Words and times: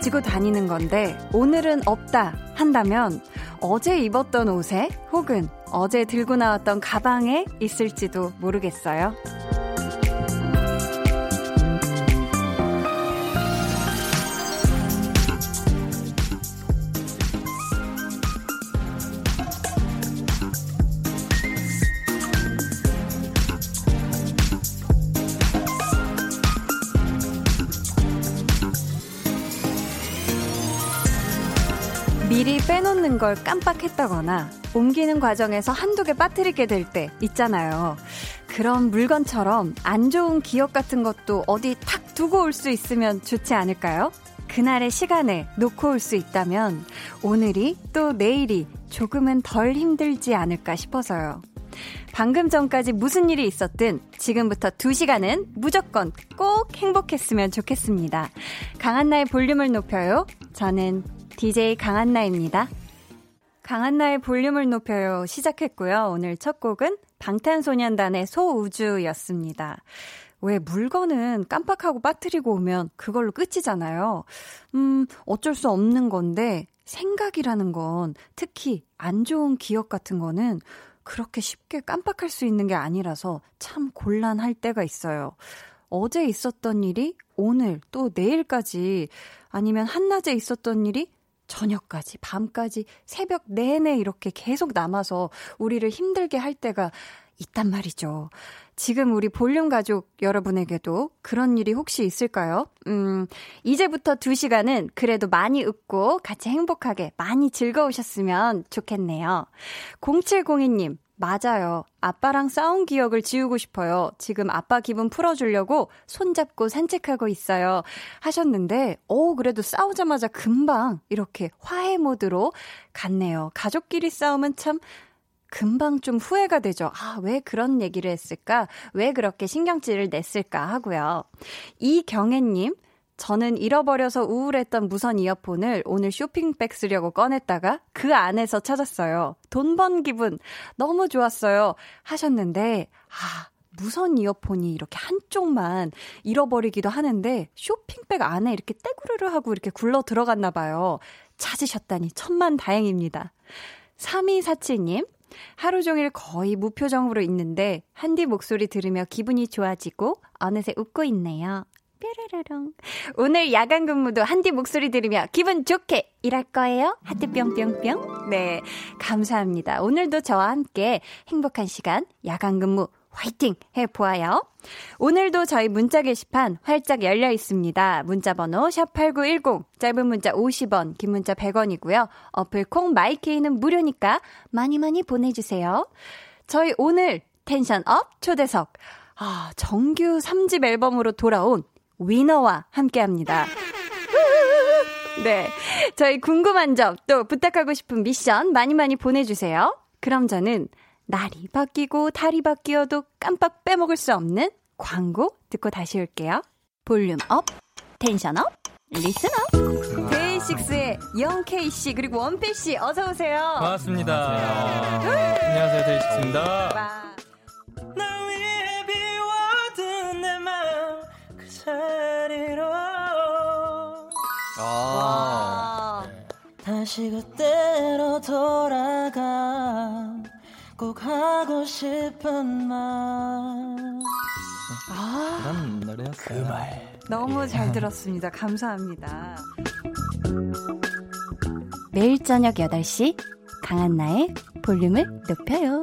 가지고 0.00 0.22
다니는 0.22 0.66
건데 0.66 1.14
오늘은 1.34 1.82
없다 1.84 2.34
한다면 2.54 3.20
어제 3.60 3.98
입었던 3.98 4.48
옷에 4.48 4.88
혹은 5.12 5.46
어제 5.70 6.06
들고 6.06 6.36
나왔던 6.36 6.80
가방에 6.80 7.44
있을지도 7.60 8.32
모르겠어요. 8.40 9.12
걸 33.20 33.34
깜빡했다거나 33.34 34.50
옮기는 34.74 35.20
과정에서 35.20 35.72
한두 35.72 36.02
개 36.04 36.14
빠뜨리게 36.14 36.64
될 36.66 36.90
때 36.90 37.10
있잖아요. 37.20 37.96
그런 38.48 38.90
물건처럼 38.90 39.74
안 39.84 40.10
좋은 40.10 40.40
기억 40.40 40.72
같은 40.72 41.02
것도 41.04 41.44
어디 41.46 41.76
탁 41.78 42.14
두고 42.14 42.42
올 42.42 42.52
수 42.52 42.70
있으면 42.70 43.20
좋지 43.22 43.52
않을까요? 43.54 44.10
그날의 44.48 44.90
시간에 44.90 45.46
놓고 45.56 45.90
올 45.90 46.00
수 46.00 46.16
있다면 46.16 46.84
오늘이 47.22 47.76
또 47.92 48.12
내일이 48.12 48.66
조금은 48.88 49.42
덜 49.42 49.74
힘들지 49.74 50.34
않을까 50.34 50.74
싶어서요. 50.74 51.42
방금 52.12 52.48
전까지 52.48 52.92
무슨 52.92 53.30
일이 53.30 53.46
있었든 53.46 54.00
지금부터 54.18 54.70
2시간은 54.70 55.44
무조건 55.54 56.10
꼭 56.36 56.74
행복했으면 56.74 57.50
좋겠습니다. 57.52 58.30
강한나의 58.78 59.26
볼륨을 59.26 59.70
높여요. 59.70 60.26
저는 60.54 61.04
DJ 61.36 61.76
강한나입니다. 61.76 62.68
강한나의 63.62 64.18
볼륨을 64.18 64.68
높여요 64.68 65.26
시작했고요. 65.26 66.10
오늘 66.12 66.36
첫 66.36 66.60
곡은 66.60 66.96
방탄소년단의 67.18 68.26
소우주였습니다. 68.26 69.82
왜 70.40 70.58
물건은 70.58 71.44
깜빡하고 71.48 72.00
빠뜨리고 72.00 72.54
오면 72.54 72.90
그걸로 72.96 73.30
끝이잖아요. 73.32 74.24
음, 74.74 75.06
어쩔 75.26 75.54
수 75.54 75.68
없는 75.68 76.08
건데 76.08 76.66
생각이라는 76.86 77.72
건 77.72 78.14
특히 78.36 78.84
안 78.96 79.24
좋은 79.24 79.56
기억 79.56 79.88
같은 79.88 80.18
거는 80.18 80.60
그렇게 81.02 81.40
쉽게 81.40 81.80
깜빡할 81.80 82.30
수 82.30 82.44
있는 82.46 82.66
게 82.66 82.74
아니라서 82.74 83.40
참 83.58 83.90
곤란할 83.92 84.54
때가 84.54 84.82
있어요. 84.82 85.32
어제 85.88 86.24
있었던 86.24 86.84
일이 86.84 87.16
오늘 87.36 87.80
또 87.90 88.10
내일까지 88.14 89.08
아니면 89.48 89.86
한낮에 89.86 90.32
있었던 90.32 90.86
일이 90.86 91.10
저녁까지, 91.50 92.18
밤까지, 92.18 92.84
새벽 93.04 93.42
내내 93.46 93.98
이렇게 93.98 94.30
계속 94.32 94.70
남아서 94.72 95.28
우리를 95.58 95.86
힘들게 95.90 96.38
할 96.38 96.54
때가 96.54 96.92
있단 97.40 97.70
말이죠. 97.70 98.30
지금 98.76 99.14
우리 99.14 99.28
볼륨 99.28 99.68
가족 99.68 100.10
여러분에게도 100.22 101.10
그런 101.20 101.58
일이 101.58 101.72
혹시 101.72 102.04
있을까요? 102.04 102.66
음, 102.86 103.26
이제부터 103.64 104.14
두 104.14 104.34
시간은 104.34 104.90
그래도 104.94 105.26
많이 105.28 105.64
웃고 105.64 106.20
같이 106.22 106.48
행복하게 106.48 107.12
많이 107.16 107.50
즐거우셨으면 107.50 108.64
좋겠네요. 108.70 109.46
0702님, 110.00 110.96
맞아요. 111.20 111.84
아빠랑 112.00 112.48
싸운 112.48 112.86
기억을 112.86 113.20
지우고 113.20 113.58
싶어요. 113.58 114.10
지금 114.16 114.48
아빠 114.48 114.80
기분 114.80 115.10
풀어주려고 115.10 115.90
손잡고 116.06 116.70
산책하고 116.70 117.28
있어요. 117.28 117.82
하셨는데, 118.20 118.96
오, 119.06 119.36
그래도 119.36 119.60
싸우자마자 119.60 120.28
금방 120.28 121.00
이렇게 121.10 121.50
화해 121.58 121.98
모드로 121.98 122.54
갔네요. 122.94 123.50
가족끼리 123.52 124.08
싸우면 124.08 124.56
참 124.56 124.78
금방 125.50 126.00
좀 126.00 126.16
후회가 126.16 126.60
되죠. 126.60 126.90
아, 126.94 127.18
왜 127.22 127.40
그런 127.40 127.82
얘기를 127.82 128.10
했을까? 128.10 128.66
왜 128.94 129.12
그렇게 129.12 129.46
신경질을 129.46 130.08
냈을까 130.08 130.64
하고요. 130.64 131.24
이경애님, 131.80 132.74
저는 133.20 133.58
잃어버려서 133.58 134.24
우울했던 134.24 134.88
무선 134.88 135.18
이어폰을 135.18 135.82
오늘 135.84 136.10
쇼핑백 136.10 136.72
쓰려고 136.72 137.10
꺼냈다가 137.10 137.80
그 137.92 138.14
안에서 138.14 138.60
찾았어요. 138.60 139.36
돈 139.50 139.76
번 139.76 140.02
기분 140.02 140.38
너무 140.76 141.06
좋았어요. 141.06 141.74
하셨는데, 142.02 142.88
아, 143.08 143.50
무선 143.76 144.16
이어폰이 144.16 144.72
이렇게 144.72 144.96
한쪽만 144.98 145.92
잃어버리기도 146.24 146.88
하는데 146.88 147.48
쇼핑백 147.54 148.22
안에 148.22 148.54
이렇게 148.54 148.72
떼구르르 148.72 149.26
하고 149.30 149.52
이렇게 149.52 149.68
굴러 149.70 150.00
들어갔나 150.00 150.50
봐요. 150.50 150.98
찾으셨다니 151.36 152.12
천만 152.12 152.56
다행입니다. 152.56 153.34
3247님, 153.98 155.06
하루 155.56 155.82
종일 155.82 156.08
거의 156.08 156.56
무표정으로 156.56 157.20
있는데 157.20 157.82
한디 157.92 158.24
목소리 158.24 158.66
들으며 158.66 159.04
기분이 159.08 159.46
좋아지고 159.46 160.16
어느새 160.38 160.72
웃고 160.76 161.04
있네요. 161.04 161.64
뾰르르릉. 162.00 162.72
오늘 163.16 163.52
야간 163.52 163.86
근무도 163.86 164.22
한디 164.22 164.50
목소리 164.50 164.90
들으며 164.90 165.26
기분 165.32 165.64
좋게 165.64 166.10
일할 166.22 166.44
거예요. 166.44 166.96
하트 167.04 167.30
뿅뿅뿅. 167.30 168.30
네. 168.30 168.60
감사합니다. 168.98 169.82
오늘도 169.82 170.22
저와 170.22 170.48
함께 170.48 171.00
행복한 171.28 171.66
시간 171.66 172.06
야간 172.24 172.58
근무 172.58 172.88
화이팅 173.10 173.54
해보아요. 173.76 174.44
오늘도 174.98 175.44
저희 175.44 175.68
문자 175.68 176.02
게시판 176.02 176.58
활짝 176.62 177.02
열려 177.02 177.30
있습니다. 177.30 178.04
문자 178.04 178.34
번호 178.34 178.68
샵8910, 178.68 179.64
짧은 179.78 180.06
문자 180.06 180.32
50원, 180.32 180.96
긴 180.96 181.10
문자 181.10 181.34
100원이고요. 181.34 182.08
어플 182.32 182.64
콩 182.66 182.92
마이케이는 182.92 183.58
무료니까 183.58 184.20
많이 184.50 184.78
많이 184.78 185.02
보내주세요. 185.02 185.88
저희 186.46 186.72
오늘 186.78 187.20
tension 187.44 187.82
up 187.86 188.20
초대석. 188.20 188.72
아, 189.16 189.50
정규 189.56 190.18
3집 190.18 190.64
앨범으로 190.64 191.12
돌아온 191.12 191.62
위너와 192.00 192.66
함께 192.70 193.00
합니다. 193.00 193.46
네. 195.22 195.48
저희 195.96 196.18
궁금한 196.20 196.74
점, 196.74 196.96
또 197.06 197.24
부탁하고 197.24 197.74
싶은 197.74 198.02
미션 198.02 198.52
많이 198.52 198.74
많이 198.74 198.96
보내주세요. 198.96 199.76
그럼 200.00 200.26
저는 200.28 200.68
날이 201.06 201.48
바뀌고 201.52 202.10
달이 202.10 202.42
바뀌어도 202.42 203.04
깜빡 203.18 203.64
빼먹을 203.64 203.96
수 203.96 204.14
없는 204.14 204.50
광고 204.76 205.36
듣고 205.50 205.68
다시 205.70 205.98
올게요. 205.98 206.42
volume 206.84 207.18
up, 207.28 207.44
tension 207.98 208.38
up, 208.38 208.46
listen 208.90 209.28
up. 209.54 210.10
데이식스의 210.10 210.98
영케이씨 211.18 211.92
그리고 211.94 212.18
원필씨 212.18 212.76
어서 212.78 213.10
오세요. 213.10 213.38
반갑습니다. 213.58 214.26
안녕하세요, 214.30 215.38
안녕하세요 215.42 215.84
데이식스입니다. 215.84 217.09
와. 224.58 226.02
아, 226.02 226.04
다시 226.62 227.10
그때로 227.10 228.20
돌아가 228.20 230.14
꼭 230.76 231.04
하고 231.04 231.64
싶은 231.64 232.68
말 232.68 232.78
아, 234.90 235.40
그런 235.42 235.80
노래였어요. 235.80 236.14
그 236.18 236.48
말. 236.48 236.90
너무 237.08 237.46
잘 237.48 237.72
들었습니다. 237.72 238.30
감사합니다. 238.30 239.36
매일 241.92 242.18
저녁 242.22 242.54
8시 242.54 243.16
강한나의 243.62 244.34
볼륨을 244.62 245.22
높여요. 245.28 245.82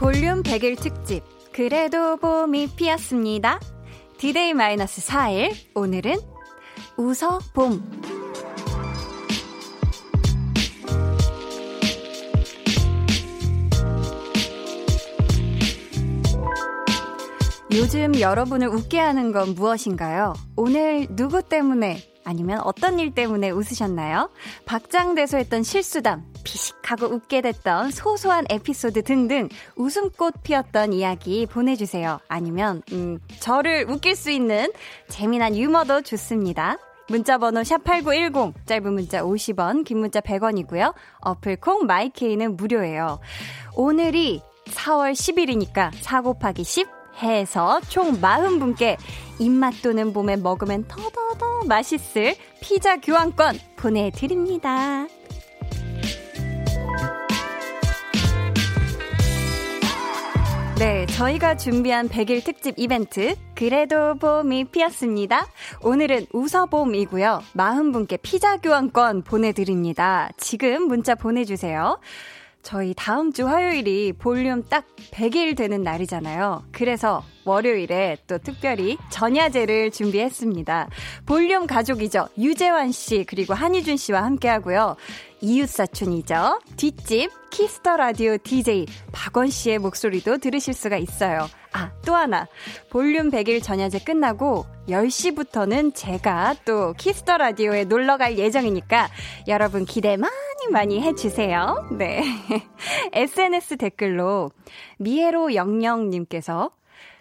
볼륨 0.00 0.42
100일 0.42 0.80
특집 0.80 1.22
그래도 1.52 2.16
봄이 2.16 2.68
피었습니다. 2.74 3.60
디데이 4.16 4.54
마이너스 4.54 5.02
4일 5.02 5.52
오늘은 5.74 6.16
웃어 6.96 7.38
봄 7.52 7.82
요즘 17.72 18.18
여러분을 18.18 18.68
웃게 18.68 18.98
하는 18.98 19.32
건 19.32 19.54
무엇인가요? 19.54 20.32
오늘 20.56 21.08
누구 21.14 21.42
때문에 21.42 22.09
아니면 22.24 22.60
어떤 22.60 22.98
일 22.98 23.14
때문에 23.14 23.50
웃으셨나요? 23.50 24.30
박장대소했던 24.66 25.62
실수담, 25.62 26.24
피식하고 26.44 27.06
웃게 27.06 27.40
됐던 27.40 27.90
소소한 27.90 28.44
에피소드 28.48 29.02
등등 29.02 29.48
웃음꽃 29.76 30.42
피었던 30.42 30.92
이야기 30.92 31.46
보내주세요. 31.46 32.20
아니면 32.28 32.82
음, 32.92 33.18
저를 33.40 33.86
웃길 33.88 34.16
수 34.16 34.30
있는 34.30 34.70
재미난 35.08 35.56
유머도 35.56 36.02
좋습니다. 36.02 36.78
문자번호 37.08 37.62
샵8910, 37.62 38.54
짧은 38.66 38.92
문자 38.92 39.22
50원, 39.22 39.84
긴 39.84 39.98
문자 39.98 40.20
100원이고요. 40.20 40.94
어플 41.20 41.56
콩 41.56 41.86
마이케이는 41.86 42.56
무료예요. 42.56 43.18
오늘이 43.74 44.42
4월 44.66 45.12
10일이니까 45.12 45.90
4 46.00 46.20
곱하기 46.20 46.62
10 46.62 46.99
해서 47.22 47.80
총 47.88 48.20
40분께 48.20 48.96
입맛 49.38 49.82
도는 49.82 50.12
봄에 50.12 50.36
먹으면 50.36 50.86
더더더 50.88 51.64
맛있을 51.66 52.34
피자 52.60 52.96
교환권 52.98 53.58
보내드립니다. 53.76 55.06
네, 60.80 61.04
저희가 61.04 61.58
준비한 61.58 62.08
100일 62.08 62.42
특집 62.42 62.74
이벤트, 62.78 63.34
그래도 63.54 64.14
봄이 64.14 64.64
피었습니다. 64.64 65.46
오늘은 65.82 66.28
웃어봄이고요. 66.32 67.42
40분께 67.54 68.18
피자 68.22 68.56
교환권 68.56 69.20
보내드립니다. 69.24 70.30
지금 70.38 70.88
문자 70.88 71.14
보내주세요. 71.14 71.98
저희 72.62 72.94
다음 72.96 73.32
주 73.32 73.48
화요일이 73.48 74.12
볼륨 74.12 74.62
딱 74.68 74.86
100일 75.12 75.56
되는 75.56 75.82
날이잖아요. 75.82 76.64
그래서 76.72 77.24
월요일에 77.44 78.18
또 78.26 78.38
특별히 78.38 78.96
전야제를 79.10 79.90
준비했습니다. 79.90 80.88
볼륨 81.26 81.66
가족이죠. 81.66 82.28
유재환 82.38 82.92
씨, 82.92 83.24
그리고 83.26 83.54
한희준 83.54 83.96
씨와 83.96 84.22
함께 84.22 84.48
하고요. 84.48 84.96
이웃사촌이죠. 85.40 86.60
뒷집 86.76 87.30
키스 87.50 87.79
더 87.79 87.96
라디오 87.96 88.36
DJ 88.36 88.86
박원 89.12 89.48
씨의 89.48 89.78
목소리도 89.78 90.38
들으실 90.38 90.74
수가 90.74 90.96
있어요. 90.96 91.48
아, 91.72 91.92
또 92.04 92.14
하나. 92.14 92.46
볼륨 92.90 93.30
100일 93.30 93.62
전야제 93.62 94.00
끝나고 94.00 94.66
10시부터는 94.88 95.94
제가 95.94 96.56
또 96.64 96.94
키스 96.94 97.22
더 97.22 97.38
라디오에 97.38 97.84
놀러 97.84 98.16
갈 98.16 98.38
예정이니까 98.38 99.08
여러분 99.48 99.84
기대 99.84 100.16
많이 100.16 100.32
많이 100.70 101.00
해주세요. 101.00 101.88
네. 101.96 102.22
SNS 103.12 103.76
댓글로 103.76 104.50
미에로 104.98 105.54
영영님께서 105.54 106.70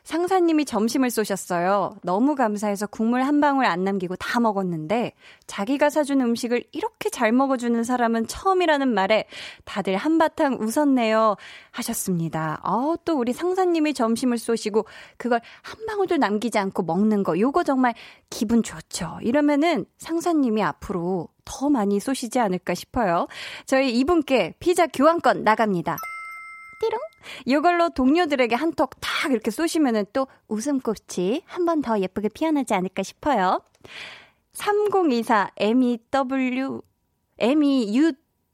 상사님이 0.09 0.65
점심을 0.65 1.11
쏘셨어요. 1.11 1.95
너무 2.01 2.33
감사해서 2.33 2.87
국물 2.87 3.21
한 3.21 3.39
방울 3.39 3.65
안 3.65 3.83
남기고 3.83 4.15
다 4.15 4.39
먹었는데 4.39 5.13
자기가 5.45 5.91
사준 5.91 6.19
음식을 6.21 6.63
이렇게 6.71 7.11
잘 7.11 7.31
먹어주는 7.31 7.83
사람은 7.83 8.25
처음이라는 8.25 8.87
말에 8.87 9.27
다들 9.65 9.95
한바탕 9.97 10.57
웃었네요. 10.61 11.35
하셨습니다. 11.69 12.59
어, 12.63 12.95
또 13.05 13.19
우리 13.19 13.33
상사님이 13.33 13.93
점심을 13.93 14.39
쏘시고 14.39 14.85
그걸 15.17 15.41
한 15.61 15.85
방울도 15.85 16.17
남기지 16.17 16.57
않고 16.57 16.81
먹는 16.81 17.21
거 17.21 17.39
요거 17.39 17.63
정말 17.63 17.93
기분 18.31 18.63
좋죠. 18.63 19.19
이러면은 19.21 19.85
상사님이 19.99 20.63
앞으로 20.63 21.27
더 21.45 21.69
많이 21.69 21.99
쏘시지 21.99 22.39
않을까 22.39 22.73
싶어요. 22.73 23.27
저희 23.67 23.95
이분께 23.99 24.55
피자 24.59 24.87
교환권 24.87 25.43
나갑니다. 25.43 25.97
띠롱? 26.81 27.08
이걸로 27.45 27.89
동료들에게 27.89 28.55
한턱 28.55 28.91
탁 29.01 29.31
이렇게 29.31 29.51
쏘시면은 29.51 30.05
또 30.13 30.27
웃음꽃이 30.47 31.43
한 31.45 31.65
번 31.65 31.81
더 31.81 31.99
예쁘게 31.99 32.29
피어나지 32.29 32.73
않을까 32.73 33.03
싶어요. 33.03 33.61
3024 34.53 35.51
MEW, 35.57 36.81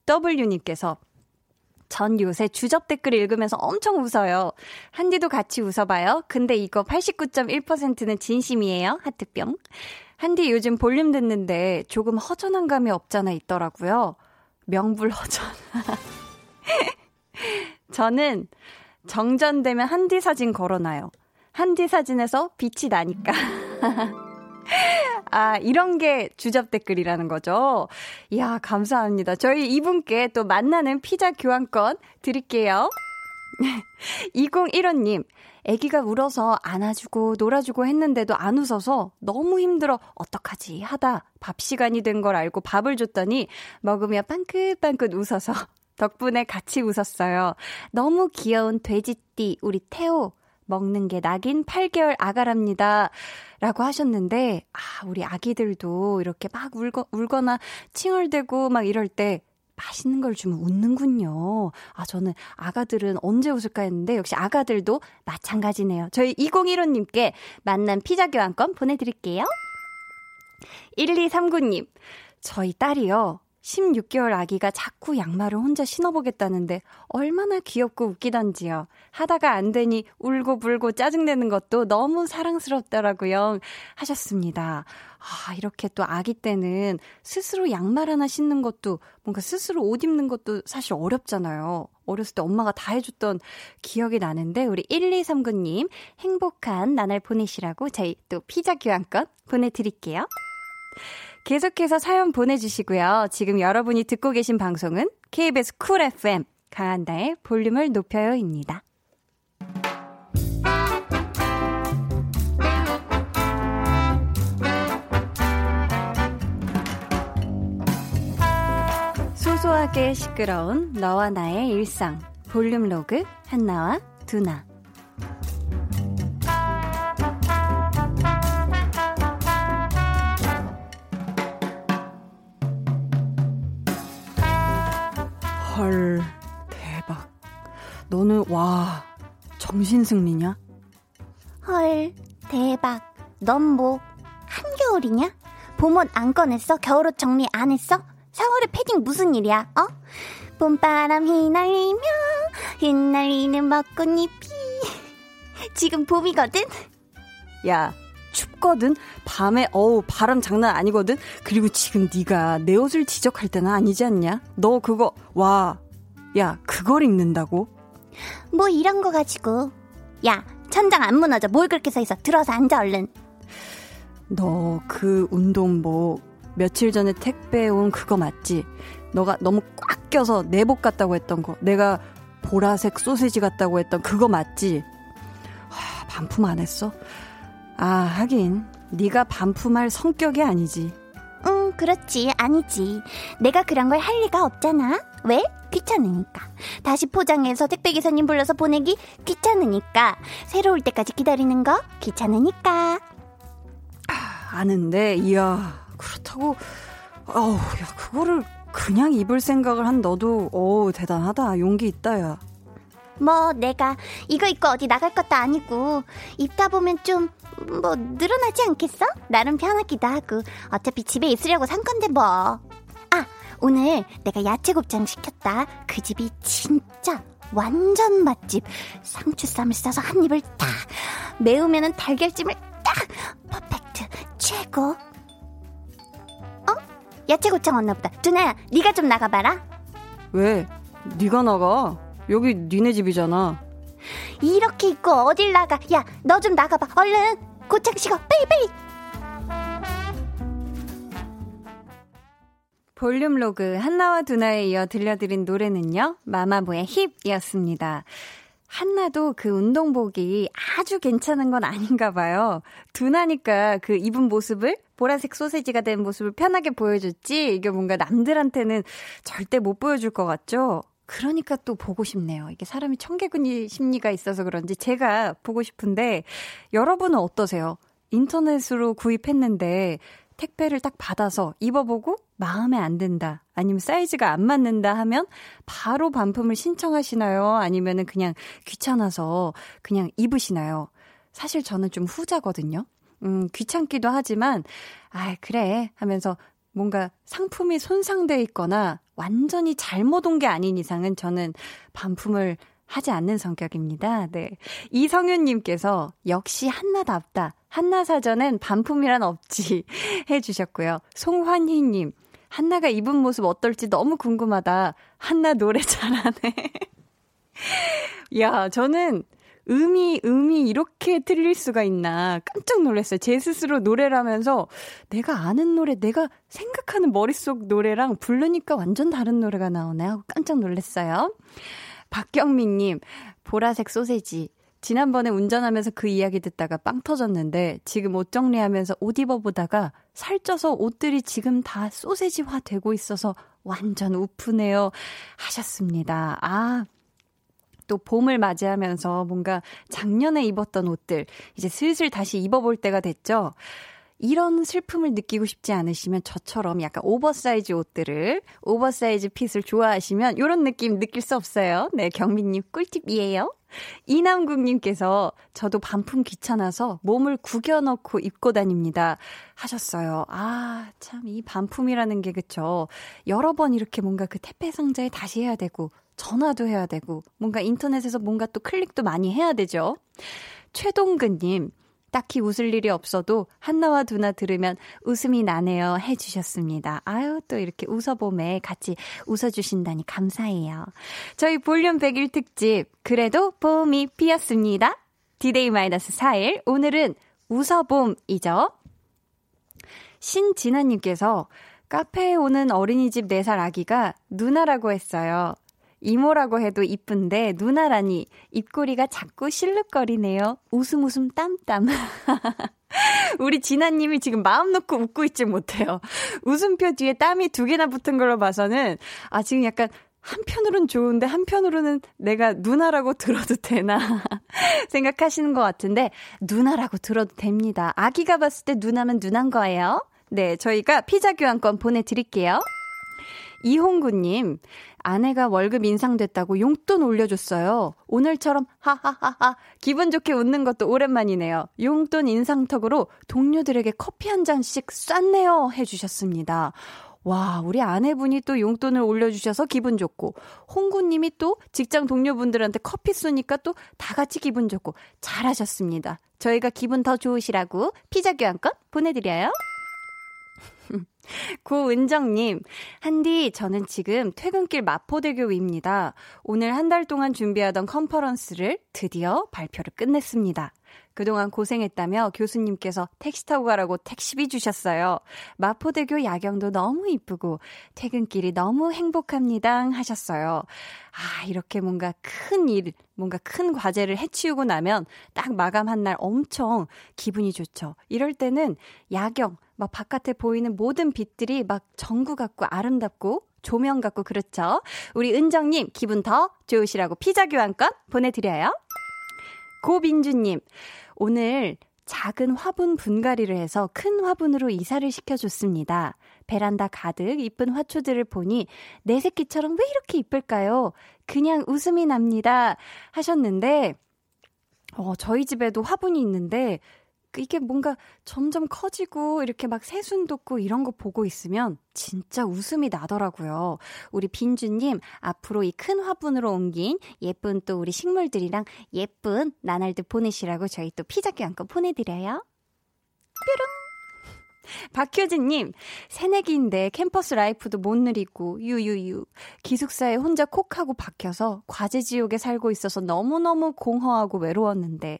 MEUW님께서 0.07 0.97
전 1.89 2.19
요새 2.19 2.47
주접 2.47 2.87
댓글 2.87 3.13
읽으면서 3.13 3.57
엄청 3.57 4.01
웃어요. 4.03 4.51
한디도 4.91 5.29
같이 5.29 5.61
웃어봐요. 5.61 6.23
근데 6.27 6.55
이거 6.55 6.83
89.1%는 6.83 8.19
진심이에요. 8.19 8.99
하트뿅. 9.03 9.55
한디 10.17 10.51
요즘 10.51 10.77
볼륨 10.77 11.11
듣는데 11.11 11.83
조금 11.87 12.17
허전한 12.17 12.67
감이 12.67 12.89
없잖아 12.91 13.31
있더라고요. 13.31 14.15
명불허전. 14.65 15.45
저는 17.91 18.47
정전되면 19.07 19.87
한디 19.87 20.19
사진 20.21 20.53
걸어놔요. 20.53 21.11
한디 21.51 21.87
사진에서 21.87 22.49
빛이 22.57 22.89
나니까. 22.89 23.31
아, 25.31 25.57
이런 25.57 25.97
게 25.97 26.29
주접 26.37 26.71
댓글이라는 26.71 27.27
거죠. 27.27 27.87
이야, 28.29 28.57
감사합니다. 28.61 29.35
저희 29.35 29.67
이분께 29.73 30.29
또 30.29 30.43
만나는 30.43 31.01
피자 31.01 31.31
교환권 31.31 31.97
드릴게요. 32.21 32.89
2015님, 34.35 35.23
아기가 35.67 36.01
울어서 36.01 36.57
안아주고 36.63 37.35
놀아주고 37.39 37.85
했는데도 37.85 38.35
안 38.35 38.57
웃어서 38.57 39.11
너무 39.19 39.59
힘들어 39.59 39.99
어떡하지 40.15 40.81
하다 40.81 41.23
밥 41.39 41.59
시간이 41.61 42.01
된 42.01 42.21
걸 42.21 42.35
알고 42.35 42.61
밥을 42.61 42.95
줬더니 42.97 43.47
먹으며 43.81 44.21
빵긋빵긋 44.23 45.13
웃어서 45.13 45.53
덕분에 45.97 46.43
같이 46.43 46.81
웃었어요. 46.81 47.55
너무 47.91 48.29
귀여운 48.29 48.79
돼지띠 48.79 49.57
우리 49.61 49.79
태호 49.89 50.33
먹는 50.65 51.07
게 51.07 51.19
낙인 51.21 51.63
8개월 51.63 52.15
아가랍니다. 52.17 53.09
라고 53.59 53.83
하셨는데, 53.83 54.65
아, 54.73 55.05
우리 55.05 55.23
아기들도 55.23 56.21
이렇게 56.21 56.49
막 56.51 56.75
울거, 56.75 57.05
울거나 57.11 57.59
칭얼대고 57.93 58.69
막 58.69 58.83
이럴 58.83 59.07
때 59.07 59.41
맛있는 59.75 60.21
걸 60.21 60.35
주면 60.35 60.59
웃는군요. 60.59 61.71
아, 61.93 62.05
저는 62.05 62.33
아가들은 62.55 63.17
언제 63.21 63.49
웃을까 63.49 63.83
했는데, 63.83 64.17
역시 64.17 64.35
아가들도 64.35 65.01
마찬가지네요. 65.25 66.09
저희 66.11 66.33
2015님께 66.35 67.33
만난 67.63 68.01
피자 68.01 68.27
교환권 68.27 68.75
보내드릴게요. 68.75 69.45
1239님, 70.97 71.87
저희 72.41 72.73
딸이요. 72.73 73.39
16개월 73.65 74.31
아기가 74.31 74.69
자꾸 74.69 75.17
양말을 75.17 75.57
혼자 75.57 75.83
신어보겠다는데 75.85 76.83
얼마나 77.07 77.59
귀엽고 77.59 78.05
웃기던지요. 78.05 78.87
하다가 79.09 79.53
안 79.53 79.71
되니 79.71 80.05
울고 80.19 80.59
불고 80.59 80.91
짜증내는 80.91 81.49
것도 81.49 81.87
너무 81.87 82.27
사랑스럽더라고요. 82.27 83.57
하셨습니다. 83.95 84.85
아, 85.17 85.53
이렇게 85.55 85.87
또 85.95 86.03
아기 86.03 86.35
때는 86.35 86.99
스스로 87.23 87.71
양말 87.71 88.11
하나 88.11 88.27
신는 88.27 88.61
것도 88.61 88.99
뭔가 89.23 89.41
스스로 89.41 89.81
옷 89.81 90.03
입는 90.03 90.27
것도 90.27 90.61
사실 90.65 90.93
어렵잖아요. 90.93 91.87
어렸을 92.05 92.35
때 92.35 92.43
엄마가 92.43 92.71
다 92.71 92.93
해줬던 92.93 93.39
기억이 93.81 94.19
나는데 94.19 94.67
우리 94.67 94.83
1239님 94.83 95.89
행복한 96.19 96.93
나날 96.93 97.19
보내시라고 97.19 97.89
저희 97.89 98.15
또 98.29 98.41
피자 98.41 98.75
교환권 98.75 99.25
보내드릴게요. 99.49 100.27
계속해서 101.45 101.99
사연 101.99 102.31
보내주시고요. 102.31 103.27
지금 103.31 103.59
여러분이 103.59 104.03
듣고 104.05 104.31
계신 104.31 104.57
방송은 104.57 105.07
KBS 105.29 105.77
쿨 105.77 106.01
FM 106.01 106.43
강한다의 106.71 107.37
볼륨을 107.43 107.91
높여요입니다. 107.91 108.83
소소하게 119.35 120.15
시끄러운 120.15 120.93
너와 120.93 121.29
나의 121.29 121.69
일상 121.69 122.19
볼륨 122.49 122.89
로그 122.89 123.23
한나와 123.45 123.99
두나 124.25 124.65
헐, 135.77 136.21
대박. 136.69 137.29
너는, 138.07 138.45
와, 138.49 139.03
정신승리냐? 139.57 140.55
헐, 141.67 142.13
대박. 142.47 143.13
넌 143.39 143.61
뭐, 143.61 143.99
한겨울이냐? 144.45 145.31
봄옷 145.75 146.09
안 146.13 146.33
꺼냈어? 146.33 146.77
겨울옷 146.77 147.17
정리 147.17 147.45
안 147.51 147.71
했어? 147.71 147.97
4월에 148.31 148.71
패딩 148.71 149.03
무슨 149.03 149.35
일이야, 149.35 149.69
어? 149.77 149.87
봄바람 150.59 151.27
휘날리며, 151.27 152.01
휘날리는 152.79 153.69
벚꽃잎이. 153.69 154.29
지금 155.73 156.05
봄이거든? 156.05 156.61
야, 157.67 157.93
춥거든. 158.35 158.95
밤에 159.23 159.67
어우 159.71 160.03
바람 160.05 160.41
장난 160.41 160.75
아니거든. 160.75 161.15
그리고 161.43 161.69
지금 161.69 162.09
네가 162.13 162.59
내 162.59 162.75
옷을 162.75 163.05
지적할 163.05 163.47
때는 163.49 163.71
아니지 163.71 164.03
않냐? 164.05 164.41
너 164.55 164.79
그거 164.79 165.13
와. 165.33 165.79
야, 166.37 166.59
그걸 166.67 167.03
입는다고? 167.03 167.67
뭐 168.53 168.67
이런 168.69 169.01
거 169.01 169.09
가지고. 169.11 169.71
야, 170.27 170.43
천장 170.69 171.01
안 171.01 171.17
무너져. 171.17 171.47
뭘 171.47 171.67
그렇게 171.69 171.89
서 171.89 172.01
있어. 172.01 172.15
들어서 172.21 172.51
앉아 172.51 172.79
얼른. 172.79 173.07
너 174.27 174.81
그 174.87 175.27
운동복 175.31 176.21
며칠 176.55 176.91
전에 176.91 177.13
택배 177.13 177.69
온 177.69 177.91
그거 177.91 178.17
맞지? 178.17 178.65
너가 179.13 179.37
너무 179.39 179.61
꽉 179.75 180.09
껴서 180.09 180.43
내복 180.43 180.81
같다고 180.81 181.15
했던 181.15 181.41
거. 181.41 181.55
내가 181.61 181.99
보라색 182.41 182.99
소세지 182.99 183.39
같다고 183.39 183.79
했던 183.79 184.01
그거 184.01 184.27
맞지? 184.27 184.83
하, 185.69 186.05
반품 186.07 186.45
안 186.45 186.59
했어? 186.59 186.91
아, 187.77 187.85
하긴 187.85 188.65
네가 188.91 189.25
반품할 189.25 189.89
성격이 189.89 190.41
아니지. 190.41 190.93
그렇지. 191.77 192.31
아니지. 192.37 193.01
내가 193.41 193.63
그런 193.63 193.89
걸 193.89 193.99
할 193.99 194.21
리가 194.21 194.45
없잖아. 194.45 194.97
왜? 195.25 195.43
귀찮으니까. 195.71 196.47
다시 196.83 197.05
포장해서 197.05 197.67
택배 197.67 197.91
기사님 197.91 198.25
불러서 198.27 198.53
보내기 198.53 198.95
귀찮으니까. 199.25 200.15
새로 200.45 200.71
올 200.71 200.79
때까지 200.79 201.11
기다리는 201.11 201.65
거 201.65 201.81
귀찮으니까. 201.99 202.99
아는데, 204.53 205.15
이야, 205.15 205.85
그렇다고, 205.97 206.55
어우, 207.27 207.55
야, 207.55 207.95
그거를 207.97 208.45
그냥 208.71 209.11
입을 209.11 209.41
생각을 209.41 209.85
한 209.85 209.99
너도, 209.99 210.49
어우, 210.53 210.93
대단하다. 210.93 211.59
용기 211.59 211.87
있다, 211.87 212.21
야. 212.21 212.37
뭐, 213.19 213.53
내가 213.53 213.95
이거 214.27 214.47
입고 214.47 214.67
어디 214.67 214.87
나갈 214.87 215.13
것도 215.13 215.35
아니고, 215.35 216.03
입다 216.37 216.67
보면 216.67 216.97
좀, 217.03 217.29
뭐, 217.81 217.95
늘어나지 217.95 218.63
않겠어? 218.67 219.05
나름 219.29 219.57
편하기도 219.57 220.05
하고, 220.07 220.41
어차피 220.71 221.03
집에 221.03 221.27
있으려고 221.27 221.65
산 221.65 221.83
건데, 221.83 222.07
뭐. 222.07 222.23
아, 222.23 222.59
오늘 223.59 224.03
내가 224.23 224.43
야채 224.43 224.73
곱창 224.73 225.05
시켰다. 225.05 225.65
그 225.87 226.01
집이 226.01 226.29
진짜 226.41 227.23
완전 227.53 228.23
맛집. 228.23 228.63
상추쌈을 229.03 229.73
싸서 229.73 230.01
한 230.01 230.23
입을 230.23 230.41
딱, 230.57 230.67
매우면은 231.39 231.93
달걀찜을 231.93 232.53
딱, 232.83 232.95
퍼펙트, 233.49 234.03
최고. 234.37 234.91
어? 234.91 236.75
야채 237.29 237.49
곱창 237.49 237.75
왔나 237.75 237.93
보다. 237.93 238.09
두나야, 238.21 238.55
네가 238.73 238.91
좀 238.91 239.07
나가봐라. 239.07 239.63
왜? 240.33 240.67
네가 241.17 241.43
나가? 241.43 241.97
여기 242.29 242.55
니네 242.55 242.93
집이잖아. 242.93 243.63
이렇게 244.41 244.89
입고 244.89 245.11
어딜 245.11 245.51
나가? 245.53 245.79
야, 245.93 246.03
너 246.23 246.39
좀 246.39 246.55
나가봐. 246.55 246.87
얼른. 246.95 247.35
고창 247.67 247.93
식어. 247.97 248.17
빨리 248.17 248.45
빨리. 248.47 248.67
볼륨 252.95 253.35
로그 253.35 253.75
한나와 253.75 254.21
두나에 254.21 254.67
이어 254.67 254.85
들려드린 254.85 255.43
노래는요. 255.45 256.15
마마무의 256.23 256.85
힙이었습니다. 256.87 258.05
한나도 258.67 259.33
그 259.37 259.49
운동복이 259.49 260.49
아주 260.79 260.99
괜찮은 260.99 261.51
건 261.51 261.63
아닌가 261.63 262.11
봐요. 262.11 262.61
두나니까 262.93 263.77
그 263.79 263.95
입은 263.95 264.23
모습을 264.23 264.77
보라색 264.97 265.35
소세지가 265.35 265.81
된 265.81 266.01
모습을 266.03 266.31
편하게 266.31 266.71
보여줬지 266.71 267.53
이게 267.55 267.69
뭔가 267.69 267.97
남들한테는 267.97 268.83
절대 269.23 269.59
못 269.59 269.79
보여줄 269.79 270.09
것 270.11 270.25
같죠? 270.25 270.81
그러니까 271.05 271.55
또 271.57 271.75
보고 271.75 272.03
싶네요. 272.03 272.49
이게 272.51 272.65
사람이 272.65 272.97
청개구리 272.97 273.67
심리가 273.67 274.11
있어서 274.11 274.43
그런지 274.43 274.75
제가 274.75 275.33
보고 275.43 275.63
싶은데 275.63 276.23
여러분은 276.73 277.17
어떠세요? 277.19 277.77
인터넷으로 278.11 278.93
구입했는데 278.93 279.99
택배를 280.37 280.79
딱 280.79 280.95
받아서 280.97 281.53
입어보고 281.59 282.17
마음에 282.35 282.77
안 282.77 282.97
든다. 282.97 283.43
아니면 283.53 283.79
사이즈가 283.79 284.31
안 284.31 284.45
맞는다 284.45 284.93
하면 284.93 285.25
바로 285.65 286.11
반품을 286.11 286.55
신청하시나요? 286.55 287.45
아니면은 287.55 288.05
그냥 288.05 288.33
귀찮아서 288.65 289.53
그냥 289.81 290.09
입으시나요? 290.17 290.89
사실 291.31 291.63
저는 291.63 291.91
좀 291.91 292.05
후자거든요. 292.05 292.85
음, 293.23 293.47
귀찮기도 293.53 294.09
하지만, 294.09 294.63
아, 295.09 295.35
그래. 295.39 295.91
하면서 295.95 296.37
뭔가 296.75 297.09
상품이 297.25 297.79
손상돼 297.79 298.41
있거나 298.43 298.99
완전히 299.15 299.75
잘못 299.75 300.27
온 300.27 300.39
게 300.39 300.45
아닌 300.45 300.77
이상은 300.77 301.15
저는 301.15 301.53
반품을 301.93 302.57
하지 302.85 303.11
않는 303.11 303.37
성격입니다. 303.37 304.27
네. 304.27 304.57
이성윤님께서 304.91 306.11
역시 306.27 306.67
한나답다. 306.67 307.53
한나사전엔 307.69 308.59
반품이란 308.59 309.23
없지. 309.23 309.85
해주셨고요. 310.29 310.99
송환희님, 311.15 312.11
한나가 312.49 312.89
입은 312.89 313.15
모습 313.15 313.45
어떨지 313.45 313.89
너무 313.89 314.17
궁금하다. 314.17 314.93
한나 315.17 315.53
노래 315.53 315.79
잘하네. 315.81 316.53
야, 318.39 318.69
저는 318.69 319.23
음이, 319.69 320.21
음이 320.23 320.69
이렇게 320.69 321.19
틀릴 321.19 321.55
수가 321.55 321.83
있나 321.83 322.39
깜짝 322.45 322.83
놀랐어요. 322.83 323.17
제 323.17 323.39
스스로 323.39 323.79
노래를 323.79 324.15
하면서 324.17 324.67
내가 325.09 325.33
아는 325.47 325.75
노래, 325.75 325.95
내가 325.95 326.29
생각하는 326.47 327.11
머릿속 327.11 327.65
노래랑 327.65 328.17
부르니까 328.17 328.75
완전 328.75 329.09
다른 329.09 329.39
노래가 329.39 329.69
나오네 329.69 330.03
하고 330.03 330.23
깜짝 330.27 330.59
놀랐어요. 330.59 331.33
박경민님, 332.09 332.99
보라색 333.43 333.89
소세지. 333.89 334.49
지난번에 334.81 335.31
운전하면서 335.31 335.91
그 335.95 336.07
이야기 336.07 336.39
듣다가 336.39 336.77
빵 336.77 337.01
터졌는데 337.01 337.79
지금 337.85 338.13
옷 338.13 338.31
정리하면서 338.31 338.97
옷 338.99 339.17
입어보다가 339.17 339.91
살쪄서 340.13 340.73
옷들이 340.73 341.23
지금 341.23 341.63
다 341.63 341.89
소세지화 341.89 342.59
되고 342.59 342.93
있어서 342.93 343.35
완전 343.63 344.13
웃프네요. 344.13 344.91
하셨습니다. 345.37 346.37
아, 346.39 346.85
또 347.87 347.97
봄을 347.97 348.37
맞이하면서 348.37 349.25
뭔가 349.25 349.61
작년에 349.89 350.43
입었던 350.45 350.87
옷들 350.87 351.25
이제 351.55 351.69
슬슬 351.69 352.09
다시 352.09 352.39
입어볼 352.39 352.77
때가 352.77 352.99
됐죠. 352.99 353.53
이런 354.17 354.63
슬픔을 354.63 355.13
느끼고 355.13 355.45
싶지 355.45 355.73
않으시면 355.73 356.23
저처럼 356.23 356.81
약간 356.81 357.01
오버사이즈 357.05 357.73
옷들을 357.73 358.41
oversize 358.61 359.29
fit을 359.29 359.63
좋아하시면 359.63 360.37
이런 360.37 360.63
느낌 360.63 360.99
느낄 360.99 361.21
수 361.21 361.35
없어요. 361.35 361.89
네, 361.93 362.09
경민님 362.09 362.63
꿀팁이에요. 362.71 363.51
이남국님께서 364.05 365.33
저도 365.53 365.79
반품 365.79 366.23
귀찮아서 366.23 366.99
몸을 367.03 367.35
구겨넣고 367.37 368.19
입고 368.19 368.53
다닙니다. 368.53 369.17
하셨어요. 369.55 370.25
아, 370.29 370.91
참, 370.99 371.23
이 371.25 371.41
반품이라는 371.41 372.21
게 372.21 372.31
그쵸. 372.31 372.87
여러 373.27 373.51
번 373.51 373.73
이렇게 373.73 374.01
뭔가 374.01 374.25
그 374.27 374.39
택배 374.39 374.71
상자에 374.71 375.09
다시 375.09 375.41
해야 375.41 375.57
되고, 375.57 375.91
전화도 376.15 376.67
해야 376.67 376.85
되고, 376.85 377.23
뭔가 377.37 377.61
인터넷에서 377.61 378.19
뭔가 378.19 378.45
또 378.45 378.59
클릭도 378.59 379.03
많이 379.03 379.33
해야 379.33 379.53
되죠. 379.53 379.97
최동근님, 380.73 381.71
딱히 382.15 382.39
웃을 382.39 382.73
일이 382.73 382.89
없어도 382.89 383.47
한나와 383.59 384.03
두나 384.03 384.31
들으면 384.31 384.77
웃음이 385.03 385.43
나네요 385.43 385.97
해주셨습니다. 385.99 387.01
아유, 387.03 387.41
또 387.49 387.57
이렇게 387.57 387.85
웃어봄에 387.89 388.61
같이 388.63 388.95
웃어주신다니 389.25 390.05
감사해요. 390.05 390.85
저희 391.35 391.57
볼륨 391.57 391.97
100일 391.97 392.31
특집, 392.31 392.85
그래도 393.03 393.51
봄이 393.59 394.07
피었습니다. 394.15 394.97
디데이 395.39 395.71
마이너스 395.71 396.13
4일, 396.13 396.61
오늘은 396.65 397.15
웃어봄이죠. 397.49 398.71
신진아님께서 400.19 401.47
카페에 401.89 402.35
오는 402.35 402.71
어린이집 402.71 403.27
4살 403.27 403.59
아기가 403.59 404.15
누나라고 404.29 404.93
했어요. 404.93 405.53
이모라고 406.05 406.61
해도 406.61 406.83
이쁜데 406.83 407.55
누나라니 407.57 408.27
입꼬리가 408.51 409.07
자꾸 409.07 409.49
실룩거리네요. 409.49 410.57
웃음 410.69 411.03
웃음 411.03 411.29
땀땀. 411.31 411.87
우리 413.39 413.59
진아님이 413.59 414.19
지금 414.19 414.43
마음 414.43 414.71
놓고 414.71 414.97
웃고 414.97 415.25
있지 415.25 415.45
못해요. 415.45 415.99
웃음표 416.43 416.93
뒤에 416.93 417.13
땀이 417.13 417.49
두 417.49 417.65
개나 417.65 417.87
붙은 417.87 418.17
걸로 418.17 418.37
봐서는 418.37 418.97
아 419.31 419.41
지금 419.41 419.63
약간 419.63 419.89
한편으로는 420.21 420.87
좋은데 420.87 421.25
한편으로는 421.25 422.01
내가 422.17 422.53
누나라고 422.53 423.13
들어도 423.15 423.55
되나 423.55 423.97
생각하시는 424.89 425.53
것 425.53 425.61
같은데 425.61 426.11
누나라고 426.39 426.97
들어도 426.99 427.35
됩니다. 427.35 427.93
아기가 427.95 428.37
봤을 428.37 428.65
때 428.65 428.75
누나면 428.77 429.19
누난 429.21 429.49
거예요. 429.49 430.05
네, 430.29 430.55
저희가 430.55 431.01
피자 431.01 431.33
교환권 431.33 431.79
보내드릴게요. 431.79 432.59
이홍구님, 433.63 434.59
아내가 435.05 435.47
월급 435.47 435.85
인상됐다고 435.85 436.59
용돈 436.59 437.03
올려줬어요. 437.03 437.93
오늘처럼 438.07 438.65
하하하하 438.79 439.55
기분 439.79 440.09
좋게 440.09 440.33
웃는 440.33 440.63
것도 440.63 440.89
오랜만이네요. 440.89 441.67
용돈 441.83 442.27
인상턱으로 442.27 443.07
동료들에게 443.27 443.91
커피 443.99 444.29
한 444.29 444.43
잔씩 444.43 444.91
쐈네요 444.91 445.69
해주셨습니다. 445.73 446.73
와, 447.23 447.61
우리 447.63 447.81
아내분이 447.81 448.41
또 448.41 448.59
용돈을 448.59 449.01
올려주셔서 449.01 449.65
기분 449.65 449.97
좋고, 449.97 450.35
홍구님이 450.75 451.31
또 451.39 451.57
직장 451.71 452.05
동료분들한테 452.05 452.79
커피 452.83 453.13
쏘니까 453.13 453.57
또 453.57 453.73
다 453.97 454.13
같이 454.13 454.39
기분 454.39 454.69
좋고, 454.69 454.93
잘하셨습니다. 455.21 456.19
저희가 456.37 456.69
기분 456.69 457.01
더 457.01 457.17
좋으시라고 457.17 457.93
피자 458.09 458.33
교환권 458.33 458.73
보내드려요. 458.91 459.51
고은정님, 461.63 462.61
한디, 462.99 463.51
저는 463.51 463.85
지금 463.87 464.31
퇴근길 464.35 464.81
마포대교 464.81 465.45
위입니다. 465.45 466.13
오늘 466.43 466.75
한 466.75 466.85
달 466.89 467.05
동안 467.05 467.33
준비하던 467.33 467.87
컨퍼런스를 467.87 468.77
드디어 468.93 469.47
발표를 469.51 469.91
끝냈습니다. 469.95 470.71
그동안 471.13 471.49
고생했다며 471.49 472.31
교수님께서 472.33 473.07
택시 473.19 473.45
타고 473.45 473.65
가라고 473.65 473.97
택시비 473.97 474.49
주셨어요. 474.49 475.19
마포대교 475.57 476.23
야경도 476.23 476.71
너무 476.71 477.09
이쁘고 477.09 477.59
퇴근길이 477.95 478.51
너무 478.51 478.91
행복합니다 478.91 479.89
하셨어요. 479.91 480.63
아, 481.11 481.45
이렇게 481.47 481.79
뭔가 481.79 482.13
큰 482.21 482.67
일, 482.67 482.91
뭔가 483.15 483.37
큰 483.43 483.71
과제를 483.71 484.17
해치우고 484.17 484.65
나면 484.65 485.05
딱 485.33 485.53
마감한 485.53 486.03
날 486.03 486.15
엄청 486.19 486.87
기분이 487.15 487.53
좋죠. 487.53 487.95
이럴 488.09 488.33
때는 488.33 488.75
야경, 489.11 489.55
막 489.77 489.91
바깥에 489.91 490.33
보이는 490.33 490.75
모든 490.75 491.11
빛들이 491.11 491.63
막 491.63 491.85
전구 491.95 492.35
같고 492.35 492.65
아름답고 492.69 493.43
조명 493.61 493.99
같고 493.99 494.23
그렇죠. 494.23 494.81
우리 495.15 495.33
은정님 495.33 495.89
기분 495.93 496.21
더 496.21 496.49
좋으시라고 496.67 497.15
피자 497.15 497.47
교환권 497.47 497.89
보내드려요. 498.11 498.71
고민주님 499.85 500.61
오늘 501.15 501.77
작은 502.05 502.55
화분 502.55 502.95
분갈이를 502.95 503.55
해서 503.55 503.87
큰 503.93 504.25
화분으로 504.25 504.71
이사를 504.71 505.09
시켜줬습니다. 505.11 506.17
베란다 506.47 506.87
가득 506.87 507.39
이쁜 507.39 507.69
화초들을 507.69 508.23
보니 508.23 508.65
내 509.03 509.19
새끼처럼 509.19 509.75
왜 509.79 509.85
이렇게 509.91 510.17
이쁠까요? 510.17 510.93
그냥 511.27 511.63
웃음이 511.67 512.07
납니다. 512.07 512.77
하셨는데, 513.11 513.93
어, 514.97 515.15
저희 515.15 515.45
집에도 515.45 515.83
화분이 515.83 516.19
있는데, 516.19 516.79
이게 517.37 517.59
뭔가 517.59 517.97
점점 518.25 518.67
커지고 518.69 519.43
이렇게 519.43 519.67
막 519.67 519.83
새순 519.83 520.27
돋고 520.27 520.59
이런 520.59 520.83
거 520.83 520.91
보고 520.91 521.25
있으면 521.25 521.77
진짜 521.93 522.45
웃음이 522.45 522.89
나더라고요. 522.89 523.77
우리 524.11 524.27
빈주님, 524.27 524.99
앞으로 525.19 525.63
이 525.63 525.71
큰 525.77 525.99
화분으로 525.99 526.51
옮긴 526.51 526.97
예쁜 527.21 527.61
또 527.61 527.79
우리 527.79 527.91
식물들이랑 527.91 528.65
예쁜 528.93 529.51
나날들 529.61 530.05
보내시라고 530.07 530.67
저희 530.67 530.91
또 530.95 531.03
피자 531.03 531.31
교환권 531.31 531.67
보내드려요. 531.67 532.43
뾰롱! 533.45 533.84
박효진님, 534.93 535.71
새내기인데 536.09 536.89
캠퍼스 536.89 537.33
life도 537.33 537.79
못 537.79 537.97
누리고, 537.97 538.61
유유유. 538.61 539.25
기숙사에 539.63 540.15
혼자 540.15 540.45
콕하고 540.45 540.93
박혀서 540.93 541.63
과제 541.67 542.01
지옥에 542.01 542.37
살고 542.37 542.71
있어서 542.71 543.01
너무너무 543.01 543.73
공허하고 543.73 544.37
외로웠는데, 544.37 545.19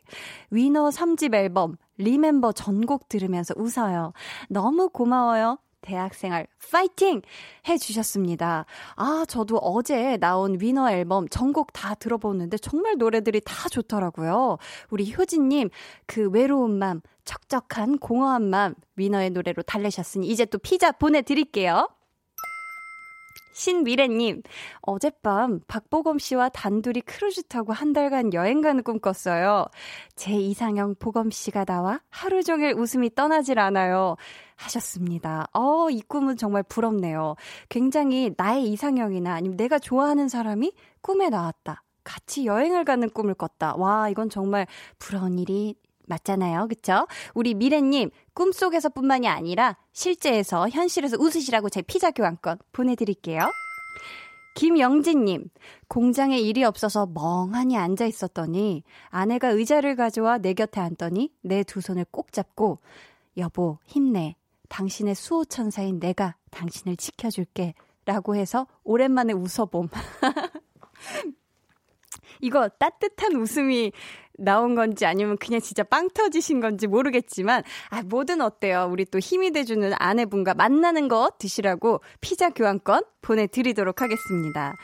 위너 0.52 0.90
3집 0.90 1.34
앨범, 1.36 1.78
Remember 1.98 2.52
전곡 2.52 3.10
들으면서 3.10 3.54
웃어요. 3.58 4.14
너무 4.50 4.90
고마워요. 4.90 5.60
대학생활 5.86 6.48
파이팅 6.72 7.22
해주셨습니다. 7.68 8.66
아, 8.96 9.26
저도 9.28 9.58
어제 9.58 10.18
나온 10.18 10.58
위너 10.60 10.90
앨범 10.92 11.30
전곡 11.30 11.72
다 11.72 11.96
들어보는데 11.96 12.58
정말 12.58 12.96
노래들이 12.98 13.42
다 13.46 13.70
좋더라고요. 13.70 14.58
우리 14.90 15.14
효진님, 15.14 15.70
그 16.06 16.30
외로운 16.30 16.78
맘, 16.78 17.02
척척한 17.24 18.00
공허한 18.00 18.50
맘, 18.50 18.76
위너의 18.96 19.30
노래로 19.30 19.64
달래셨으니 19.64 20.28
이제 20.28 20.46
또 20.46 20.58
피자 20.58 20.92
보내드릴게요. 20.92 21.88
신미래님, 23.56 24.44
어젯밤 24.82 25.62
박보검 25.68 26.20
씨와 26.20 26.50
단둘이 26.50 27.00
크루즈 27.02 27.44
타고 27.44 27.72
한 27.72 27.94
달간 27.94 28.34
여행 28.34 28.60
가는 28.60 28.84
꿈 28.84 29.00
꿨어요. 29.00 29.68
제 30.16 30.34
이상형 30.34 30.96
보검 31.00 31.32
씨가 31.32 31.64
나와 31.64 32.02
하루 32.10 32.44
종일 32.44 32.74
웃음이 32.74 33.16
떠나질 33.16 33.58
않아요. 33.58 34.18
하셨습니다. 34.56 35.48
어, 35.54 35.90
이 35.90 36.02
꿈은 36.02 36.38
정말 36.38 36.64
부럽네요. 36.64 37.36
굉장히 37.70 38.34
나의 38.38 38.72
이상형이나 38.72 39.34
아니면 39.34 39.58
내가 39.58 39.80
좋아하는 39.80 40.28
사람이 40.30 40.74
꿈에 41.02 41.30
나왔다. 41.30 41.84
같이 42.04 42.46
여행을 42.46 42.86
가는 42.86 43.10
꿈을 43.10 43.34
꿨다. 43.34 43.76
와, 43.78 44.10
이건 44.10 44.30
정말 44.30 44.68
부러운 45.00 45.40
일이 45.40 45.76
맞잖아요. 46.08 46.68
그쵸? 46.68 47.08
우리 47.34 47.56
미래님, 47.56 48.12
꿈속에서 48.34 48.90
뿐만이 48.90 49.28
아니라 49.28 49.76
실제에서, 49.92 50.70
현실에서 50.70 51.18
웃으시라고 51.20 51.70
제 51.70 51.82
피자 51.82 52.12
교환권 52.12 52.60
보내드릴게요. 52.74 53.50
김영진님, 54.56 55.50
공장에 55.90 56.38
일이 56.40 56.64
없어서 56.64 57.08
멍하니 57.08 57.76
앉아 57.76 58.06
있었더니 58.06 58.84
아내가 59.10 59.50
의자를 59.50 59.96
가져와 59.96 60.38
내 60.38 60.54
곁에 60.54 60.80
앉더니 60.80 61.32
내 61.42 61.64
두 61.64 61.82
손을 61.82 62.06
꼭 62.12 62.32
잡고 62.32 62.80
여보, 63.38 63.80
힘내. 63.86 64.36
당신의 64.70 65.16
수호천사인 65.16 66.00
내가 66.00 66.36
당신을 66.52 66.98
지켜줄게. 66.98 67.74
라고 68.06 68.36
해서 68.36 68.68
오랜만에 68.84 69.34
웃어봄. 69.34 69.90
이거 72.42 72.70
따뜻한 72.70 73.36
웃음이 73.36 73.92
나온 74.38 74.76
건지 74.76 75.06
아니면 75.06 75.38
그냥 75.38 75.62
진짜 75.62 75.82
빵 75.84 76.10
터지신 76.10 76.60
건지 76.60 76.88
모르겠지만, 76.88 77.64
아, 77.90 78.04
뭐든 78.04 78.42
어때요. 78.42 78.90
우리 78.92 79.06
또 79.06 79.18
힘이 79.18 79.52
돼주는 79.52 79.94
아내분과 79.98 80.54
만나는 80.54 81.08
거 81.08 81.32
드시라고 81.40 82.02
피자 82.22 82.50
교환권 82.50 83.04
보내드리도록 83.22 84.02
하겠습니다. 84.02 84.76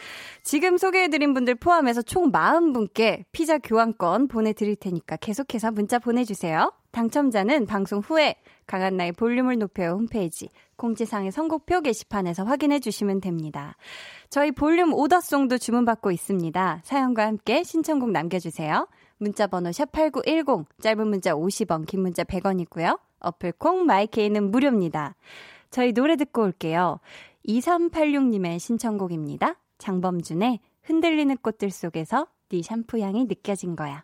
지금 0.41 0.77
소개해드린 0.77 1.33
분들 1.33 1.55
포함해서 1.55 2.01
총 2.01 2.31
40분께 2.31 3.25
피자 3.31 3.57
교환권 3.59 4.29
보내드릴 4.29 4.77
테니까 4.77 5.17
계속해서 5.17 5.71
문자 5.71 5.99
보내주세요. 5.99 6.71
당첨자는 6.91 7.65
방송 7.65 7.99
후에 7.99 8.35
강한나의 8.67 9.13
볼륨을 9.13 9.57
높여요 9.57 9.91
홈페이지 9.91 10.49
공지상의 10.75 11.31
선곡표 11.31 11.81
게시판에서 11.81 12.43
확인해 12.43 12.79
주시면 12.79 13.21
됩니다. 13.21 13.75
저희 14.29 14.51
볼륨 14.51 14.93
오더송도 14.93 15.57
주문받고 15.57 16.11
있습니다. 16.11 16.81
사연과 16.83 17.27
함께 17.27 17.63
신청곡 17.63 18.11
남겨주세요. 18.11 18.87
문자 19.17 19.45
번호 19.47 19.69
샵8910, 19.69 20.65
짧은 20.81 21.07
문자 21.07 21.33
50원, 21.33 21.85
긴 21.85 22.01
문자 22.01 22.23
100원이고요. 22.23 22.99
어플 23.19 23.53
콩 23.59 23.85
마이케이는 23.85 24.49
무료입니다. 24.49 25.15
저희 25.69 25.93
노래 25.93 26.15
듣고 26.15 26.41
올게요. 26.41 26.99
2386님의 27.47 28.59
신청곡입니다. 28.59 29.55
장범준의 29.77 30.59
흔들리는 30.83 31.37
꽃들 31.37 31.69
속에서 31.69 32.27
네 32.49 32.61
샴푸 32.61 32.99
향이 32.99 33.25
느껴진 33.25 33.75
거야. 33.75 34.03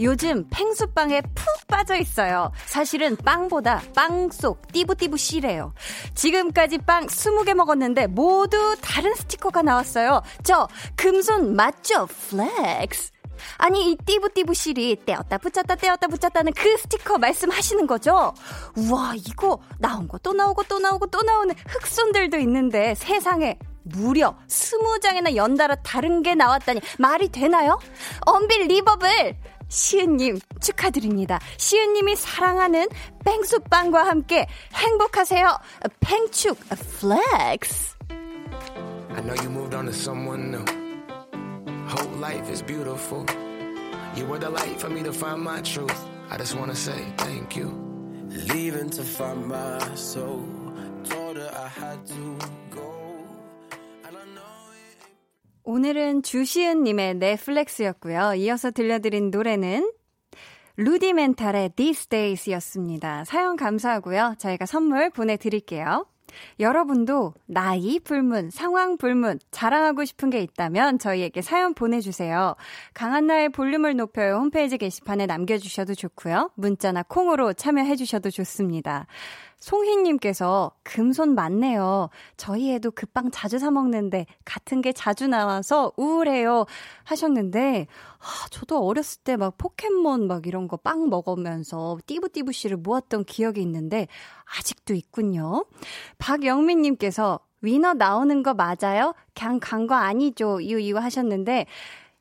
요즘 0.00 0.46
펭수빵에 0.50 1.22
푹 1.34 1.66
빠져 1.66 1.96
있어요. 1.96 2.50
사실은 2.66 3.16
빵보다 3.16 3.82
빵 3.94 4.30
속 4.30 4.70
띠부띠부 4.72 5.16
씰이래요. 5.16 5.72
지금까지 6.14 6.78
빵 6.78 7.06
20개 7.06 7.54
먹었는데 7.54 8.06
모두 8.08 8.76
다른 8.80 9.14
스티커가 9.14 9.62
나왔어요. 9.62 10.22
저 10.44 10.68
금손 10.96 11.56
맞죠? 11.56 12.06
flex. 12.06 13.12
아니 13.58 13.92
이 13.92 13.96
띠부띠부 14.04 14.52
씰이 14.52 15.04
떼었다 15.06 15.38
붙였다 15.38 15.76
떼었다 15.76 16.08
붙였다는 16.08 16.52
그 16.54 16.76
스티커 16.76 17.18
말씀하시는 17.18 17.86
거죠? 17.86 18.34
우와 18.76 19.14
이거 19.16 19.60
나온 19.78 20.08
거 20.08 20.18
또 20.18 20.32
나오고 20.32 20.64
또 20.64 20.78
나오고 20.80 21.06
또 21.06 21.22
나오는 21.22 21.54
흑손들도 21.68 22.36
있는데 22.38 22.94
세상에 22.96 23.56
무려 23.84 24.36
20장이나 24.48 25.36
연달아 25.36 25.76
다른 25.76 26.22
게 26.22 26.34
나왔다니 26.34 26.80
말이 26.98 27.28
되나요? 27.28 27.78
언빌 28.26 28.66
리버블 28.66 29.36
시은님 29.68 30.40
축하드립니다. 30.60 31.38
시은님이 31.56 32.16
사랑하는 32.16 32.88
뺑수빵과 33.24 34.06
함께 34.06 34.46
행복하세요. 34.74 35.58
팽축 36.00 36.58
플렉스. 36.68 37.96
I 39.10 39.22
know 39.22 39.34
you 39.34 39.50
moved 39.50 39.74
on 39.74 39.86
to 39.86 39.92
someone 39.92 40.50
new. 40.50 40.64
Whole 41.88 42.18
life 42.18 42.50
is 42.50 42.62
beautiful. 42.62 43.24
You 44.14 44.26
were 44.26 44.38
the 44.38 44.50
light 44.50 44.78
for 44.80 44.90
me 44.90 45.02
to 45.02 45.12
find 45.12 45.42
my 45.42 45.60
truth. 45.62 45.96
I 46.30 46.36
just 46.36 46.56
wanna 46.56 46.74
say 46.74 47.04
thank 47.16 47.56
you. 47.56 47.72
Leaving 48.52 48.90
to 48.90 49.02
find 49.02 49.46
my 49.46 49.78
soul. 49.94 50.44
Told 51.04 51.36
her 51.36 51.50
I 51.54 51.68
had 51.68 52.06
to 52.06 52.38
go. 52.70 52.97
오늘은 55.70 56.22
주시은님의 56.22 57.16
넷플렉스였고요. 57.16 58.32
이어서 58.36 58.70
들려드린 58.70 59.30
노래는 59.30 59.92
루디멘탈의 60.78 61.72
These 61.76 62.06
Days 62.08 62.50
였습니다. 62.52 63.22
사연 63.26 63.54
감사하고요. 63.56 64.36
저희가 64.38 64.64
선물 64.64 65.10
보내드릴게요. 65.10 66.06
여러분도 66.58 67.34
나이 67.44 68.00
불문, 68.00 68.48
상황 68.48 68.96
불문, 68.96 69.40
자랑하고 69.50 70.06
싶은 70.06 70.30
게 70.30 70.40
있다면 70.40 70.98
저희에게 70.98 71.42
사연 71.42 71.74
보내주세요. 71.74 72.54
강한나의 72.94 73.50
볼륨을 73.50 73.94
높여요 73.94 74.36
홈페이지 74.36 74.78
게시판에 74.78 75.26
남겨주셔도 75.26 75.94
좋고요. 75.94 76.50
문자나 76.54 77.02
콩으로 77.02 77.52
참여해주셔도 77.52 78.30
좋습니다. 78.30 79.06
송희님께서 79.60 80.72
금손 80.84 81.34
많네요. 81.34 82.10
저희 82.36 82.72
애도 82.74 82.92
그빵 82.92 83.30
자주 83.32 83.58
사 83.58 83.70
먹는데 83.70 84.26
같은 84.44 84.80
게 84.82 84.92
자주 84.92 85.26
나와서 85.26 85.92
우울해요. 85.96 86.64
하셨는데, 87.04 87.86
아, 88.18 88.48
저도 88.50 88.84
어렸을 88.86 89.22
때 89.22 89.36
막 89.36 89.56
포켓몬 89.58 90.26
막 90.26 90.46
이런 90.46 90.68
거 90.68 90.76
빵 90.76 91.08
먹으면서 91.10 91.98
띠부띠부 92.06 92.52
씨를 92.52 92.76
모았던 92.76 93.24
기억이 93.24 93.60
있는데, 93.62 94.06
아직도 94.58 94.94
있군요. 94.94 95.64
박영민님께서 96.18 97.40
위너 97.60 97.94
나오는 97.94 98.42
거 98.42 98.54
맞아요? 98.54 99.14
그냥 99.34 99.58
간 99.60 99.86
거 99.86 99.94
아니죠? 99.96 100.60
이유 100.60 100.78
이유 100.78 100.96
하셨는데, 100.98 101.66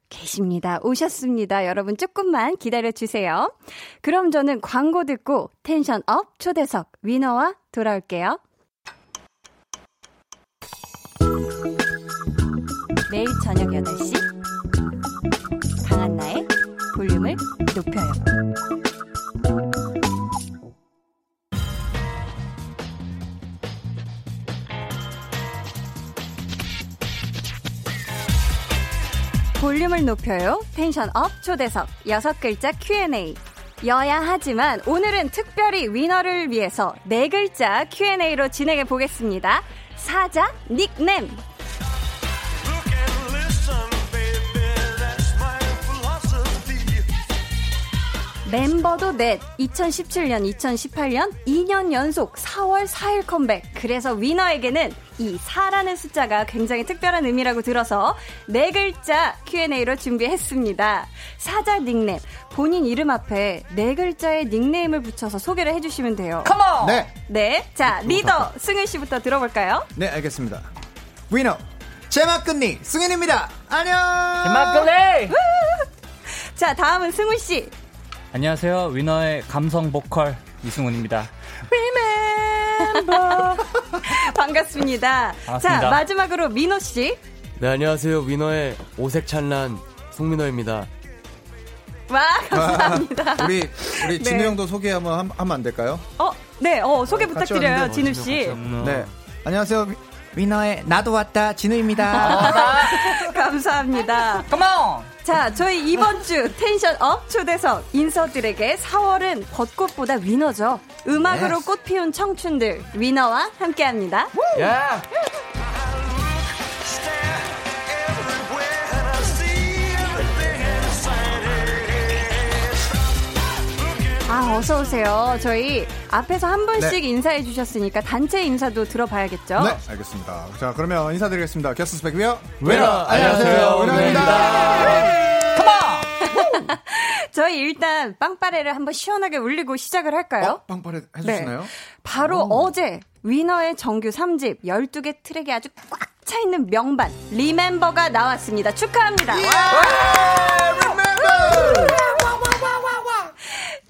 계십니다. 0.10 0.80
오셨습니다. 0.84 1.65
여러분 1.65 1.98
조금만 1.98 2.58
기다려 2.58 2.91
주세요. 2.91 3.54
그럼 4.02 4.32
저는 4.32 4.62
광고 4.62 5.04
듣고 5.04 5.50
텐션 5.63 6.02
업 6.08 6.39
초대석 6.39 6.91
위너와 7.02 7.56
돌아올게요. 7.72 8.39
매일 13.12 13.28
저녁 13.43 13.70
8시 13.70 14.13
강한나의 15.89 16.48
볼륨을 16.96 17.36
높여요. 17.76 18.12
볼륨을 29.62 30.06
높여요. 30.06 30.62
tension 30.76 31.10
up 31.15 31.32
초대석 31.41 31.88
여섯 32.08 32.39
글자 32.39 32.72
Q&A. 32.74 33.34
여야 33.88 34.22
하지만 34.24 34.80
오늘은 34.86 35.30
특별히 35.30 35.88
위너를 35.88 36.52
위해서 36.52 36.93
네 37.04 37.28
글자 37.28 37.86
Q&A로 37.86 38.50
진행해 38.50 38.84
보겠습니다. 38.84 39.63
사자 39.96 40.54
닉네임. 40.70 41.30
멤버도 48.52 49.12
넷 49.17 49.41
2017년 49.60 50.50
2018년 50.56 51.34
2년 51.46 51.91
연속 51.91 52.36
4월 52.36 52.88
4일 52.88 53.26
컴백 53.26 53.63
그래서 53.74 54.13
위너에게는 54.13 54.93
이 55.19 55.38
4라는 55.38 55.97
숫자가 55.97 56.45
굉장히 56.45 56.86
특별한 56.86 57.25
의미라고 57.25 57.62
들어서 57.62 58.15
네 58.47 58.71
글자 58.71 59.36
Q&A로 59.45 59.95
준비했습니다 59.95 61.08
사자 61.38 61.80
닉네임 61.80 62.19
본인 62.51 62.86
이름 62.86 63.10
앞에 63.10 63.63
네 63.71 63.95
글자의 63.95 64.45
닉네임을 64.45 65.01
붙여서 65.01 65.39
소개를 65.39 65.73
해주시면 65.75 66.15
돼요 66.15 66.43
컴온 66.45 66.88
네. 66.88 67.08
네, 67.27 67.69
자 67.73 68.01
리더 68.03 68.51
승윤 68.58 68.86
씨부터 68.86 69.19
들어볼까요? 69.19 69.86
네, 69.95 70.08
알겠습니다. 70.10 70.62
위너 71.32 71.58
제막근니 72.10 72.80
승현입니다. 72.82 73.49
안녕. 73.69 73.95
마클레이 74.53 75.30
자 76.56 76.73
다음은 76.73 77.12
승훈 77.12 77.38
씨 77.38 77.69
안녕하세요. 78.34 78.88
위너의 78.88 79.41
감성 79.43 79.91
보컬 79.91 80.36
이승훈입니다. 80.63 81.27
Remember 81.72 83.58
반갑습니다. 84.36 85.34
반갑습니다. 85.46 85.60
자 85.60 85.89
마지막으로 85.89 86.50
민호 86.50 86.80
씨 86.80 87.17
네, 87.60 87.67
안녕하세요. 87.70 88.20
위너의 88.22 88.76
오색 88.98 89.26
찬란 89.28 89.78
송민호입니다. 90.12 90.88
와, 92.10 92.22
감사합니다. 92.50 93.36
우리 93.43 93.67
우리 94.06 94.24
진우 94.24 94.38
네. 94.38 94.46
형도 94.46 94.65
소개 94.67 94.91
한번 94.91 95.20
함- 95.20 95.32
하면 95.36 95.52
안 95.52 95.63
될까요? 95.63 96.00
어, 96.20 96.32
네, 96.60 96.80
어, 96.82 97.04
소개 97.06 97.26
어, 97.26 97.28
부탁드려요, 97.28 97.91
진우 97.91 98.13
씨. 98.13 98.48
네. 98.86 99.04
안녕하세요. 99.43 99.88
위- 100.38 100.43
위너의 100.43 100.84
나도 100.86 101.12
왔다 101.12 101.52
진우입니다. 101.54 102.52
감사합니다. 103.34 104.43
Come 104.50 104.86
on 104.86 105.04
자, 105.23 105.54
저희 105.54 105.91
이번 105.91 106.23
주 106.23 106.50
tension 106.58 106.96
up 107.02 107.30
초대석 107.30 107.84
인싸들에게 107.91 108.78
4월은 108.78 109.45
벚꽃보다 109.52 110.15
위너죠. 110.15 110.80
음악으로. 111.08 111.60
꽃 111.62 111.84
피운 111.84 112.12
청춘들 112.13 112.82
위너와 112.93 113.50
함께합니다. 113.60 114.28
야 114.62 115.02
아, 124.30 124.58
어서 124.58 124.82
오세요. 124.82 125.38
저희 125.42 125.88
앞에서 126.12 126.48
한 126.48 126.66
분씩 126.66 127.02
네. 127.02 127.08
인사해 127.08 127.44
주셨으니까 127.44 128.02
단체 128.02 128.44
인사도 128.44 128.84
들어봐야겠죠. 128.84 129.62
네, 129.63 129.78
알겠습니다. 129.90 130.46
자, 130.60 130.74
그러면 130.76 131.13
인사드리겠습니다. 131.13 131.74
게스트 131.74 131.98
스펙 131.98 132.16
위어 132.16 132.38
위너, 132.60 132.86
안녕하세요. 133.04 133.80
위너입니다. 133.82 134.22
컴온 135.58 136.68
저희 137.32 137.58
일단 137.60 138.16
빵빠레를 138.20 138.76
한번 138.76 138.94
시원하게 138.94 139.38
울리고 139.38 139.78
시작을 139.78 140.13
할까요? 140.13 140.60
어, 140.62 140.66
빵빠레 140.66 141.02
해주시나요? 141.18 141.63
바로 142.04 142.42
오. 142.44 142.66
어제 142.66 143.00
위너의 143.24 143.78
정규 143.78 144.10
3집 144.10 144.63
12개 144.66 145.16
트랙이 145.24 145.54
아주 145.54 145.70
꽉 145.90 146.18
차 146.28 146.38
있는 146.40 146.68
명반 146.70 147.10
리멤버가 147.32 148.10
나왔습니다. 148.10 148.76
축하합니다. 148.76 149.34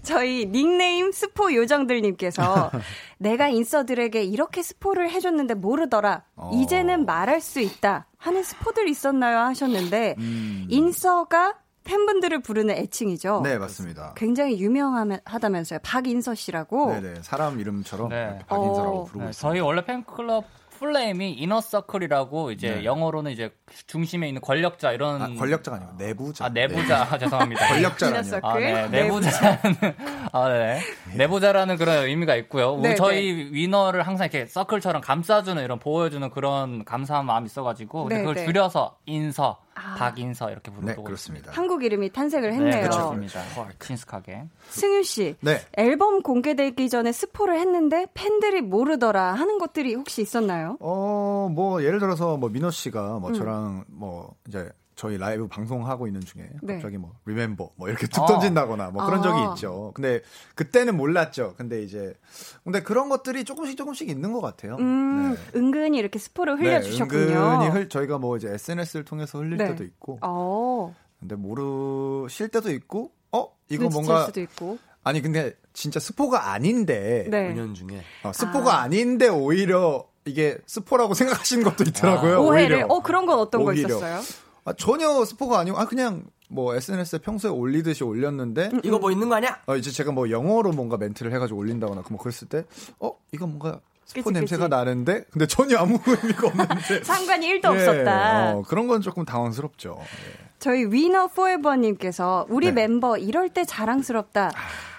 저희 0.07 0.45
닉네임 0.45 1.11
스포 1.11 1.53
요정들님께서 1.53 2.71
내가 3.19 3.49
인서들에게 3.49 4.23
이렇게 4.23 4.63
스포를 4.63 5.09
해줬는데 5.11 5.55
모르더라. 5.55 6.23
어. 6.37 6.51
이제는 6.53 7.05
말할 7.05 7.41
수 7.41 7.59
있다. 7.59 8.07
하는 8.17 8.41
스포들 8.41 8.87
있었나요? 8.87 9.39
하셨는데 9.39 10.15
음. 10.17 10.65
인서가 10.69 11.55
팬분들을 11.83 12.41
부르는 12.41 12.75
애칭이죠. 12.75 13.41
네, 13.43 13.57
맞습니다. 13.57 14.13
굉장히 14.15 14.59
유명하다면서요. 14.59 15.79
박인서 15.83 16.35
씨라고. 16.35 16.93
네네 16.93 17.21
사람 17.21 17.59
이름처럼 17.59 18.09
네. 18.09 18.39
박인서라고 18.47 18.99
어. 18.99 19.03
부르고 19.03 19.23
네, 19.25 19.29
있습니다. 19.31 19.31
저희 19.31 19.59
원래 19.59 19.83
팬클럽 19.83 20.45
플레임이 20.79 21.33
이너서클이라고 21.33 22.51
이제 22.51 22.75
네. 22.75 22.85
영어로는 22.85 23.31
이제 23.31 23.51
중심에 23.87 24.27
있는 24.27 24.41
권력자 24.41 24.91
이런 24.91 25.21
아, 25.21 25.27
권력자가 25.27 25.77
아니고 25.77 25.93
내부자. 25.97 26.45
아, 26.45 26.49
내부자 26.49 27.07
아, 27.09 27.17
죄송합니다. 27.17 27.61
네. 27.65 27.73
권력자라니요. 27.73 28.19
이너서클. 28.19 28.47
아, 28.47 28.53
네. 28.59 28.87
내부자. 28.89 29.59
내부자라는, 29.63 29.95
아, 30.31 30.49
네. 30.49 30.79
내부자라는 31.15 31.77
그런 31.77 32.05
의미가 32.05 32.35
있고요. 32.35 32.71
우리 32.71 32.89
네, 32.89 32.95
저희 32.95 33.49
위너를 33.51 34.03
항상 34.03 34.25
이렇게 34.31 34.45
서클처럼 34.45 35.01
감싸주는 35.01 35.63
이런 35.63 35.79
보호해 35.79 36.09
주는 36.09 36.29
그런 36.29 36.85
감사한 36.85 37.25
마음이 37.25 37.47
있어 37.47 37.63
가지고 37.63 38.07
이제 38.07 38.15
네, 38.15 38.21
그걸 38.21 38.35
네. 38.35 38.45
줄여서 38.45 38.97
인서, 39.05 39.59
아. 39.77 39.95
박인서 39.95 40.51
이렇게 40.51 40.71
부르고 40.71 40.87
네. 40.87 41.03
그렇습니다. 41.03 41.51
한국 41.51 41.83
이름이 41.83 42.11
탄생을 42.11 42.49
네, 42.49 42.55
했네요. 42.55 42.89
그렇습니다. 42.89 43.41
친숙하게. 43.79 44.43
승윤 44.69 45.03
씨, 45.03 45.35
네. 45.41 45.61
앨범 45.77 46.21
공개되기 46.21 46.89
전에 46.89 47.11
스포를 47.11 47.59
했는데 47.59 48.07
팬들이 48.13 48.61
모르더라 48.61 49.33
하는 49.33 49.57
것들이 49.59 49.93
혹시 49.95 50.21
있었나요? 50.21 50.77
어, 50.79 51.49
뭐 51.51 51.83
예를 51.83 51.99
들어서 51.99 52.37
뭐 52.37 52.49
민호 52.49 52.71
씨가 52.71 53.17
음. 53.17 53.21
뭐 53.21 53.33
저랑 53.33 53.85
뭐 53.87 54.35
이제 54.47 54.69
저희 54.97 55.15
라이브 55.19 55.47
방송하고 55.47 56.07
있는 56.07 56.21
중에 56.21 56.49
네. 56.63 56.73
갑자기 56.73 56.97
뭐 56.97 57.13
Remember 57.25 57.69
뭐 57.75 57.87
이렇게 57.87 58.07
툭 58.07 58.23
어. 58.23 58.25
던진다거나 58.25 58.89
뭐 58.89 59.05
그런 59.05 59.19
아. 59.19 59.21
적이 59.21 59.53
있죠. 59.53 59.91
근데 59.93 60.21
그때는 60.55 60.97
몰랐죠. 60.97 61.53
근데 61.55 61.83
이제 61.83 62.15
근데 62.63 62.81
그런 62.81 63.07
것들이 63.07 63.45
조금씩 63.45 63.77
조금씩 63.77 64.09
있는 64.09 64.33
것 64.33 64.41
같아요. 64.41 64.75
음, 64.79 65.35
네. 65.35 65.59
은근히 65.59 65.99
이렇게 65.99 66.17
스포를 66.17 66.59
흘려주셨군요. 66.59 67.25
네, 67.25 67.35
은근히 67.35 67.69
흘, 67.69 67.89
저희가 67.89 68.17
뭐 68.17 68.37
이제 68.37 68.49
SNS를 68.49 69.05
통해서 69.05 69.37
흘릴 69.37 69.57
네. 69.57 69.67
때도 69.67 69.83
있고, 69.83 70.17
어, 70.21 70.95
근데 71.19 71.35
모르실 71.35 72.49
때도 72.49 72.71
있고, 72.71 73.11
어 73.31 73.55
이거 73.69 73.89
뭔가 73.89 74.25
수도 74.25 74.41
있고. 74.41 74.79
아니 75.03 75.21
근데 75.21 75.53
진짜 75.73 75.99
스포가 75.99 76.51
아닌데 76.51 77.27
네. 77.29 77.53
5년 77.53 77.75
중에. 77.75 78.01
어, 78.23 78.33
스포가 78.33 78.81
아. 78.81 78.87
닌데 78.87 79.27
오히려 79.27 80.07
이게 80.25 80.57
스포라고 80.65 81.13
생각하시는 81.15 81.63
것도 81.63 81.83
있더라고요. 81.83 82.37
아, 82.37 82.39
오해를. 82.39 82.77
오히려. 82.77 82.87
어, 82.87 83.03
그런 83.03 83.27
건 83.27 83.37
어떤 83.37 83.61
오히려. 83.61 83.87
거 83.87 83.93
있었어요? 83.95 84.46
아, 84.67 84.73
전혀 84.73 85.23
스포가 85.25 85.59
아니고 85.59 85.77
아 85.79 85.85
그냥 85.85 86.25
뭐 86.49 86.75
SNS에 86.75 87.19
평소에 87.19 87.49
올리듯이 87.49 88.03
올렸는데 88.03 88.69
음. 88.73 88.81
이거 88.83 88.99
뭐 88.99 89.11
있는 89.11 89.29
거 89.29 89.35
아니야? 89.35 89.59
어, 89.65 89.75
이제 89.77 89.91
제가 89.91 90.11
뭐 90.11 90.29
영어로 90.29 90.71
뭔가 90.73 90.97
멘트를 90.97 91.33
해가지고 91.33 91.57
올린다거나 91.59 92.03
뭐 92.09 92.19
그랬을 92.19 92.47
때 92.49 92.63
어 92.99 93.11
이거 93.31 93.47
뭔가 93.47 93.79
스포 94.05 94.23
그치, 94.23 94.33
냄새가 94.33 94.63
그치. 94.65 94.69
나는데 94.69 95.23
근데 95.31 95.47
전혀 95.47 95.77
아무 95.77 95.97
의미가 96.05 96.47
없는데 96.47 97.03
상관이 97.07 97.47
1도 97.59 97.65
예, 97.65 97.87
없었다. 97.87 98.53
어, 98.55 98.63
그런 98.67 98.87
건 98.87 99.01
조금 99.01 99.25
당황스럽죠. 99.25 99.97
예. 99.99 100.47
저희 100.59 100.85
위너 100.85 101.27
포에버님께서 101.27 102.45
우리 102.49 102.67
네. 102.67 102.71
멤버 102.87 103.17
이럴 103.17 103.49
때 103.49 103.63
자랑스럽다. 103.65 104.51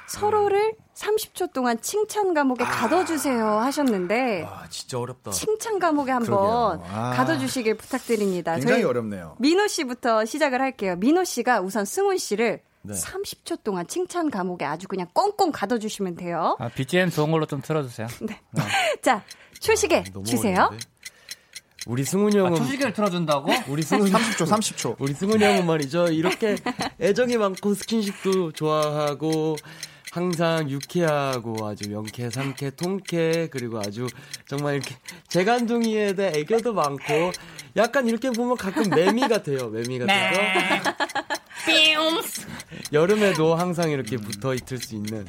서로를 0.09 0.75
30초 0.95 1.53
동안 1.53 1.81
칭찬 1.81 2.35
감옥에 2.35 2.65
가둬주세요 2.65 3.45
하셨는데 3.47 4.45
아, 4.49 4.65
진짜 4.69 4.99
어렵다. 4.99 5.31
칭찬 5.31 5.79
감옥에 5.79 6.11
한번. 6.11 6.81
아. 6.91 7.13
가둬주시길 7.15 7.77
부탁드립니다. 7.77 8.57
굉장히 8.57 8.83
어렵네요. 8.85 9.37
민호 9.39 9.69
씨부터 9.69 10.25
시작을 10.25 10.61
할게요. 10.61 10.97
민호 10.97 11.25
씨가 11.25 11.61
우선 11.61 11.85
승훈 11.85 12.19
씨를 12.19 12.63
네. 12.83 12.95
30초 12.95 13.63
동안 13.63 13.87
칭찬 13.87 14.31
감옥에 14.31 14.65
아주 14.65 14.89
그냥 14.89 15.07
꽁꽁 15.13 15.53
가둬주시면 15.53 16.17
돼요. 16.17 16.57
아, 16.59 16.69
BGM 16.69 17.11
좋은 17.11 17.31
걸로 17.31 17.47
좀 17.47 17.61
틀어주세요. 17.61 18.09
자, 19.03 19.23
초시계 19.61 20.05
너무 20.13 20.25
주세요. 20.25 20.55
어려운데? 20.55 20.87
우리 21.87 22.05
승훈이 22.05 22.37
아, 22.39 22.45
형은 22.45 22.57
초시계를 22.57 22.93
틀어준다고? 22.93 23.51
우리 23.69 23.83
승훈이 23.83 24.11
30초, 24.11 24.47
30초. 24.47 24.97
우리 24.99 25.15
승훈이 25.15 25.43
형은 25.45 25.67
말이죠. 25.67 26.09
이렇게 26.09 26.57
애정이 27.01 27.37
많고 27.37 27.75
스킨십도 27.75 28.53
좋아하고 28.53 29.57
항상 30.19 30.69
유쾌하고 30.69 31.65
아주 31.65 31.89
명쾌, 31.89 32.29
상쾌, 32.29 32.71
통쾌 32.71 33.49
그리고 33.53 33.79
아주 33.79 34.09
정말 34.49 34.75
이렇게 34.75 34.97
재간둥이에 35.29 36.15
대해 36.15 36.33
애교도 36.41 36.75
많고 36.75 37.31
약간 37.77 38.09
이렇게 38.09 38.31
보면 38.31 38.57
가끔 38.57 38.91
매미 38.91 39.29
같아요. 39.29 39.69
매미 39.69 40.01
같아서 40.01 40.41
여름에도 42.93 43.55
항상 43.55 43.93
이렇게 43.93 44.17
붙어 44.17 44.55
있을 44.55 44.79
수 44.79 44.97
있는 44.97 45.25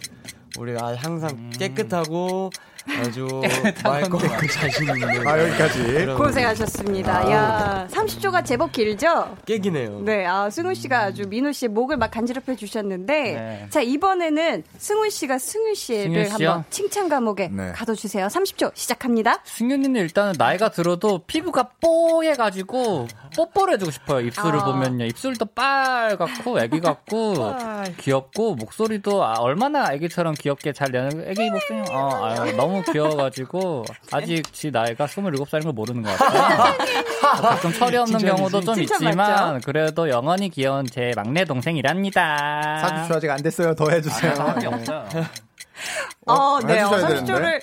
우리가 0.57 0.95
항상 0.95 1.51
깨끗하고 1.51 2.49
아주 2.87 3.27
맑고 3.83 4.17
자신 4.47 4.87
있는 4.95 5.27
아, 5.27 5.39
여기까지. 5.39 6.05
고생하셨습니다. 6.17 7.31
야, 7.31 7.87
30초가 7.91 8.45
제법 8.45 8.71
길죠? 8.71 9.37
깨기네요. 9.45 10.01
네, 10.01 10.25
아, 10.25 10.49
승훈 10.49 10.73
씨가 10.73 10.99
아주 11.05 11.23
민호 11.27 11.51
씨의 11.51 11.69
목을 11.69 11.97
막 11.97 12.11
간지럽혀 12.11 12.55
주셨는데, 12.55 13.13
네. 13.33 13.67
자, 13.69 13.81
이번에는 13.81 14.63
승훈 14.77 15.09
씨가 15.09 15.37
승윤 15.37 15.73
씨를 15.75 16.25
승윤? 16.25 16.47
한번 16.49 16.63
칭찬 16.69 17.09
감옥에 17.09 17.49
네. 17.49 17.71
가둬주세요. 17.73 18.27
30초 18.27 18.71
시작합니다. 18.75 19.39
승윤이는 19.43 19.99
일단은 20.01 20.33
나이가 20.37 20.69
들어도 20.69 21.19
피부가 21.25 21.69
뽀얘가지고 21.81 23.07
뽀뽀를 23.35 23.75
해주고 23.75 23.91
싶어요. 23.91 24.21
입술을 24.25 24.59
아. 24.59 24.65
보면요. 24.65 25.05
입술도 25.05 25.45
빨갛고 25.47 26.59
애기 26.61 26.79
같고 26.79 27.55
귀엽고 27.97 28.55
목소리도 28.55 29.23
아, 29.23 29.33
얼마나 29.39 29.93
애기처럼 29.93 30.33
귀엽게 30.35 30.73
잘 30.73 30.91
내는 30.91 31.27
애기 31.27 31.49
목소리 31.49 31.79
어, 31.91 32.25
아유, 32.25 32.55
너무 32.55 32.68
귀여워가지고 32.91 33.85
아직 34.11 34.53
지 34.53 34.71
나이가 34.71 35.05
27살인 35.05 35.63
걸 35.63 35.73
모르는 35.73 36.03
것 36.03 36.17
같아요. 36.17 37.59
좀 37.61 37.73
철이 37.73 37.97
없는 37.97 38.19
경우도 38.19 38.61
좀 38.61 38.79
있지만 38.81 39.15
맞죠? 39.15 39.59
그래도 39.65 40.09
영원히 40.09 40.49
귀여운 40.49 40.85
제 40.85 41.11
막내 41.15 41.45
동생이랍니다. 41.45 43.07
40초 43.07 43.15
아직 43.15 43.29
안 43.29 43.41
됐어요. 43.41 43.75
더 43.75 43.89
해주세요. 43.89 44.35
사람이 44.35 44.65
없어요. 44.65 45.05
어, 46.25 46.59
네, 46.65 46.81
어, 46.81 46.89
해주셔야 46.95 47.07
30초를 47.07 47.25
되는데. 47.25 47.59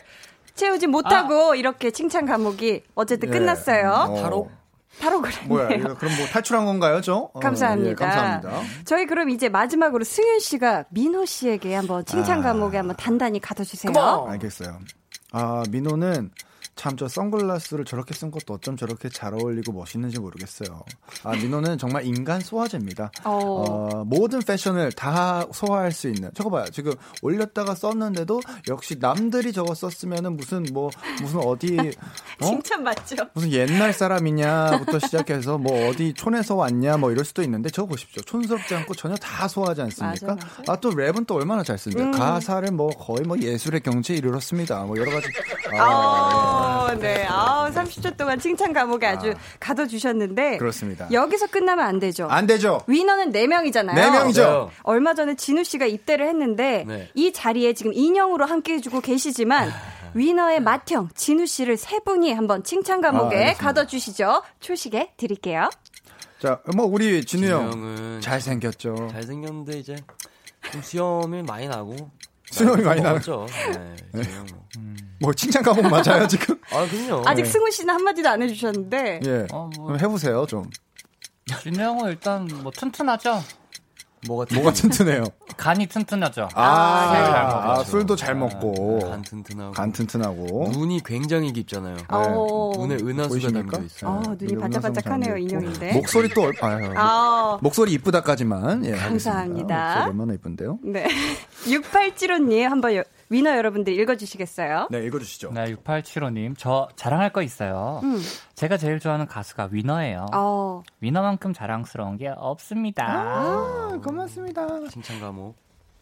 채우지 0.55 0.87
못하고 0.87 1.55
이렇게 1.55 1.91
칭찬 1.91 2.27
감옥이 2.27 2.83
어쨌든 2.95 3.29
예. 3.29 3.33
끝났어요. 3.39 3.91
어. 4.09 4.23
바로? 4.23 4.51
바로 5.01 5.21
그랬네요. 5.21 5.49
뭐야, 5.49 5.71
이거 5.71 5.95
그럼 5.95 6.17
뭐 6.17 6.27
탈출한 6.27 6.65
건가요, 6.65 7.01
저? 7.01 7.31
어, 7.33 7.41
감사합니다. 7.41 7.91
예, 7.91 7.95
감사합니다. 7.95 8.63
저희 8.85 9.07
그럼 9.07 9.31
이제 9.31 9.49
마지막으로 9.49 10.05
승윤 10.05 10.41
씨가 10.41 10.85
민호 10.91 11.25
씨에게 11.27 11.75
한번 11.75 12.05
칭찬 12.05 12.41
아. 12.41 12.43
감옥에 12.43 12.79
한번 12.79 12.97
단단히 12.97 13.41
가둬주세요. 13.41 14.27
알겠어요. 14.29 14.79
아, 15.33 15.63
민호는 15.71 16.31
참 16.77 16.97
저 16.97 17.09
선글라스를 17.09 17.85
저렇게 17.85 18.15
쓴 18.15 18.31
것도 18.31 18.55
어쩜 18.55 18.77
저렇게 18.77 19.09
잘 19.09 19.35
어울리고 19.35 19.73
멋있는지 19.73 20.19
모르겠어요. 20.19 20.83
아, 21.25 21.33
민호는 21.37 21.77
정말 21.79 22.07
인간 22.07 22.41
소화제입니다. 22.41 23.11
어. 23.25 23.31
어, 23.31 24.05
모든 24.05 24.41
패션을 24.41 24.93
다 24.93 25.45
소화할 25.53 25.93
수 25.93 26.09
있는. 26.09 26.31
저거 26.35 26.49
봐요. 26.51 26.65
지금 26.73 26.93
올렸다가 27.23 27.75
썼는데도 27.75 28.41
역시 28.69 28.97
남들이 28.99 29.53
저거 29.53 29.75
썼으면은 29.75 30.37
무슨 30.37 30.65
뭐 30.73 30.91
무슨 31.21 31.41
어디 31.41 31.77
어? 32.41 32.47
칭찬 32.47 32.83
맞죠? 32.83 33.17
무슨 33.35 33.53
옛날 33.53 33.93
사람이냐부터 33.93 34.99
시작해서 35.01 35.59
뭐 35.59 35.89
어디 35.89 36.15
촌에서 36.15 36.55
왔냐 36.55 36.97
뭐 36.97 37.11
이럴 37.11 37.25
수도 37.25 37.43
있는데 37.43 37.69
저거 37.71 37.89
보십시오. 37.89 38.23
촌스럽지 38.23 38.75
않고 38.75 38.95
전혀 38.95 39.17
다 39.17 39.49
소화하지 39.49 39.83
않습니까? 39.83 40.35
맞아. 40.35 40.49
아또 40.69 40.91
랩은 40.91 41.27
또 41.27 41.35
얼마나 41.35 41.63
잘 41.63 41.79
씁니까? 41.79 42.03
음. 42.05 42.11
가사를 42.13 42.71
뭐 42.73 42.89
거의 42.91 43.21
뭐 43.27 43.39
예술의 43.39 43.81
경지에 43.83 44.17
이르렀습니다. 44.17 44.83
뭐 44.85 44.97
여러 44.97 45.11
가지. 45.13 45.27
아, 45.79 45.83
아, 45.83 46.66
네. 46.99 47.27
아, 47.29 47.71
30초 47.73 48.17
동안 48.17 48.39
칭찬 48.39 48.73
감옥에 48.73 49.07
아주 49.07 49.35
가둬주셨는데. 49.61 50.59
그렇습니다. 50.59 51.09
여기서 51.13 51.47
끝나면 51.49 51.85
안 51.87 51.99
되죠. 51.99 52.27
안 52.29 52.47
되죠. 52.47 52.83
위너는 52.87 53.33
4명이잖아요. 53.33 53.95
네 53.95 54.11
명이죠. 54.11 54.71
얼마 54.83 55.15
전에 55.15 55.35
진우 55.35 55.65
씨가 55.65 55.87
입대를 55.87 56.27
했는데 56.29 56.85
네. 56.87 57.11
이 57.15 57.33
자리에 57.33 57.73
지금 57.73 57.93
인형으로 57.93 58.45
함께 58.47 58.75
해주고 58.75 59.01
계시지만 59.01 59.71
위너의 60.15 60.61
맏형 60.61 61.11
진우 61.15 61.47
씨를 61.47 61.77
세 61.77 61.99
분이 62.01 62.33
한번 62.33 62.65
칭찬 62.65 63.05
아, 63.05 63.11
감옥에 63.11 63.37
알겠습니다. 63.37 63.65
가둬주시죠. 63.65 64.43
초식에 64.61 65.13
드릴게요. 65.17 65.69
자, 66.39 66.61
뭐 66.75 66.87
우리 66.87 67.25
진우 67.25 67.47
형 67.49 67.71
진우 67.71 68.21
잘 68.21 68.41
생겼죠. 68.41 69.09
잘생겼는데 69.13 69.79
이제 69.79 69.97
좀 70.73 70.83
수염이 70.83 71.43
많이 71.43 71.69
나고 71.69 71.95
수염이 72.57 72.83
많이 72.83 73.01
나고. 73.01 73.17
나죠. 73.19 73.47
네, 74.13 74.23
진우 74.23 74.35
형. 74.37 74.47
뭐 75.21 75.33
칭찬 75.33 75.63
가복 75.63 75.87
맞아요 75.89 76.27
지금? 76.29 76.61
아 76.71 76.87
그럼요. 76.87 77.23
아직 77.27 77.47
승우 77.47 77.71
씨는 77.71 77.95
한 77.95 78.03
마디도 78.05 78.29
안 78.29 78.43
해주셨는데. 78.43 79.21
예. 79.25 79.47
어, 79.53 79.71
뭐. 79.77 79.87
그럼 79.87 80.01
해보세요 80.01 80.47
좀. 80.47 80.65
형은 81.77 82.11
일단 82.11 82.49
뭐 82.63 82.71
튼튼하죠. 82.73 83.43
뭐가 84.27 84.47
뭐가 84.55 84.73
튼튼해요. 84.73 85.25
간이 85.57 85.87
튼튼하죠. 85.87 86.49
아, 86.55 87.13
잘 87.13 87.25
아, 87.37 87.67
먹어요. 87.69 87.85
술도 87.85 88.17
잘 88.17 88.35
먹고 88.35 88.99
간 89.01 89.23
튼튼하고 89.23 89.73
간 89.73 89.93
튼튼하고. 89.93 90.69
눈이 90.73 91.03
굉장히 91.05 91.53
깊잖아요. 91.53 91.97
어. 92.09 92.73
눈에 92.79 92.97
은하수가? 92.97 93.53
담겨 93.53 93.83
있어요. 93.83 94.11
어, 94.11 94.23
눈이 94.39 94.57
반짝반짝하네요. 94.61 95.37
인형인데. 95.37 95.93
목소리 95.93 96.29
또 96.31 96.43
얼- 96.43 96.55
아유. 96.61 96.93
아, 96.97 97.59
목소리 97.63 97.93
이쁘다까지만 97.93 98.85
예, 98.87 98.93
감사합니다. 98.93 99.95
목소리 99.95 100.11
얼마나 100.11 100.33
이쁜데요? 100.35 100.79
네. 100.83 101.07
6875님 101.67 102.63
한번 102.69 102.95
여- 102.97 103.05
위너 103.29 103.57
여러분들 103.57 103.93
읽어주시겠어요? 103.99 104.89
네, 104.91 105.05
읽어주시죠. 105.07 105.53
네, 105.53 105.75
6875님. 105.75 106.55
저 106.57 106.89
자랑할 106.97 107.33
거 107.33 107.43
있어요. 107.43 108.01
음. 108.05 108.21
제가 108.55 108.77
제일 108.77 109.01
좋아하는 109.01 109.27
가수가 109.27 109.71
위너예요. 109.73 110.27
어, 110.35 110.83
위너만큼 111.01 111.53
자랑스러운 111.53 112.17
게 112.17 112.29
없습니다. 112.29 113.05
아, 113.07 113.99
고맙습니다. 114.03 114.67
칭찬 114.91 115.21
감옥. 115.21 115.57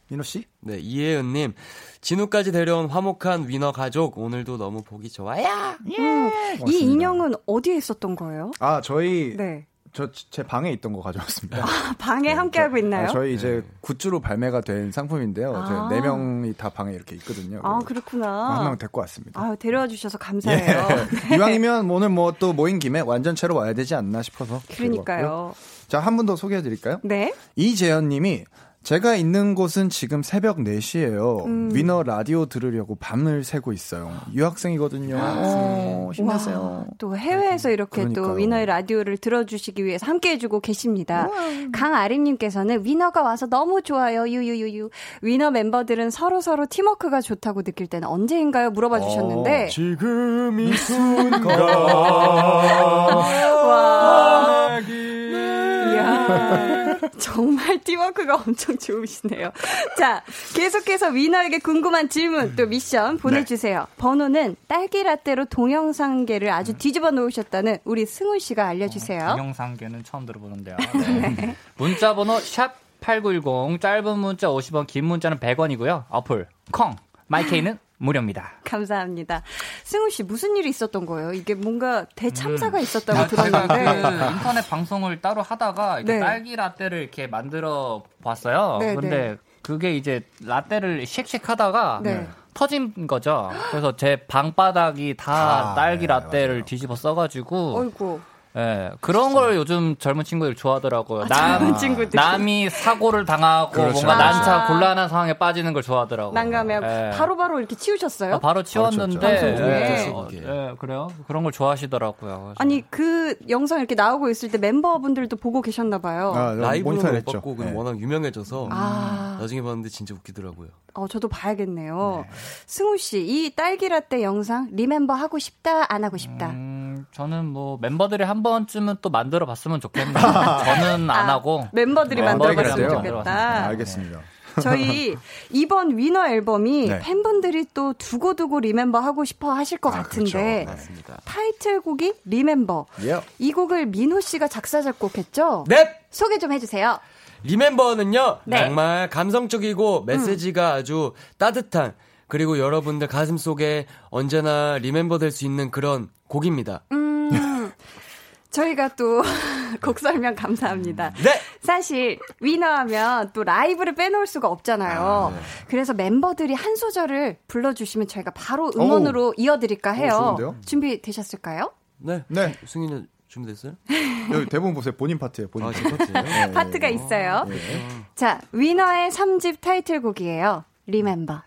민호 0.08 0.22
씨? 0.22 0.44
네, 0.60 0.78
이혜은 0.78 1.32
님. 1.32 1.54
진우까지 2.02 2.52
데려온 2.52 2.88
화목한 2.90 3.48
위너 3.48 3.72
가족. 3.72 4.18
오늘도 4.18 4.58
너무 4.58 4.82
보기 4.82 5.08
좋아요. 5.08 5.44
이 5.86 5.96
고맙습니다. 5.96 6.70
인형은 6.78 7.34
어디에 7.46 7.76
있었던 7.76 8.14
거예요? 8.14 8.50
아, 8.60 8.82
저희 8.82 9.34
네. 9.36 9.66
저 9.94 10.10
제 10.30 10.42
방에 10.42 10.70
있던 10.72 10.92
거 10.92 11.00
가져왔습니다. 11.00 11.64
방에 11.98 12.32
함께하고 12.32 12.76
있나요? 12.78 13.06
아, 13.06 13.12
저희 13.12 13.34
이제 13.34 13.62
굿즈로 13.80 14.18
발매가 14.20 14.60
된 14.62 14.90
상품인데요. 14.90 15.54
아. 15.56 15.64
저희 15.88 15.88
네 16.00 16.00
명이 16.06 16.54
다 16.54 16.68
방에 16.68 16.92
이렇게 16.92 17.14
있거든요. 17.16 17.60
아, 17.62 17.76
한 17.76 17.84
그렇구나. 17.84 18.60
명 18.64 18.76
데리고 18.76 19.00
왔습니다. 19.02 19.40
아유, 19.40 19.56
데려와 19.56 19.86
주셔서 19.86 20.18
감사해요. 20.18 20.88
예. 21.30 21.36
이왕이면 21.36 21.88
오늘 21.90 22.08
뭐 22.08 22.32
또 22.40 22.52
모인 22.52 22.80
김에 22.80 22.98
완전체로 23.00 23.54
와야 23.54 23.72
되지 23.72 23.94
않나 23.94 24.20
싶어서. 24.22 24.60
그러니까요. 24.74 25.54
자, 25.86 26.00
한 26.00 26.16
분 26.16 26.26
더 26.26 26.34
소개해 26.34 26.62
드릴까요? 26.62 26.98
네. 27.04 27.32
이재현 27.54 28.08
님이 28.08 28.44
제가 28.84 29.16
있는 29.16 29.54
곳은 29.54 29.88
지금 29.88 30.22
새벽 30.22 30.58
4시예요. 30.58 31.46
음. 31.46 31.70
위너 31.72 32.02
라디오 32.02 32.44
들으려고 32.44 32.96
밤을 32.96 33.42
새고 33.42 33.72
있어요. 33.72 34.12
유학생이거든요. 34.34 35.16
어, 35.18 36.10
힘내세요. 36.12 36.60
와, 36.60 36.84
또 36.98 37.16
해외에서 37.16 37.70
이렇게 37.70 38.02
또 38.02 38.10
그러니까요. 38.10 38.36
위너의 38.36 38.66
라디오를 38.66 39.16
들어주시기 39.16 39.82
위해서 39.86 40.04
함께 40.04 40.32
해주고 40.32 40.60
계십니다. 40.60 41.30
강아림님께서는 41.72 42.84
위너가 42.84 43.22
와서 43.22 43.46
너무 43.46 43.80
좋아요. 43.80 44.28
유유유유. 44.28 44.90
위너 45.22 45.50
멤버들은 45.50 46.10
서로 46.10 46.42
서로 46.42 46.66
팀워크가 46.68 47.22
좋다고 47.22 47.62
느낄 47.62 47.86
때는 47.86 48.06
언제인가요? 48.06 48.70
물어봐 48.70 49.00
주셨는데. 49.00 49.68
지금 49.70 50.60
이 50.60 50.70
순간. 50.76 51.42
와. 53.66 54.78
이야. 55.94 56.83
정말 57.18 57.78
팀워크가 57.80 58.36
엄청 58.36 58.76
좋으시네요. 58.78 59.52
자, 59.98 60.22
계속해서 60.54 61.08
위너에게 61.10 61.58
궁금한 61.58 62.08
질문 62.08 62.56
또 62.56 62.66
미션 62.66 63.18
보내주세요. 63.18 63.86
번호는 63.96 64.56
딸기 64.66 65.02
라떼로 65.02 65.46
동영상계를 65.46 66.50
아주 66.50 66.74
뒤집어 66.74 67.10
놓으셨다는 67.10 67.78
우리 67.84 68.06
승훈 68.06 68.38
씨가 68.38 68.66
알려주세요. 68.66 69.28
동영상계는 69.28 70.04
처음 70.04 70.26
들어보는데요. 70.26 70.76
네. 71.36 71.56
문자 71.76 72.14
번호 72.14 72.38
샵 72.40 72.74
8910 73.00 73.80
짧은 73.80 74.18
문자 74.18 74.48
50원 74.48 74.86
긴 74.86 75.04
문자는 75.04 75.38
100원이고요. 75.38 76.04
어플 76.08 76.48
콩 76.72 76.96
마이케이는 77.26 77.78
무료입니다. 78.04 78.52
감사합니다. 78.64 79.42
승훈 79.82 80.10
씨 80.10 80.22
무슨 80.22 80.56
일이 80.56 80.68
있었던 80.68 81.06
거예요? 81.06 81.32
이게 81.32 81.54
뭔가 81.54 82.04
대참사가 82.14 82.78
음. 82.78 82.82
있었다고 82.82 83.18
아, 83.18 83.26
제가 83.26 83.42
그 83.42 83.68
들었는데. 83.68 84.30
인터넷 84.30 84.68
방송을 84.68 85.20
따로 85.20 85.42
하다가 85.42 86.00
이렇게 86.00 86.14
네. 86.14 86.20
딸기 86.20 86.56
라떼를 86.56 86.98
이렇게 86.98 87.26
만들어 87.26 88.02
봤어요. 88.22 88.78
네, 88.80 88.94
근데 88.94 89.36
그게 89.62 89.96
이제 89.96 90.22
라떼를 90.44 91.04
쉑쉑하다가 91.06 92.00
네. 92.02 92.28
터진 92.52 93.06
거죠. 93.06 93.50
그래서 93.70 93.96
제 93.96 94.16
방바닥이 94.26 95.16
다 95.16 95.72
아, 95.72 95.74
딸기 95.74 96.02
네, 96.02 96.06
라떼를 96.08 96.54
맞아요. 96.56 96.64
뒤집어 96.64 96.94
써가지고 96.94 97.78
어이구. 97.80 98.20
예, 98.56 98.92
그런 99.00 99.34
걸 99.34 99.56
요즘 99.56 99.96
젊은 99.96 100.24
친구들이 100.24 100.54
좋아하더라고요. 100.54 101.26
젊은 101.26 101.76
친구들이. 101.76 102.14
남이 102.14 102.70
사고를 102.70 103.24
당하고 103.24 103.72
그렇죠. 103.72 104.06
뭔가 104.06 104.12
아. 104.14 104.30
난처 104.32 104.66
곤란한 104.72 105.08
상황에 105.08 105.32
빠지는 105.32 105.72
걸 105.72 105.82
좋아하더라고요. 105.82 106.34
난감해요. 106.34 106.80
예. 106.84 107.10
바로 107.16 107.36
바로 107.36 107.58
이렇게 107.58 107.74
치우셨어요? 107.74 108.34
아, 108.36 108.38
바로 108.38 108.62
치웠는데 108.62 109.18
방송 109.18 109.56
중에. 109.56 109.66
예, 109.68 110.04
방송 110.04 110.28
중에. 110.28 110.42
예, 110.46 110.74
그래요? 110.78 111.08
그런 111.26 111.42
걸 111.42 111.50
좋아하시더라고요. 111.50 112.34
그래서 112.34 112.54
아니 112.58 112.88
그 112.90 113.34
영상 113.48 113.78
이렇게 113.80 113.96
나오고 113.96 114.30
있을 114.30 114.50
때 114.52 114.58
멤버분들도 114.58 115.36
보고 115.36 115.60
계셨나 115.60 115.98
봐요. 115.98 116.32
아, 116.36 116.52
라이브는 116.54 116.98
못 116.98 117.06
했죠. 117.06 117.32
봤고 117.32 117.56
그냥 117.56 117.72
네. 117.72 117.76
워낙 117.78 117.98
유명해져서 117.98 118.68
아. 118.70 119.36
나중에 119.40 119.62
봤는데 119.62 119.88
진짜 119.88 120.14
웃기더라고요. 120.14 120.68
어, 120.96 121.08
저도 121.08 121.26
봐야겠네요. 121.26 122.24
승우 122.66 122.96
씨, 122.98 123.18
이 123.18 123.50
딸기 123.56 123.88
라떼 123.88 124.22
영상 124.22 124.68
리멤버 124.70 125.12
하고 125.14 125.40
싶다, 125.40 125.92
안 125.92 126.04
하고 126.04 126.16
싶다. 126.16 126.50
음, 126.50 127.04
저는 127.10 127.46
뭐 127.46 127.78
멤버들이 127.80 128.22
한 128.22 128.43
번쯤은 128.44 128.98
또 129.02 129.10
만들어 129.10 129.44
봤으면 129.46 129.80
좋겠네요. 129.80 130.14
저는 130.14 131.10
안 131.10 131.28
아, 131.30 131.32
하고 131.32 131.66
멤버들이 131.72 132.20
네, 132.20 132.26
만들어 132.26 132.54
봤으면 132.54 132.76
멤버들이 132.78 133.10
좋겠다. 133.10 133.66
알겠습니다. 133.66 134.20
저희 134.62 135.16
이번 135.50 135.98
위너 135.98 136.28
앨범이 136.28 136.88
네. 136.88 137.00
팬분들이 137.00 137.66
또 137.74 137.92
두고두고 137.94 138.60
리멤버 138.60 139.00
하고 139.00 139.24
싶어 139.24 139.52
하실 139.52 139.78
것 139.78 139.92
아, 139.92 140.02
같은데 140.04 140.30
그렇죠. 140.64 140.70
맞습니다. 140.70 141.20
타이틀곡이 141.24 142.12
리멤버. 142.24 142.86
예. 143.02 143.20
이 143.40 143.50
곡을 143.50 143.86
민호 143.86 144.20
씨가 144.20 144.46
작사 144.46 144.80
작곡했죠? 144.80 145.64
넵! 145.68 145.88
소개 146.10 146.38
좀 146.38 146.52
해주세요. 146.52 147.00
리멤버는요 147.42 148.38
네. 148.44 148.58
정말 148.64 149.10
감성적이고 149.10 150.04
메시지가 150.04 150.72
아주 150.74 151.12
따뜻한 151.38 151.94
그리고 152.28 152.58
여러분들 152.58 153.06
가슴 153.08 153.36
속에 153.36 153.86
언제나 154.10 154.78
리멤버 154.78 155.18
될 155.18 155.30
수 155.30 155.44
있는 155.44 155.70
그런 155.70 156.08
곡입니다. 156.28 156.82
음, 156.92 157.63
저희가 158.54 158.88
또 158.94 159.22
곡 159.82 159.98
설명 159.98 160.34
감사합니다. 160.36 161.10
네. 161.24 161.40
사실 161.60 162.18
위너하면 162.40 163.30
또 163.32 163.42
라이브를 163.42 163.94
빼놓을 163.94 164.26
수가 164.26 164.48
없잖아요. 164.48 165.36
그래서 165.66 165.92
멤버들이 165.92 166.54
한 166.54 166.76
소절을 166.76 167.38
불러주시면 167.48 168.06
저희가 168.06 168.30
바로 168.30 168.70
음원으로 168.76 169.34
이어드릴까 169.36 169.90
해요. 169.92 170.10
좋은데요? 170.36 170.56
준비 170.64 171.02
되셨을까요? 171.02 171.72
네. 171.98 172.24
네. 172.28 172.54
승인이 172.64 173.06
준비됐어요? 173.26 173.74
여기 174.32 174.46
대본 174.46 174.74
보세요. 174.74 174.94
본인 174.96 175.18
파트예요. 175.18 175.48
본인 175.48 175.68
아, 175.68 175.72
파트. 175.72 176.12
네. 176.12 176.52
파트가 176.52 176.88
있어요. 176.88 177.44
네. 177.48 177.56
자, 178.14 178.40
위너의 178.52 179.10
3집 179.10 179.60
타이틀곡이에요. 179.60 180.64
리멤버. 180.86 181.42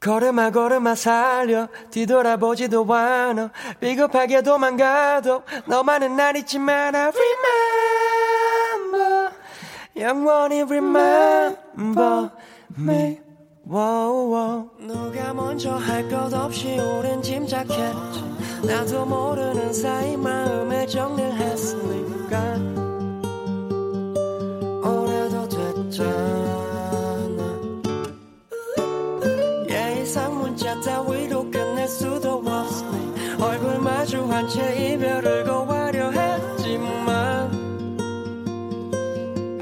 걸음아 0.00 0.50
걸음아 0.50 0.94
살려. 0.94 1.68
뒤돌아보지도 1.90 2.86
않아. 2.92 3.50
비겁하게 3.80 4.42
도망가도 4.42 5.42
너만은 5.66 6.16
날 6.16 6.36
잊지 6.36 6.58
마라 6.58 7.10
Remember. 8.92 9.30
영원히 9.96 10.62
remember 10.62 12.30
me. 12.78 13.18
누가 14.78 15.34
먼저 15.34 15.72
할 15.74 16.08
것 16.08 16.32
없이 16.32 16.78
오랜 16.78 17.20
짐작했지 17.20 18.24
나도 18.66 19.04
모르는 19.04 19.72
사이 19.74 20.16
마음에 20.16 20.86
정리를 20.86 21.34
했으니까. 21.34 22.54
오래도 24.88 25.48
됐잖아 25.48 26.47
문자 30.58 30.80
따위로 30.80 31.48
끝낼 31.52 31.86
수도 31.86 32.42
없으니 32.44 33.14
얼굴 33.40 33.78
마주한 33.78 34.48
채 34.48 34.92
이별을 34.92 35.44
고하려 35.44 36.10
했지만 36.10 37.52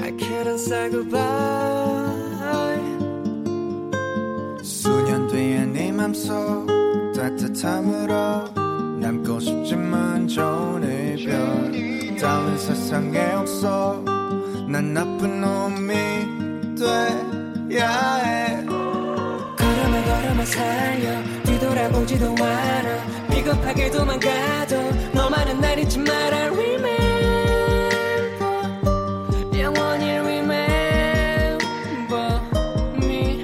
I 0.00 0.10
couldn't 0.16 0.54
say 0.54 0.90
goodbye. 0.90 1.20
수년 4.62 5.28
뒤에 5.28 5.66
네 5.66 5.92
맘속 5.92 6.66
따뜻함으로 7.14 8.54
남고 8.98 9.38
싶지만 9.38 10.26
좋은 10.26 10.82
이별. 10.82 12.16
따윈 12.18 12.56
세상에 12.56 13.34
없어. 13.34 14.02
난 14.66 14.94
나쁜 14.94 15.42
놈이 15.42 15.94
돼야 16.78 18.14
해 18.24 18.45
살려. 20.46 21.22
뒤돌아보지도 21.44 22.34
않아 22.34 23.04
비겁하게 23.30 23.90
도망가도 23.90 24.90
너만은 25.12 25.60
날 25.60 25.78
잊지 25.78 25.98
마라. 25.98 26.46
Remember. 26.46 26.96
영원히 29.58 30.10
remember 30.12 31.58
me. 32.96 33.42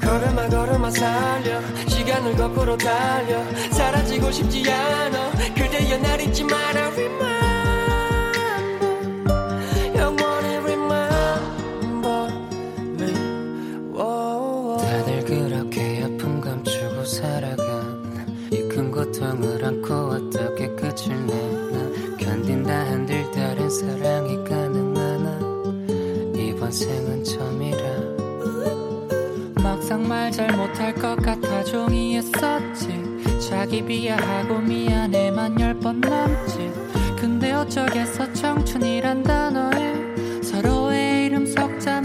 걸음아 0.00 0.48
걸음아 0.48 0.90
살려. 0.90 1.60
시간을 1.88 2.36
거꾸로 2.36 2.76
달려. 2.76 3.42
사라지고 3.70 4.30
싶지 4.30 4.70
않아. 4.70 5.30
그대여 5.54 5.98
날 5.98 6.20
잊지 6.20 6.44
마라. 6.44 6.88
Remember 6.88 7.31
끝을 21.02 21.26
내나 21.26 22.16
견딘다 22.16 22.72
한들 22.86 23.28
다른 23.32 23.68
사랑이 23.68 24.36
가능하나? 24.44 25.38
이번 26.36 26.70
생은 26.70 27.24
처음이라. 27.24 27.78
막상 29.62 30.06
말 30.06 30.30
잘 30.30 30.56
못할 30.56 30.94
것 30.94 31.16
같아 31.16 31.64
종이했었지. 31.64 33.02
자기 33.50 33.84
비하하고 33.84 34.60
미안해만 34.60 35.60
열 35.60 35.74
번 35.74 36.00
넘지. 36.00 36.70
근데 37.20 37.52
어쩌겠어 37.52 38.32
청춘이란 38.32 39.24
단어에. 39.24 40.42
서로의 40.42 41.26
이름 41.26 41.46
석자만 41.46 42.01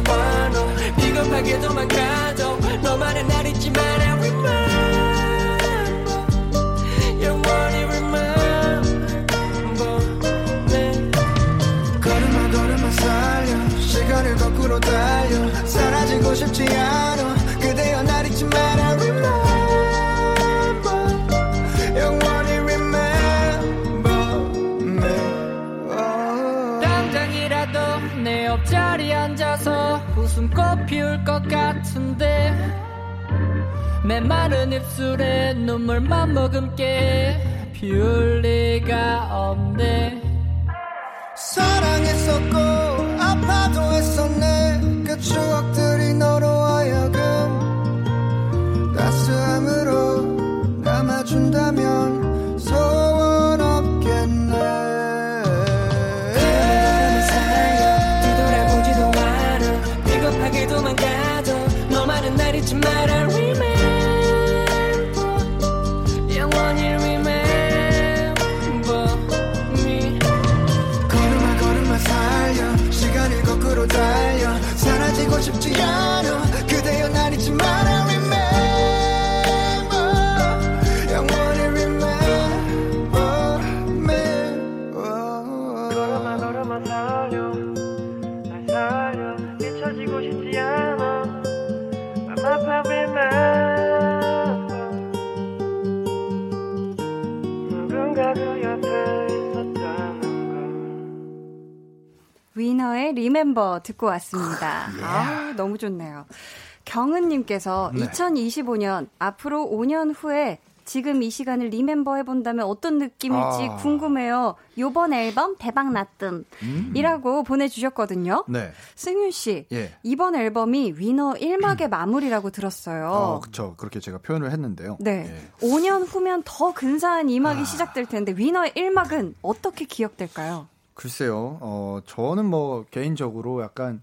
뒤돌아보지도 0.00 0.12
않아 0.12 0.66
비겁하게 0.96 1.60
도망가도 1.60 2.56
너만은 2.82 3.28
날 3.28 3.46
잊지 3.46 3.70
마라 3.70 4.14
Remember. 4.14 4.50
영원히 7.22 7.84
remember. 7.84 8.34
me 10.70 11.10
걸음아 12.00 12.50
걸음아 12.50 12.90
살려. 12.90 13.78
시간을 13.80 14.36
거꾸로 14.36 14.80
달려. 14.80 15.66
사라지고 15.66 16.34
싶지 16.34 16.64
않아 16.76 17.09
피울 30.90 31.22
것 31.24 31.40
같은데 31.46 32.52
메마른 34.04 34.72
입술에 34.72 35.54
눈물만 35.54 36.34
머금게. 36.34 37.70
피울 37.72 38.40
리가 38.40 39.28
없네. 39.30 40.20
사랑했었고 41.36 42.56
아파도 43.20 43.80
했었네. 43.92 44.80
그 45.06 45.20
추억들 45.20 45.89
듣고 103.82 104.06
왔습니다. 104.06 104.86
아, 105.02 105.52
너무 105.56 105.78
좋네요. 105.78 106.26
경은님께서 106.84 107.92
네. 107.94 108.06
2025년 108.08 109.08
앞으로 109.18 109.68
5년 109.70 110.14
후에 110.16 110.58
지금 110.84 111.22
이 111.22 111.30
시간을 111.30 111.68
리멤버 111.68 112.16
해본다면 112.16 112.66
어떤 112.66 112.98
느낌일지 112.98 113.68
아. 113.70 113.76
궁금해요. 113.76 114.56
요번 114.76 115.12
앨범 115.12 115.54
대박 115.56 115.92
났뜸. 115.92 116.44
이라고 116.94 117.44
보내주셨거든요. 117.44 118.44
네. 118.48 118.72
승윤 118.96 119.30
씨, 119.30 119.66
예. 119.70 119.94
이번 120.02 120.34
앨범이 120.34 120.94
위너 120.96 121.34
1막의 121.34 121.90
마무리라고 121.90 122.50
들었어요. 122.50 123.08
어, 123.08 123.40
그쵸. 123.40 123.74
그렇게 123.76 124.00
제가 124.00 124.18
표현을 124.18 124.50
했는데요. 124.50 124.96
네. 124.98 125.32
예. 125.62 125.66
5년 125.68 126.06
후면 126.08 126.42
더 126.44 126.74
근사한 126.74 127.28
2막이 127.28 127.66
시작될 127.66 128.06
텐데 128.06 128.32
위너의 128.36 128.72
1막은 128.72 129.34
어떻게 129.42 129.84
기억될까요? 129.84 130.66
글쎄요, 131.00 131.56
어, 131.62 132.00
저는 132.04 132.44
뭐, 132.44 132.84
개인적으로 132.90 133.62
약간, 133.62 134.02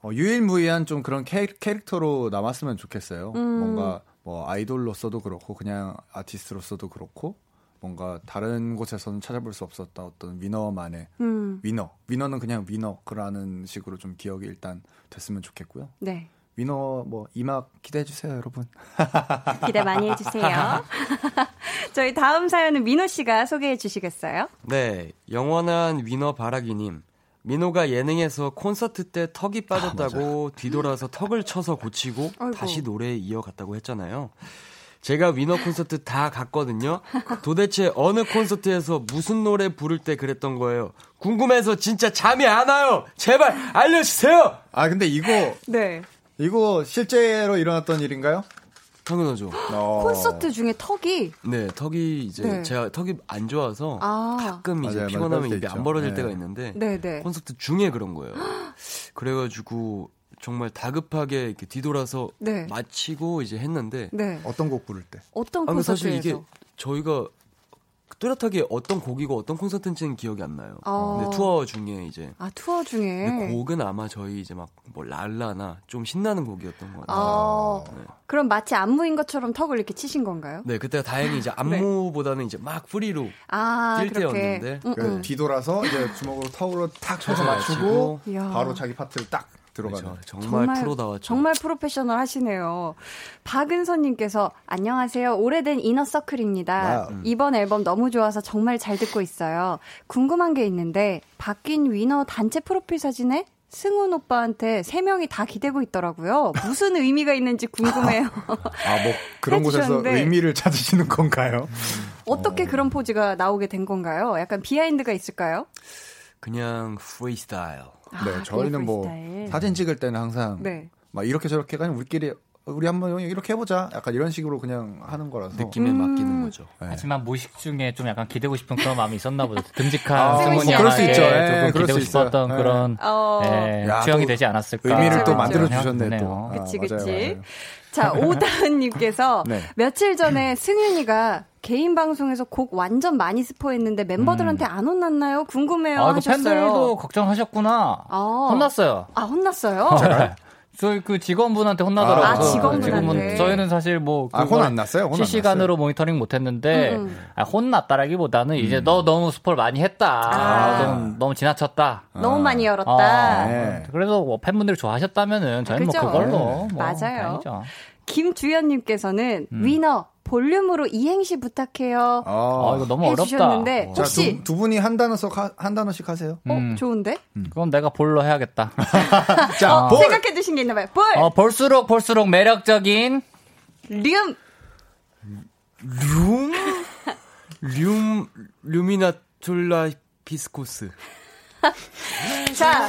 어, 0.00 0.10
유일무이한 0.12 0.86
좀 0.86 1.02
그런 1.02 1.24
캐, 1.24 1.48
캐릭 1.58 1.84
터로 1.84 2.28
남았으면 2.30 2.76
좋겠어요. 2.76 3.32
음. 3.34 3.58
뭔가, 3.58 4.02
뭐, 4.22 4.48
아이돌로서도 4.48 5.18
그렇고, 5.18 5.54
그냥 5.54 5.96
아티스트로서도 6.12 6.90
그렇고, 6.90 7.34
뭔가 7.80 8.20
다른 8.24 8.76
곳에서는 8.76 9.20
찾아볼 9.20 9.52
수 9.52 9.64
없었던 9.64 10.04
어떤 10.04 10.40
위너만의 10.40 11.08
음, 11.20 11.58
위너. 11.64 11.90
위너는 12.06 12.38
그냥 12.38 12.64
위너라는 12.68 13.66
식으로 13.66 13.96
좀 13.96 14.14
기억이 14.16 14.46
일단 14.46 14.80
됐으면 15.10 15.42
좋겠고요. 15.42 15.88
네. 15.98 16.28
위너 16.58 17.04
뭐, 17.06 17.26
이막 17.34 17.70
기대해 17.82 18.04
주세요, 18.04 18.32
여러분. 18.32 18.66
기대 19.64 19.84
많이 19.84 20.10
해 20.10 20.16
주세요. 20.16 20.84
저희 21.94 22.12
다음 22.12 22.48
사연은 22.48 22.82
민호 22.82 23.06
씨가 23.06 23.46
소개해 23.46 23.76
주시겠어요? 23.76 24.48
네, 24.62 25.12
영원한 25.30 26.04
위너 26.04 26.34
바라기 26.34 26.74
님. 26.74 27.04
민호가 27.42 27.90
예능에서 27.90 28.50
콘서트 28.50 29.04
때 29.04 29.28
턱이 29.32 29.62
빠졌다고 29.66 30.50
뒤돌아서 30.58 31.06
턱을 31.06 31.44
쳐서 31.44 31.76
고치고 31.76 32.32
아이고. 32.40 32.56
다시 32.56 32.82
노래에 32.82 33.14
이어갔다고 33.14 33.76
했잖아요. 33.76 34.30
제가 35.00 35.30
위너 35.30 35.56
콘서트 35.62 36.02
다 36.02 36.28
갔거든요. 36.28 37.02
도대체 37.42 37.92
어느 37.94 38.24
콘서트에서 38.24 38.98
무슨 38.98 39.44
노래 39.44 39.68
부를 39.68 39.98
때 40.00 40.16
그랬던 40.16 40.58
거예요? 40.58 40.92
궁금해서 41.18 41.76
진짜 41.76 42.10
잠이 42.10 42.44
안 42.48 42.68
와요. 42.68 43.04
제발 43.16 43.52
알려주세요. 43.74 44.58
아, 44.72 44.88
근데 44.88 45.06
이거, 45.06 45.54
네. 45.68 46.02
이거 46.38 46.84
실제로 46.84 47.56
일어났던 47.56 48.00
일인가요? 48.00 48.44
당연하죠. 49.04 49.50
어. 49.72 50.00
콘서트 50.04 50.52
중에 50.52 50.74
턱이 50.78 51.32
네, 51.46 51.66
턱이 51.74 52.20
이제 52.24 52.42
네. 52.42 52.62
제가 52.62 52.90
턱이 52.90 53.14
안 53.26 53.48
좋아서 53.48 53.98
아, 54.02 54.36
가끔 54.38 54.84
이제 54.84 54.96
맞아요. 54.96 55.08
피곤하면 55.08 55.50
입이. 55.50 55.66
안 55.66 55.82
벌어질 55.82 56.10
네. 56.10 56.16
때가 56.16 56.30
있는데 56.30 56.72
네네. 56.76 57.20
콘서트 57.22 57.56
중에 57.56 57.90
그런 57.90 58.14
거예요. 58.14 58.34
그래가지고 59.14 60.10
정말 60.40 60.70
다급하게 60.70 61.46
이렇게 61.46 61.66
뒤돌아서 61.66 62.28
네. 62.38 62.66
마치고 62.70 63.42
이제 63.42 63.58
했는데 63.58 64.08
네. 64.12 64.38
어떤 64.44 64.68
곡 64.70 64.86
부를 64.86 65.02
때? 65.10 65.20
어떤 65.32 65.62
아, 65.62 65.66
근데 65.72 65.82
사실 65.82 66.10
콘서트에서? 66.10 66.38
이게 66.38 66.46
저희가 66.76 67.26
뚜렷하게 68.18 68.66
어떤 68.70 69.00
곡이고 69.00 69.36
어떤 69.36 69.56
콘서트인지는 69.56 70.16
기억이 70.16 70.42
안 70.42 70.56
나요. 70.56 70.76
어. 70.84 71.18
근데 71.20 71.36
투어 71.36 71.64
중에 71.64 72.06
이제 72.06 72.32
아 72.38 72.50
투어 72.54 72.82
중에. 72.82 73.26
근데 73.26 73.52
곡은 73.52 73.80
아마 73.80 74.08
저희 74.08 74.40
이제 74.40 74.54
막 74.54 74.68
뭐 74.94 75.04
랄라나 75.04 75.78
좀 75.86 76.04
신나는 76.04 76.44
곡이었던 76.44 76.92
것 76.92 77.06
같아요. 77.06 77.16
아, 77.18 77.84
네. 77.96 78.04
그럼 78.26 78.48
마치 78.48 78.74
안무인 78.74 79.16
것처럼 79.16 79.52
턱을 79.52 79.76
이렇게 79.76 79.94
치신 79.94 80.24
건가요? 80.24 80.62
네, 80.64 80.78
그때가 80.78 81.02
다행히 81.02 81.38
이제 81.38 81.50
안무보다는 81.56 82.46
이제 82.46 82.58
막 82.58 82.86
프리로 82.86 83.28
아, 83.48 83.98
뛸 84.00 84.12
그렇게. 84.12 84.38
때였는데. 84.60 84.80
음, 84.88 84.94
그 84.94 85.00
음. 85.16 85.22
뒤돌아서 85.22 85.84
이제 85.84 86.12
주먹으로 86.14 86.48
턱으로 86.48 86.88
탁 87.00 87.20
쳐서 87.20 87.38
쳐서 87.38 87.44
맞추고. 87.44 88.20
바로 88.52 88.74
자기 88.74 88.94
파트를 88.94 89.28
딱 89.30 89.48
들어가는. 89.78 90.10
그렇죠. 90.12 90.40
정말, 90.40 90.80
프로다웠죠. 90.80 91.22
정말 91.22 91.54
프로페셔널 91.60 92.18
하시네요. 92.18 92.94
박은선님께서 93.44 94.50
안녕하세요. 94.66 95.36
오래된 95.36 95.80
이너서클입니다. 95.80 96.74
와우. 97.08 97.20
이번 97.24 97.54
앨범 97.54 97.84
너무 97.84 98.10
좋아서 98.10 98.40
정말 98.40 98.78
잘 98.78 98.96
듣고 98.98 99.20
있어요. 99.20 99.78
궁금한 100.06 100.54
게 100.54 100.66
있는데 100.66 101.20
바뀐 101.38 101.90
위너 101.92 102.24
단체 102.24 102.60
프로필 102.60 102.98
사진에 102.98 103.44
승훈 103.70 104.14
오빠한테 104.14 104.82
세 104.82 105.02
명이 105.02 105.26
다 105.28 105.44
기대고 105.44 105.82
있더라고요. 105.82 106.52
무슨 106.64 106.96
의미가 106.96 107.34
있는지 107.34 107.66
궁금해요. 107.66 108.24
아, 108.24 109.02
뭐 109.02 109.12
그런 109.40 109.62
곳에서. 109.62 110.02
의미를 110.04 110.54
찾으시는 110.54 111.08
건가요? 111.08 111.68
어떻게 112.24 112.64
그런 112.64 112.88
포즈가 112.90 113.34
나오게 113.36 113.66
된 113.66 113.84
건가요? 113.84 114.36
약간 114.38 114.62
behind가 114.62 115.12
있을까요? 115.12 115.66
그냥 116.40 116.96
프리스타일. 116.98 117.80
네, 118.24 118.30
아, 118.36 118.42
저희는 118.42 118.70
그냥 118.72 118.84
뭐 118.86 119.02
프리스타일. 119.02 119.48
사진 119.48 119.74
찍을 119.74 119.96
때는 119.96 120.18
항상 120.20 120.58
네. 120.60 120.88
막 121.10 121.26
이렇게 121.26 121.48
저렇게 121.48 121.76
그냥 121.76 121.96
우리끼리 121.96 122.32
우리 122.64 122.86
한번 122.86 123.18
이렇게 123.20 123.54
해보자. 123.54 123.88
약간 123.94 124.12
이런 124.12 124.30
식으로 124.30 124.58
그냥 124.58 125.00
하는 125.02 125.30
거라서. 125.30 125.56
느낌에 125.56 125.88
음. 125.88 125.96
맡기는 125.96 126.42
거죠. 126.42 126.64
네. 126.82 126.88
하지만 126.90 127.24
무의식 127.24 127.56
중에 127.56 127.94
좀 127.94 128.06
약간 128.08 128.28
기대고 128.28 128.56
싶은 128.56 128.76
그런 128.76 128.94
마음이 128.96 129.16
있었나 129.16 129.46
보다. 129.46 129.62
듬직한 129.74 130.18
아, 130.18 130.36
승훈이 130.36 130.76
그럴 130.76 130.90
수 130.92 130.98
형에게 130.98 131.12
있죠. 131.12 131.22
예, 131.22 131.46
조금 131.70 131.80
기대고 131.80 131.98
있어요. 131.98 132.04
싶었던 132.26 132.50
예. 132.50 132.56
그런 132.56 132.98
어. 133.00 133.40
예, 133.44 133.86
야, 133.88 134.00
투영이 134.00 134.24
또 134.24 134.28
되지 134.28 134.44
않았을까. 134.44 134.90
의미를 134.90 135.18
또 135.24 135.24
그렇죠. 135.24 135.34
만들어 135.36 135.66
생각 135.66 135.82
주셨네 135.82 136.04
또. 136.04 136.10
드네요. 136.10 136.50
아, 136.52 136.58
그치, 136.58 136.76
그치. 136.78 137.40
자, 137.90 138.12
오다은님께서 138.68 139.44
네. 139.46 139.62
며칠 139.74 140.14
전에 140.16 140.54
승윤이가 140.54 141.44
개인 141.62 141.94
방송에서 141.94 142.44
곡 142.44 142.74
완전 142.74 143.16
많이 143.16 143.42
스포했는데 143.42 144.04
멤버들한테 144.04 144.64
안 144.64 144.86
혼났나요? 144.86 145.44
궁금해요. 145.44 146.00
아, 146.00 146.06
그 146.12 146.14
하셨어요. 146.16 146.44
팬들도 146.44 146.96
걱정하셨구나. 146.96 148.04
아. 148.08 148.48
혼났어요. 148.50 149.06
아, 149.14 149.22
혼났어요? 149.22 149.90
저희 150.78 151.00
그 151.00 151.18
직원분한테 151.18 151.82
혼나더라고요. 151.82 152.24
아, 152.24 152.40
직원분한테. 152.40 153.34
저희는 153.34 153.68
사실 153.68 153.98
뭐 153.98 154.28
아, 154.32 154.44
혼안 154.44 154.76
났어요? 154.76 155.06
혼안 155.06 155.16
실시간으로 155.16 155.76
모니터링 155.76 156.16
못 156.16 156.34
했는데 156.34 156.94
음, 156.94 157.06
음. 157.06 157.18
아, 157.34 157.42
혼났다라기보다는 157.42 158.56
이제 158.58 158.80
너 158.80 159.02
너무 159.04 159.32
스포를 159.32 159.56
많이 159.56 159.80
했다. 159.80 160.30
아. 160.32 160.78
좀 160.84 161.16
너무 161.18 161.34
지나쳤다. 161.34 162.04
너무 162.12 162.38
많이 162.38 162.64
열었다. 162.64 162.92
어, 162.92 163.48
네. 163.48 163.82
그래서 163.90 164.22
뭐 164.22 164.38
팬분들이 164.38 164.76
좋아하셨다면은 164.76 165.64
저희는 165.64 165.86
그죠? 165.88 166.00
뭐 166.02 166.12
그걸로 166.12 166.30
네. 166.30 166.36
뭐 166.36 166.68
맞아요. 166.76 166.94
다행이죠. 167.40 167.62
김주연님께서는 168.06 169.46
음. 169.52 169.64
위너 169.64 170.06
볼륨으로 170.28 170.86
이행시 170.86 171.38
부탁해요. 171.40 172.22
아, 172.26 172.72
이거 172.76 172.86
너무 172.86 173.06
어렵다. 173.06 173.22
해주셨는데 173.22 173.92
자, 173.96 174.02
혹시 174.02 174.36
두, 174.38 174.44
두 174.44 174.56
분이 174.56 174.78
한 174.78 174.96
단어씩 174.96 175.36
하- 175.36 175.50
한 175.56 175.74
단어씩 175.74 176.08
하세요. 176.08 176.38
어 176.48 176.52
음. 176.54 176.76
좋은데? 176.76 177.16
그건 177.34 177.70
내가 177.70 177.88
볼로 177.88 178.22
해야겠다. 178.22 178.70
자, 179.58 179.76
어, 179.76 179.88
볼. 179.88 179.98
생각해 179.98 180.34
두신 180.34 180.54
게 180.54 180.60
있나 180.62 180.74
봐요. 180.74 180.86
볼, 180.94 181.04
어, 181.16 181.30
볼수록 181.30 181.86
볼수록 181.86 182.28
매력적인 182.28 183.22
륨, 183.88 184.36
룸? 185.82 186.52
룸, 187.60 188.28
루미나툴라 188.62 189.90
비스코스. 190.24 190.90
자. 192.54 192.86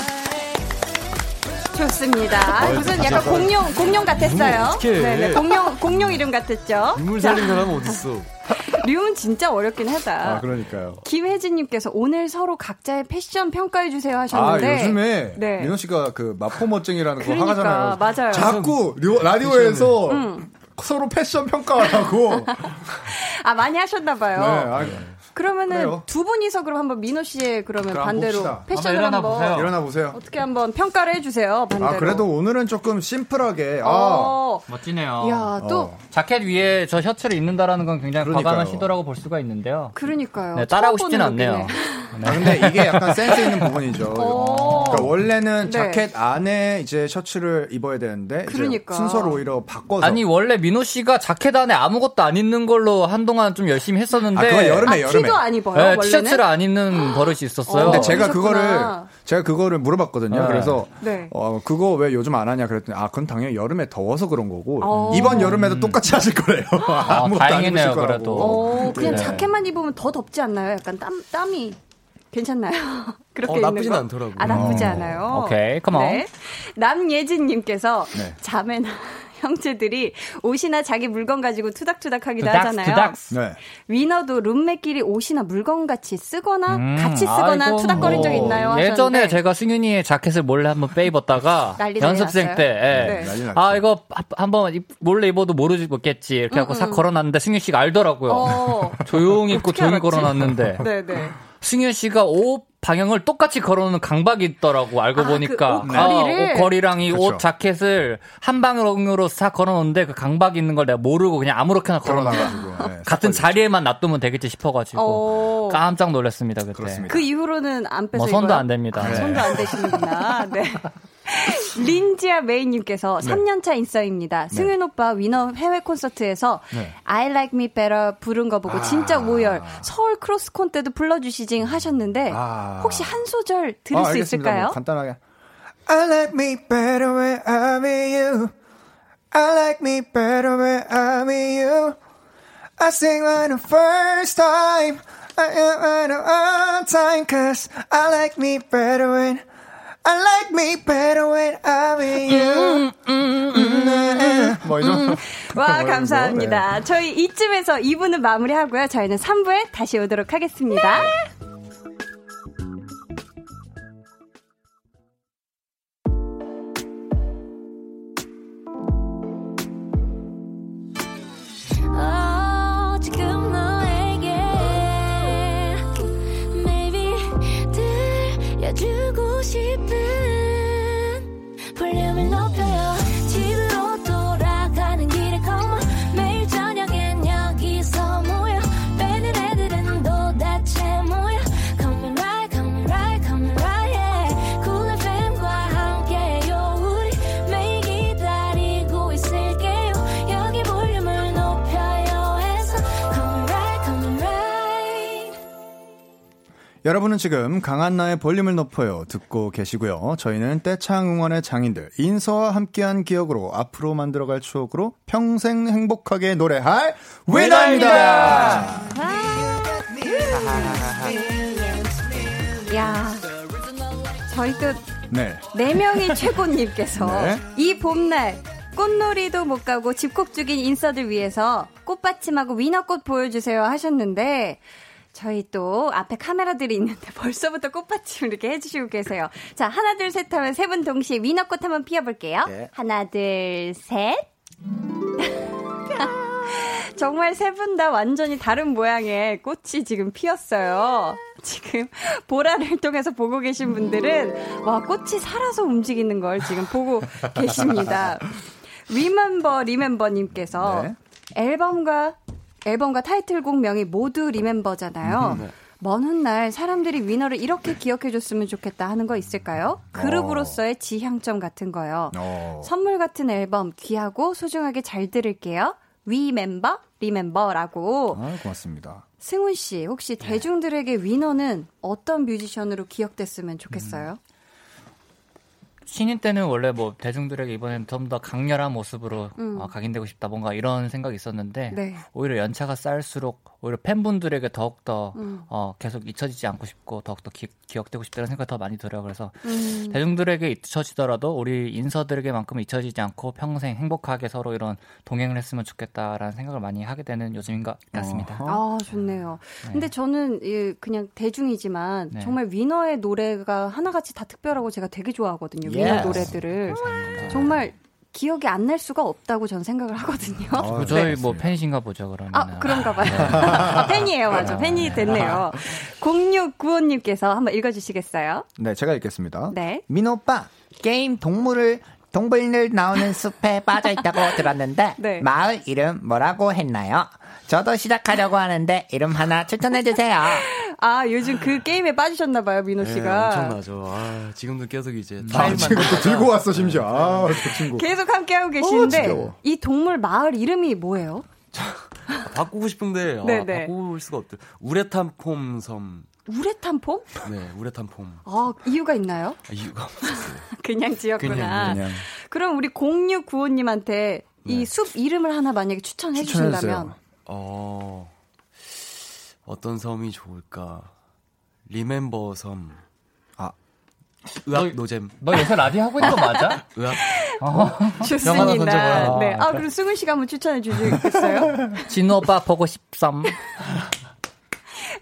좋습니다. 1.89 2.71
무슨 2.73 3.03
약간 3.03 3.23
공룡, 3.23 3.73
공룡 3.73 4.03
같았어요. 4.05 4.63
어떡해. 4.75 4.99
네네, 4.99 5.33
공룡, 5.33 5.75
공룡 5.79 6.11
이름 6.13 6.29
같았죠. 6.31 6.65
자, 6.67 6.95
살린 7.21 7.47
사람은 7.47 7.75
어딨어. 7.77 8.21
륨은 8.85 9.15
진짜 9.15 9.51
어렵긴 9.51 9.87
하다. 9.87 10.11
아, 10.37 10.41
그러니까요. 10.41 10.95
김혜진님께서 11.05 11.91
오늘 11.93 12.27
서로 12.27 12.57
각자의 12.57 13.05
패션 13.05 13.51
평가해 13.51 13.91
주세요 13.91 14.17
아, 14.17 14.21
하셨는데. 14.21 14.73
요즘에 14.83 15.33
네. 15.37 15.57
민호 15.61 15.77
씨가 15.77 16.11
그 16.13 16.35
마포머증이라는 16.39 17.21
거 17.21 17.25
그러니까, 17.25 17.51
하잖아요. 17.51 17.97
맞아요. 17.97 18.31
자꾸 18.33 18.95
리- 18.97 19.19
라디오에서 19.23 20.11
음. 20.11 20.51
서로 20.81 21.07
패션 21.07 21.45
평가하라고. 21.45 22.45
아, 23.43 23.53
많이 23.53 23.77
하셨나 23.77 24.15
봐요. 24.15 24.39
네, 24.39 24.45
아, 24.45 24.85
그러면은 25.39 25.77
그래요. 25.77 26.03
두 26.05 26.25
분이서 26.25 26.63
그럼 26.63 26.79
한번 26.79 26.99
민호 26.99 27.23
씨의 27.23 27.63
그러면 27.63 27.93
반대로 27.93 28.39
봅시다. 28.39 28.63
패션을 28.67 29.01
한번 29.01 29.01
일어나 29.01 29.17
한번 29.17 29.31
보세요. 29.31 29.59
일어나 29.59 29.79
보세요. 29.81 30.13
어떻게 30.13 30.37
한번 30.39 30.73
평가를 30.73 31.15
해주세요. 31.15 31.67
반대로. 31.69 31.85
아, 31.91 31.97
그래도 31.97 32.25
오늘은 32.25 32.67
조금 32.67 32.99
심플하게. 32.99 33.79
아, 33.81 33.87
어, 33.87 34.61
멋지네요. 34.65 35.27
야, 35.29 35.61
또 35.69 35.79
어. 35.79 35.97
자켓 36.09 36.43
위에 36.43 36.87
저 36.87 37.01
셔츠를 37.01 37.37
입는다라는 37.37 37.85
건 37.85 38.01
굉장히 38.01 38.25
그러니까요. 38.25 38.43
과감한 38.43 38.67
시도라고 38.73 39.05
볼 39.05 39.15
수가 39.15 39.39
있는데요. 39.39 39.91
그러니까요. 39.93 40.55
네, 40.57 40.65
따라하고 40.65 40.97
보는 40.97 41.21
않네요. 41.21 41.51
룩이네. 41.51 41.67
아, 42.25 42.31
근데 42.33 42.67
이게 42.67 42.79
약간 42.87 43.13
센스 43.13 43.39
있는 43.39 43.59
부분이죠. 43.59 44.13
오. 44.17 44.83
그러니까 44.89 45.03
원래는 45.07 45.65
네. 45.65 45.69
자켓 45.69 46.11
안에 46.19 46.81
이제 46.83 47.07
셔츠를 47.07 47.69
입어야 47.71 47.97
되는데 47.97 48.45
그러니까. 48.45 48.93
순서를 48.93 49.31
오히려 49.31 49.63
바꿔서 49.63 50.05
아니 50.05 50.23
원래 50.23 50.57
민호 50.57 50.83
씨가 50.83 51.19
자켓 51.19 51.55
안에 51.55 51.73
아무것도 51.73 52.23
안 52.23 52.35
입는 52.35 52.65
걸로 52.65 53.05
한동안 53.05 53.55
좀 53.55 53.69
열심히 53.69 54.01
했었는데 54.01 54.39
아, 54.39 54.49
그거 54.49 54.67
여름에 54.67 54.97
아, 54.97 55.01
여름에 55.01 55.28
옷도 55.29 55.37
안 55.37 55.55
입어요. 55.55 55.75
네, 55.75 55.81
원래는? 55.83 56.01
티셔츠를 56.01 56.43
안 56.43 56.61
입는 56.61 57.13
버릇이 57.13 57.37
있었어요. 57.43 57.81
어, 57.87 57.91
근데 57.91 58.01
제가 58.01 58.29
그러셨구나. 58.29 58.59
그거를 58.59 59.07
제가 59.25 59.43
그거를 59.43 59.77
물어봤거든요. 59.79 60.41
네. 60.41 60.47
그래서 60.47 60.87
네. 61.01 61.29
어 61.31 61.61
그거 61.63 61.93
왜 61.93 62.13
요즘 62.13 62.35
안 62.35 62.49
하냐 62.49 62.67
그랬더니 62.67 62.97
아 62.99 63.07
그건 63.07 63.27
당연히 63.27 63.55
여름에 63.55 63.89
더워서 63.89 64.27
그런 64.27 64.49
거고 64.49 64.79
어. 64.83 65.11
이번 65.15 65.41
여름에도 65.41 65.79
똑같이 65.79 66.13
하실 66.15 66.33
거래요. 66.33 66.63
아, 66.87 67.21
아무것도 67.25 67.43
안 67.43 67.49
다행이네요, 67.49 67.85
입으실 67.85 67.91
거라고. 67.95 68.07
그래도. 68.07 68.41
어, 68.41 68.93
그냥 68.93 69.11
네. 69.11 69.17
자켓만 69.17 69.65
입으면 69.65 69.93
더 69.93 70.11
덥지 70.11 70.41
않나요? 70.41 70.71
약간 70.71 70.97
땀, 70.97 71.21
땀이 71.31 71.73
괜찮나요? 72.31 72.71
그렇게 73.33 73.57
어, 73.57 73.59
나쁘진 73.59 73.91
거? 73.91 73.97
않더라고요. 73.97 74.35
아, 74.37 74.45
나쁘지 74.45 74.83
어. 74.83 74.87
않아요. 74.89 75.43
오케이, 75.45 75.79
come 75.83 75.97
on. 75.97 76.25
남예진님께서 76.75 78.05
네. 78.17 78.35
자매나 78.41 78.89
형제들이 79.39 80.13
옷이나 80.43 80.81
자기 80.83 81.07
물건 81.07 81.41
가지고 81.41 81.71
투닥투닥 81.71 82.27
하기도 82.27 82.47
투닥, 82.47 82.59
하잖아요. 82.59 82.85
투닥. 82.85 83.13
네. 83.31 83.51
위너도 83.87 84.41
룸메끼리 84.41 85.01
옷이나 85.01 85.43
물건 85.43 85.87
같이 85.87 86.17
쓰거나 86.17 86.75
음, 86.75 86.95
같이 86.99 87.25
쓰거나 87.25 87.65
아이고, 87.65 87.77
투닥거린 87.77 88.21
적 88.21 88.29
뭐. 88.29 88.37
있나요? 88.43 88.71
예전에 88.79 88.91
하셨는데. 89.19 89.27
제가 89.27 89.53
승윤이의 89.53 90.03
자켓을 90.03 90.43
몰래 90.43 90.69
한번 90.69 90.89
빼 90.93 91.05
입었다가 91.05 91.75
난리 91.79 91.99
연습생 92.01 92.47
났어요? 92.47 92.55
때 92.55 92.63
예. 92.63 93.25
네. 93.25 93.51
아 93.55 93.75
이거 93.75 94.03
하- 94.09 94.23
한번 94.37 94.73
입- 94.75 94.87
몰래 94.99 95.27
입어도 95.27 95.53
모르겠지 95.53 96.35
이렇게 96.35 96.59
하고 96.59 96.73
싹 96.73 96.91
걸어놨는데 96.91 97.39
승윤 97.39 97.59
씨가 97.59 97.79
알더라고요. 97.79 98.31
어. 98.33 98.91
조용히 99.05 99.53
입고 99.53 99.71
조용히 99.71 99.95
알았지? 99.95 100.09
걸어놨는데 100.09 100.77
네네. 100.83 101.29
승윤 101.61 101.91
씨가 101.91 102.23
옷 102.25 102.68
방향을 102.81 103.25
똑같이 103.25 103.59
걸어놓는 103.59 103.99
강박이 103.99 104.45
있더라고 104.45 105.01
알고 105.01 105.21
아, 105.21 105.25
보니까 105.25 105.81
그 105.81 105.87
옷걸이를? 105.87 106.49
아, 106.49 106.53
옷걸이랑 106.53 107.01
이옷 107.01 107.33
그쵸. 107.33 107.37
자켓을 107.37 108.19
한 108.39 108.61
방향으로 108.61 109.27
싹 109.27 109.53
걸어놓는데 109.53 110.05
그 110.05 110.13
강박이 110.13 110.57
있는 110.57 110.75
걸 110.75 110.85
내가 110.85 110.97
모르고 110.97 111.39
그냥 111.39 111.59
아무렇게나 111.59 111.99
걸어놔 111.99 112.31
걸어놔가지고 112.31 112.87
네, 112.89 112.99
같은 113.05 113.31
자리에만 113.31 113.83
놔두면 113.83 114.19
되겠지 114.21 114.47
싶어가지고 114.49 115.01
어. 115.01 115.69
깜짝 115.71 116.11
놀랐습니다 116.11 116.61
그때. 116.61 116.73
그렇습니다. 116.73 117.13
그 117.13 117.19
이후로는 117.19 117.85
안 117.87 118.09
빼서 118.09 118.23
뭐 118.23 118.27
손도? 118.27 118.53
안 118.53 118.67
됩니다. 118.67 119.01
아, 119.01 119.09
네. 119.09 119.15
손도 119.15 119.39
안 119.39 119.55
되시는구나. 119.55 120.45
네. 120.51 120.63
린지아 121.77 122.41
메이님께서 122.41 123.19
네. 123.23 123.33
3년차 123.33 123.75
인싸입니다. 123.77 124.47
승윤 124.49 124.81
오빠 124.81 125.11
위너 125.11 125.51
해외 125.55 125.79
콘서트에서 125.79 126.61
네. 126.73 126.93
I 127.03 127.25
Like 127.27 127.51
Me 127.53 127.67
Better 127.67 128.13
부른 128.19 128.49
거 128.49 128.59
보고 128.59 128.77
아. 128.77 128.81
진짜 128.81 129.19
오열. 129.19 129.61
서울 129.81 130.15
크로스콘 130.17 130.71
때도 130.71 130.91
불러주시징 130.91 131.63
하셨는데 131.63 132.31
아. 132.33 132.81
혹시 132.83 133.03
한 133.03 133.25
소절 133.25 133.75
들을 133.83 134.01
아, 134.01 134.05
수. 134.05 134.17
있을까요? 134.17 134.63
뭐 134.65 134.71
간단하게. 134.71 135.17
I 135.87 136.07
like 136.07 136.33
me 136.33 136.55
better 136.67 137.13
when 137.15 137.39
I'm 137.45 137.81
with 137.83 138.13
you. 138.15 138.49
I 139.31 139.51
like 139.53 139.81
me 139.81 140.01
better 140.01 140.57
when 140.57 140.83
I'm 140.89 141.27
with 141.27 141.61
you. 141.61 141.93
I 142.81 142.89
sing 142.91 143.23
on 143.25 143.49
the 143.49 143.57
first 143.57 144.37
time. 144.37 144.99
I 145.37 145.45
am 145.45 145.83
on 145.83 146.11
on 146.11 146.85
time 146.85 147.25
cause 147.25 147.69
I 147.91 148.09
like 148.11 148.37
me 148.37 148.59
better 148.59 149.09
when 149.11 149.39
I 150.05 150.17
like 150.17 150.51
me 150.51 150.75
better 150.83 151.27
when 151.29 151.57
I'm 151.63 151.97
with 151.99 152.33
you. 152.33 152.91
음, 153.07 154.55
뭐죠? 154.65 155.15
와, 155.55 155.83
감사합니다. 155.83 156.81
저희 156.83 157.11
이쯤에서 157.11 157.75
2부는 157.77 158.19
마무리하고요. 158.21 158.87
저희는 158.87 159.17
3부에 159.17 159.67
다시 159.71 159.97
오도록 159.99 160.33
하겠습니다. 160.33 161.01
어, 161.01 161.03
들려 179.51 180.18
여러분은 206.89 207.19
지금 207.19 207.61
강한나의 207.61 208.17
볼륨을 208.17 208.55
높여요 208.55 209.05
듣고 209.07 209.51
계시고요. 209.51 210.15
저희는 210.17 210.61
떼창 210.63 211.07
응원의 211.07 211.43
장인들 211.43 211.91
인서와 211.99 212.49
함께한 212.49 213.03
기억으로 213.03 213.51
앞으로 213.53 213.93
만들어갈 213.93 214.41
추억으로 214.41 214.95
평생 215.05 215.67
행복하게 215.67 216.33
노래할 216.33 216.95
위너입니다. 217.27 217.89
야 222.73 223.13
저희 224.33 224.51
또 224.53 224.73
네. 225.11 225.37
네 225.55 225.75
명이 225.75 226.07
최고님께서 226.17 227.21
네. 227.21 227.37
이 227.55 227.77
봄날 227.77 228.41
꽃놀이도 228.75 229.45
못 229.45 229.63
가고 229.63 229.93
집콕 229.93 230.33
중인 230.33 230.57
인싸들 230.57 231.07
위해서 231.11 231.67
꽃받침하고 231.83 232.55
위너꽃 232.55 233.03
보여주세요 233.03 233.61
하셨는데 233.63 234.59
저희 235.19 235.43
또 235.51 235.91
앞에 235.93 236.15
카메라들이 236.15 236.75
있는데 236.75 237.11
벌써부터 237.15 237.69
꽃받침을 237.69 238.31
이렇게 238.31 238.49
해주시고 238.51 238.87
계세요. 238.87 239.27
자 239.55 239.67
하나 239.67 239.97
둘 239.97 240.11
셋 240.11 240.33
하면 240.33 240.53
세 240.53 240.67
분 240.67 240.83
동시에 240.85 241.19
위너꽃 241.21 241.61
한번 241.63 241.83
피워볼게요. 241.83 242.45
네. 242.47 242.69
하나 242.71 243.03
둘 243.09 243.73
셋. 243.75 244.15
정말 246.95 247.33
세 247.35 247.51
분 247.53 247.75
다 247.77 247.89
완전히 247.91 248.37
다른 248.37 248.69
모양의 248.69 249.41
꽃이 249.41 249.83
지금 249.85 250.11
피었어요. 250.11 251.17
지금 251.41 251.87
보라를 252.27 252.77
통해서 252.77 253.11
보고 253.11 253.39
계신 253.39 253.73
분들은 253.73 254.63
와 254.65 254.81
꽃이 254.83 255.19
살아서 255.19 255.63
움직이는 255.63 256.19
걸 256.19 256.39
지금 256.41 256.65
보고 256.65 257.01
계십니다. 257.35 258.17
리멤버 258.89 259.63
리멤버님께서 259.63 260.81
네. 260.83 260.95
앨범과 261.35 262.15
앨범과 262.65 263.01
타이틀곡 263.01 263.59
명이 263.59 263.85
모두 263.85 264.31
리멤버잖아요. 264.31 265.49
먼 265.81 266.03
훗날 266.03 266.51
사람들이 266.51 267.07
위너를 267.07 267.41
이렇게 267.41 267.73
기억해줬으면 267.75 268.47
좋겠다 268.47 268.89
하는 268.89 269.07
거 269.07 269.15
있을까요? 269.15 269.81
그룹으로서의 269.93 270.75
지향점 270.77 271.39
같은 271.39 271.71
거요. 271.71 272.11
어. 272.17 272.61
선물 272.65 272.97
같은 272.97 273.29
앨범 273.29 273.71
귀하고 273.77 274.33
소중하게 274.33 274.81
잘 274.81 275.09
들을게요. 275.09 275.75
위멤버 276.05 276.79
리멤버라고 276.99 278.17
아, 278.19 278.35
고맙습니다. 278.43 279.05
승훈 279.19 279.53
씨 279.53 279.85
혹시 279.85 280.15
대중들에게 280.17 280.97
위너는 280.97 281.67
어떤 281.81 282.25
뮤지션으로 282.25 282.85
기억됐으면 282.85 283.57
좋겠어요? 283.57 284.17
신인 285.89 286.19
때는 286.19 286.45
원래 286.45 286.71
뭐 286.71 286.95
대중들에게 286.97 287.51
이번엔 287.53 287.87
좀 287.87 288.09
더 288.09 288.17
강렬한 288.19 288.71
모습으로 288.71 289.29
음. 289.37 289.59
어, 289.59 289.67
각인되고 289.67 290.05
싶다 290.05 290.29
뭔가 290.29 290.53
이런 290.53 290.89
생각이 290.89 291.15
있었는데 291.15 291.71
네. 291.75 291.95
오히려 292.13 292.37
연차가 292.37 292.73
쌓일수록 292.75 293.48
오히려 293.61 293.77
팬분들에게 293.83 294.49
더욱더 294.53 295.13
음. 295.17 295.41
어, 295.49 295.73
계속 295.79 296.07
잊혀지지 296.07 296.47
않고 296.47 296.65
싶고 296.65 297.01
더욱더 297.01 297.29
기, 297.29 297.47
기억되고 297.67 298.03
싶다는 298.03 298.27
생각이 298.27 298.47
더 298.47 298.57
많이 298.57 298.77
들어요. 298.77 299.03
그래서 299.03 299.31
음. 299.45 299.89
대중들에게 299.91 300.49
잊혀지더라도 300.51 301.37
우리 301.37 301.73
인서들에게만큼 301.73 302.59
잊혀지지 302.61 303.01
않고 303.01 303.33
평생 303.33 303.75
행복하게 303.75 304.29
서로 304.29 304.53
이런 304.53 304.77
동행을 305.03 305.35
했으면 305.37 305.65
좋겠다라는 305.65 306.31
생각을 306.33 306.61
많이 306.61 306.83
하게 306.83 307.03
되는 307.03 307.35
요즘인 307.35 307.63
것 307.63 307.77
같습니다. 307.91 308.37
아, 308.39 308.77
좋네요. 308.85 309.39
근데 309.71 309.89
저는 309.89 310.39
예, 310.43 310.73
그냥 310.79 311.09
대중이지만 311.15 312.11
네. 312.13 312.19
정말 312.21 312.47
위너의 312.49 312.97
노래가 312.99 313.67
하나같이 313.67 314.13
다 314.13 314.23
특별하고 314.23 314.71
제가 314.71 314.87
되게 314.87 315.11
좋아하거든요. 315.11 315.69
위너 315.69 315.89
Yes. 315.89 316.07
노래들을. 316.07 316.75
정말 317.31 317.73
기억이 318.19 318.45
안 318.49 318.65
날 318.65 318.77
수가 318.77 319.01
없다고 319.01 319.47
전 319.47 319.63
생각을 319.63 319.95
하거든요. 319.95 320.49
그 320.77 320.85
저희 320.85 321.15
뭐 321.15 321.31
팬이신가 321.31 321.79
보죠 321.79 322.09
그러면. 322.11 322.35
아, 322.35 322.59
그런가 322.59 322.93
봐요. 322.93 323.09
아, 323.17 323.87
팬이에요, 323.87 324.29
맞아. 324.29 324.57
팬이 324.57 324.93
됐네요. 324.93 325.51
0695님께서 326.01 327.29
한번 327.33 327.53
읽어주시겠어요? 327.53 328.43
네, 328.59 328.75
제가 328.75 328.93
읽겠습니다. 328.95 329.51
네. 329.55 329.81
민호 329.87 330.11
오빠 330.11 330.47
게임 330.83 331.17
동물을 331.17 331.79
동물들 332.11 332.71
나오는 332.73 333.13
숲에 333.13 333.61
빠져 333.65 333.91
있다고 333.91 334.35
들었는데 334.35 334.95
네. 334.97 335.21
마을 335.21 335.61
이름 335.65 336.01
뭐라고 336.03 336.53
했나요? 336.53 337.07
저도 337.47 337.77
시작하려고 337.77 338.35
하는데 338.37 338.85
이름 338.91 339.13
하나 339.13 339.47
추천해 339.47 339.81
주세요. 339.81 340.19
아, 340.81 341.05
요즘 341.07 341.39
그 341.39 341.61
게임에 341.61 341.95
빠지셨나봐요, 341.95 342.63
민호 342.63 342.83
네, 342.83 342.93
씨가. 342.93 343.25
엄청나죠. 343.27 343.83
아, 343.87 344.31
지금도 344.33 344.67
계속 344.67 344.95
이제 344.95 345.23
아, 345.33 345.53
지금 345.55 345.75
또 345.75 346.01
들고 346.01 346.27
왔어, 346.27 346.53
심지어. 346.53 346.83
아, 346.85 347.27
저 347.31 347.53
친구. 347.57 347.77
계속 347.77 348.07
함께하고 348.09 348.49
계시는데, 348.49 349.01
지겨워. 349.03 349.35
이 349.43 349.57
동물 349.57 349.97
마을 349.97 350.35
이름이 350.35 350.75
뭐예요? 350.75 351.23
바꾸고 352.35 352.67
싶은데 352.67 353.19
아, 353.19 353.25
네네. 353.25 353.67
바꿀 353.67 353.99
수가 353.99 354.17
없대. 354.17 354.37
우레탄 354.59 355.11
폼 355.17 355.59
섬. 355.59 356.03
우레탄 356.27 356.79
폼? 356.79 356.99
네, 357.31 357.49
우레탄 357.57 357.87
폼. 357.87 358.19
아, 358.23 358.53
이유가 358.67 358.93
있나요? 358.93 359.35
아, 359.49 359.53
이유가 359.53 359.83
없었어요. 359.83 360.35
그냥 360.63 360.95
지었구나. 360.95 361.33
그냥, 361.33 361.73
그냥. 361.75 361.91
그럼 362.29 362.57
우리 362.57 362.69
0695님한테 362.69 364.23
이숲 364.45 364.95
이름을 364.95 365.35
하나 365.35 365.51
만약에 365.51 365.81
추천해 365.81 366.23
주신다면 366.23 366.93
어, 367.25 368.09
어떤 369.49 369.79
섬이 369.79 370.11
좋을까? 370.11 370.83
리멤버 371.69 372.35
섬. 372.35 372.71
아. 373.35 373.49
의학 374.45 374.75
노잼. 374.75 375.09
너 375.21 375.33
요새 375.33 375.55
라디오 375.55 375.81
하고 375.81 375.99
있는 375.99 376.11
거 376.11 376.17
맞아? 376.17 376.67
의학. 376.75 376.95
좋습니다. 378.07 379.17
네. 379.17 379.33
아, 379.33 379.51
그럼 379.51 379.69
승훈 379.69 379.95
씨가 379.95 380.11
한번 380.11 380.27
추천해 380.27 380.61
주시겠어요? 380.61 381.73
진호 381.89 382.17
오빠 382.17 382.39
보고 382.39 382.67
싶삼. 382.67 383.23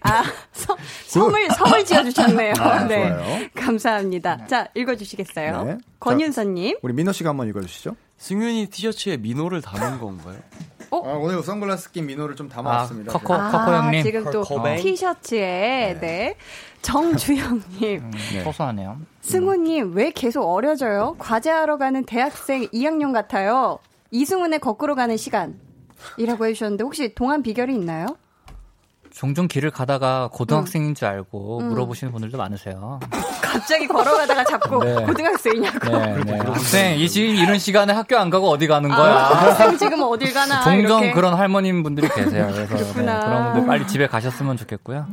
아, 0.00 0.24
섬, 0.52 0.78
섬을, 1.08 1.50
섬을 1.50 1.84
지어주셨네요. 1.84 2.54
아, 2.58 2.84
네. 2.84 3.08
좋아요. 3.08 3.48
감사합니다. 3.54 4.46
자, 4.46 4.68
읽어주시겠어요? 4.74 5.62
네. 5.64 5.78
권윤서님. 6.00 6.78
우리 6.80 6.94
민호 6.94 7.12
씨가 7.12 7.28
한번 7.30 7.48
읽어주시죠. 7.48 7.96
승윤이 8.16 8.68
티셔츠에 8.70 9.18
민호를 9.18 9.60
담은 9.60 9.98
건가요? 9.98 10.38
아, 10.90 10.96
오늘 10.96 11.42
선글라스 11.42 11.92
낀 11.92 12.06
민호를 12.06 12.36
좀 12.36 12.48
담아왔습니다. 12.48 13.12
아, 13.12 13.18
커커, 13.18 13.34
아, 13.34 13.50
커커 13.50 13.76
형님. 13.76 14.02
지금 14.02 14.24
또 14.30 14.42
커커뱅. 14.42 14.76
티셔츠에, 14.82 15.98
네. 16.00 16.36
정주영님. 16.82 18.10
네. 18.32 18.44
소소하네요. 18.44 18.98
승우님, 19.20 19.94
왜 19.94 20.10
계속 20.10 20.44
어려져요? 20.44 21.16
과제하러 21.18 21.76
가는 21.76 22.04
대학생 22.04 22.66
2학년 22.68 23.12
같아요. 23.12 23.78
이승훈의 24.10 24.60
거꾸로 24.60 24.94
가는 24.94 25.16
시간. 25.16 25.58
이라고 26.16 26.46
해주셨는데, 26.46 26.84
혹시 26.84 27.14
동안 27.14 27.42
비결이 27.42 27.74
있나요? 27.74 28.06
종종 29.18 29.48
길을 29.48 29.72
가다가 29.72 30.28
고등학생인 30.32 30.94
줄 30.94 31.08
알고 31.08 31.58
음. 31.58 31.68
물어보시는 31.70 32.12
분들도 32.12 32.38
많으세요. 32.38 33.00
갑자기 33.42 33.88
걸어가다가 33.88 34.44
자꾸 34.44 34.84
네. 34.84 34.94
고등학생이냐고. 34.94 35.88
네, 35.90 36.16
네. 36.24 36.38
학생, 36.38 36.96
이 36.96 37.08
지금 37.08 37.34
이런 37.34 37.58
시간에 37.58 37.92
학교 37.92 38.16
안 38.16 38.30
가고 38.30 38.48
어디 38.48 38.68
가는 38.68 38.88
거야? 38.88 39.12
아, 39.16 39.34
학생 39.34 39.76
지금 39.76 40.02
어딜 40.02 40.32
가나. 40.32 40.62
종종 40.62 41.00
이렇게. 41.00 41.12
그런 41.14 41.34
할머님 41.34 41.82
분들이 41.82 42.08
계세요. 42.08 42.46
그래서 42.52 42.60
네, 42.60 42.66
그렇구나. 42.68 43.20
그런 43.24 43.52
분들 43.54 43.66
빨리 43.66 43.86
집에 43.88 44.06
가셨으면 44.06 44.56
좋겠고요. 44.56 45.06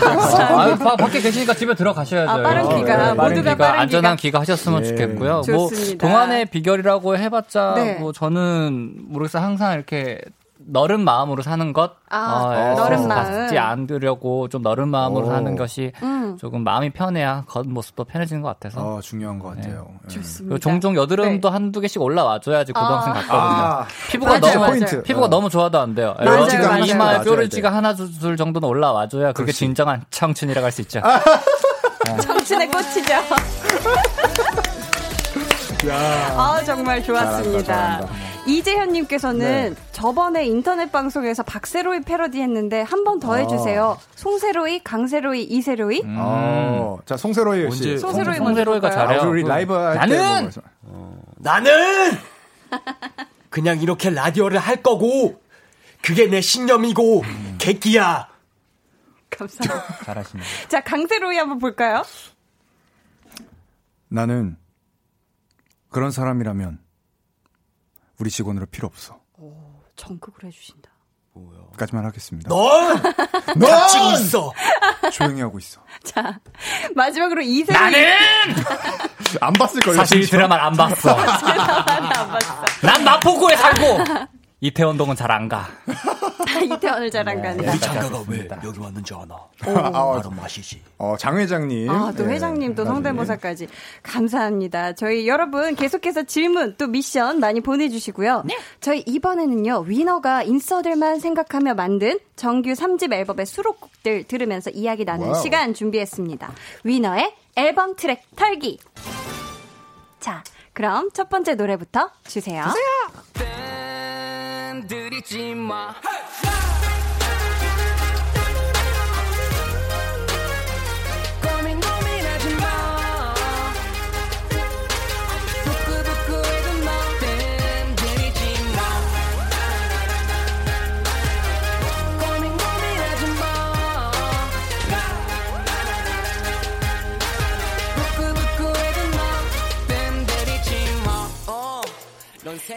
감사합니다. 0.00 0.72
아, 0.72 0.76
바- 0.76 0.96
밖에 0.96 1.20
계시니까 1.20 1.52
집에 1.52 1.74
들어가셔야죠. 1.74 2.30
아, 2.30 2.42
빠른 2.42 2.62
귀가. 2.74 2.96
네, 2.96 3.12
모두가 3.12 3.52
귀가, 3.52 3.56
빠른 3.56 3.80
안전한 3.80 4.16
귀가. 4.16 4.40
하셨으면 4.40 4.82
예. 4.82 4.88
좋겠고요. 4.88 5.42
좋습니다. 5.44 6.06
뭐 6.06 6.10
동안의 6.10 6.46
비결이라고 6.46 7.18
해봤자 7.18 7.74
네. 7.76 7.94
뭐 7.98 8.12
저는 8.12 8.94
모르겠어요. 9.08 9.42
항상 9.42 9.74
이렇게 9.74 10.22
너른 10.66 11.00
마음으로 11.04 11.42
사는 11.42 11.72
것, 11.72 11.92
아, 12.10 12.52
예, 12.70 12.74
너른 12.74 13.06
마음. 13.08 13.30
받지 13.40 13.58
않으려고 13.58 14.48
좀 14.48 14.62
너른 14.62 14.88
마음으로 14.88 15.26
오. 15.26 15.30
사는 15.30 15.56
것이 15.56 15.92
음. 16.02 16.36
조금 16.38 16.64
마음이 16.64 16.90
편해야 16.90 17.44
겉모습도 17.48 18.04
편해지는 18.04 18.42
것 18.42 18.48
같아서 18.48 18.80
어, 18.96 19.00
중요한 19.00 19.38
것 19.38 19.56
같아요. 19.56 19.86
예. 20.04 20.08
좋습니다. 20.08 20.58
종종 20.58 20.96
여드름도 20.96 21.48
네. 21.48 21.52
한두 21.52 21.80
개씩 21.80 22.00
올라와줘야지 22.00 22.72
고등학생 22.72 23.12
아. 23.12 23.14
같거든요. 23.14 23.38
아, 23.38 23.86
피부가 24.10 24.38
맞아요, 24.40 24.54
너무. 24.54 24.66
포인트. 24.66 25.02
피부가 25.02 25.26
어. 25.26 25.28
너무 25.28 25.50
좋아도 25.50 25.80
안 25.80 25.94
돼요. 25.94 26.14
맞아요, 26.18 26.46
맞아요. 26.46 26.84
이마에 26.84 26.96
맞아야 26.96 27.22
뾰루지가 27.22 27.68
돼. 27.70 27.74
하나 27.74 27.94
둘 27.94 28.36
정도는 28.36 28.68
올라와줘야 28.68 29.28
그게 29.32 29.44
그렇지. 29.46 29.58
진정한 29.58 30.04
청춘이라고 30.10 30.64
할 30.64 30.72
수 30.72 30.80
있죠. 30.82 31.00
청춘의 32.22 32.68
꽃이죠. 32.70 33.14
아, 36.36 36.60
정말 36.64 37.02
좋았습니다. 37.02 37.62
잘한다, 37.64 38.06
잘한다. 38.06 38.33
이재현님께서는 38.46 39.76
저번에 39.92 40.44
인터넷 40.46 40.90
방송에서 40.92 41.42
박세로이 41.42 42.00
패러디 42.02 42.40
했는데 42.40 42.82
한 42.82 43.04
번 43.04 43.20
더 43.20 43.36
해주세요. 43.36 43.98
송세로이, 44.16 44.82
강세로이, 44.84 45.44
이세로이? 45.44 46.02
어, 46.16 46.98
자, 47.06 47.16
송세로이 47.16 47.70
씨. 47.70 47.98
송세로이 47.98 48.38
먼저 48.38 48.64
송세로이가? 48.64 48.90
잘해요. 48.90 49.20
아, 49.20 49.24
우리 49.26 49.42
그- 49.42 49.48
라이브 49.48 49.72
나는 49.74 50.50
나는 51.36 51.70
그냥 53.50 53.80
이렇게 53.80 54.10
라디오를 54.10 54.58
할 54.58 54.82
거고 54.82 55.40
그게 56.02 56.26
내 56.26 56.40
신념이고 56.40 57.22
객기야. 57.58 58.28
감사합니다. 59.30 60.04
잘하시네요. 60.04 60.44
자, 60.68 60.80
강세로이 60.80 61.36
한번 61.36 61.58
볼까요? 61.58 62.02
나는 64.08 64.56
그런 65.90 66.10
사람이라면 66.10 66.78
우리 68.18 68.30
직원으로 68.30 68.66
필요 68.66 68.86
없어. 68.86 69.18
전극을 69.96 70.44
해주신다. 70.44 70.90
까지만 71.76 72.04
하겠습니다. 72.04 72.48
넌 72.48 73.02
닥치고 73.60 74.10
있어. 74.12 74.52
조용히 75.12 75.40
하고 75.40 75.58
있어. 75.58 75.82
자, 76.04 76.38
마지막으로 76.94 77.42
이세로이. 77.42 77.94
안 79.40 79.52
봤을 79.54 79.80
걸요. 79.80 79.96
사실 79.96 80.22
이 80.22 80.26
드라마를 80.26 80.64
안 80.64 80.72
봤어. 80.76 81.10
안 81.18 82.08
봤어. 82.08 82.64
난 82.82 83.02
마포구에 83.02 83.56
살고 83.56 84.04
이태원동은 84.68 85.14
잘 85.14 85.30
안 85.30 85.46
가. 85.46 85.68
이태원을 86.64 87.10
잘 87.10 87.28
안 87.28 87.42
가네. 87.42 87.68
우리 87.68 87.78
장가가 87.78 88.24
왜 88.28 88.48
여기 88.64 88.78
왔는지 88.80 89.12
아나. 89.12 89.34
아, 89.60 89.90
바로 89.92 90.30
마시지. 90.30 90.80
어, 90.96 91.14
장 91.18 91.36
회장님. 91.36 91.90
아, 91.90 92.10
또 92.16 92.24
예, 92.24 92.28
회장님, 92.34 92.74
또. 92.74 92.86
성대모사까지. 92.86 93.68
감사합니다. 94.02 94.94
저희 94.94 95.28
여러분 95.28 95.74
계속해서 95.74 96.22
질문, 96.22 96.76
또 96.78 96.86
미션 96.86 97.40
많이 97.40 97.60
보내주시고요. 97.60 98.44
저희 98.80 99.00
이번에는요, 99.06 99.80
위너가 99.86 100.42
인싸들만 100.44 101.20
생각하며 101.20 101.74
만든 101.74 102.18
정규 102.34 102.70
3집 102.70 103.12
앨범의 103.12 103.44
수록곡들 103.44 104.24
들으면서 104.24 104.70
이야기 104.70 105.04
나누는 105.04 105.32
와우. 105.32 105.42
시간 105.42 105.74
준비했습니다. 105.74 106.50
위너의 106.84 107.34
앨범 107.56 107.96
트랙 107.96 108.22
털기. 108.34 108.78
자, 110.20 110.42
그럼 110.72 111.10
첫 111.12 111.28
번째 111.28 111.54
노래부터 111.54 112.08
주세요. 112.26 112.64
들이지 114.82 115.54
마. 115.54 115.94
고 115.94 116.83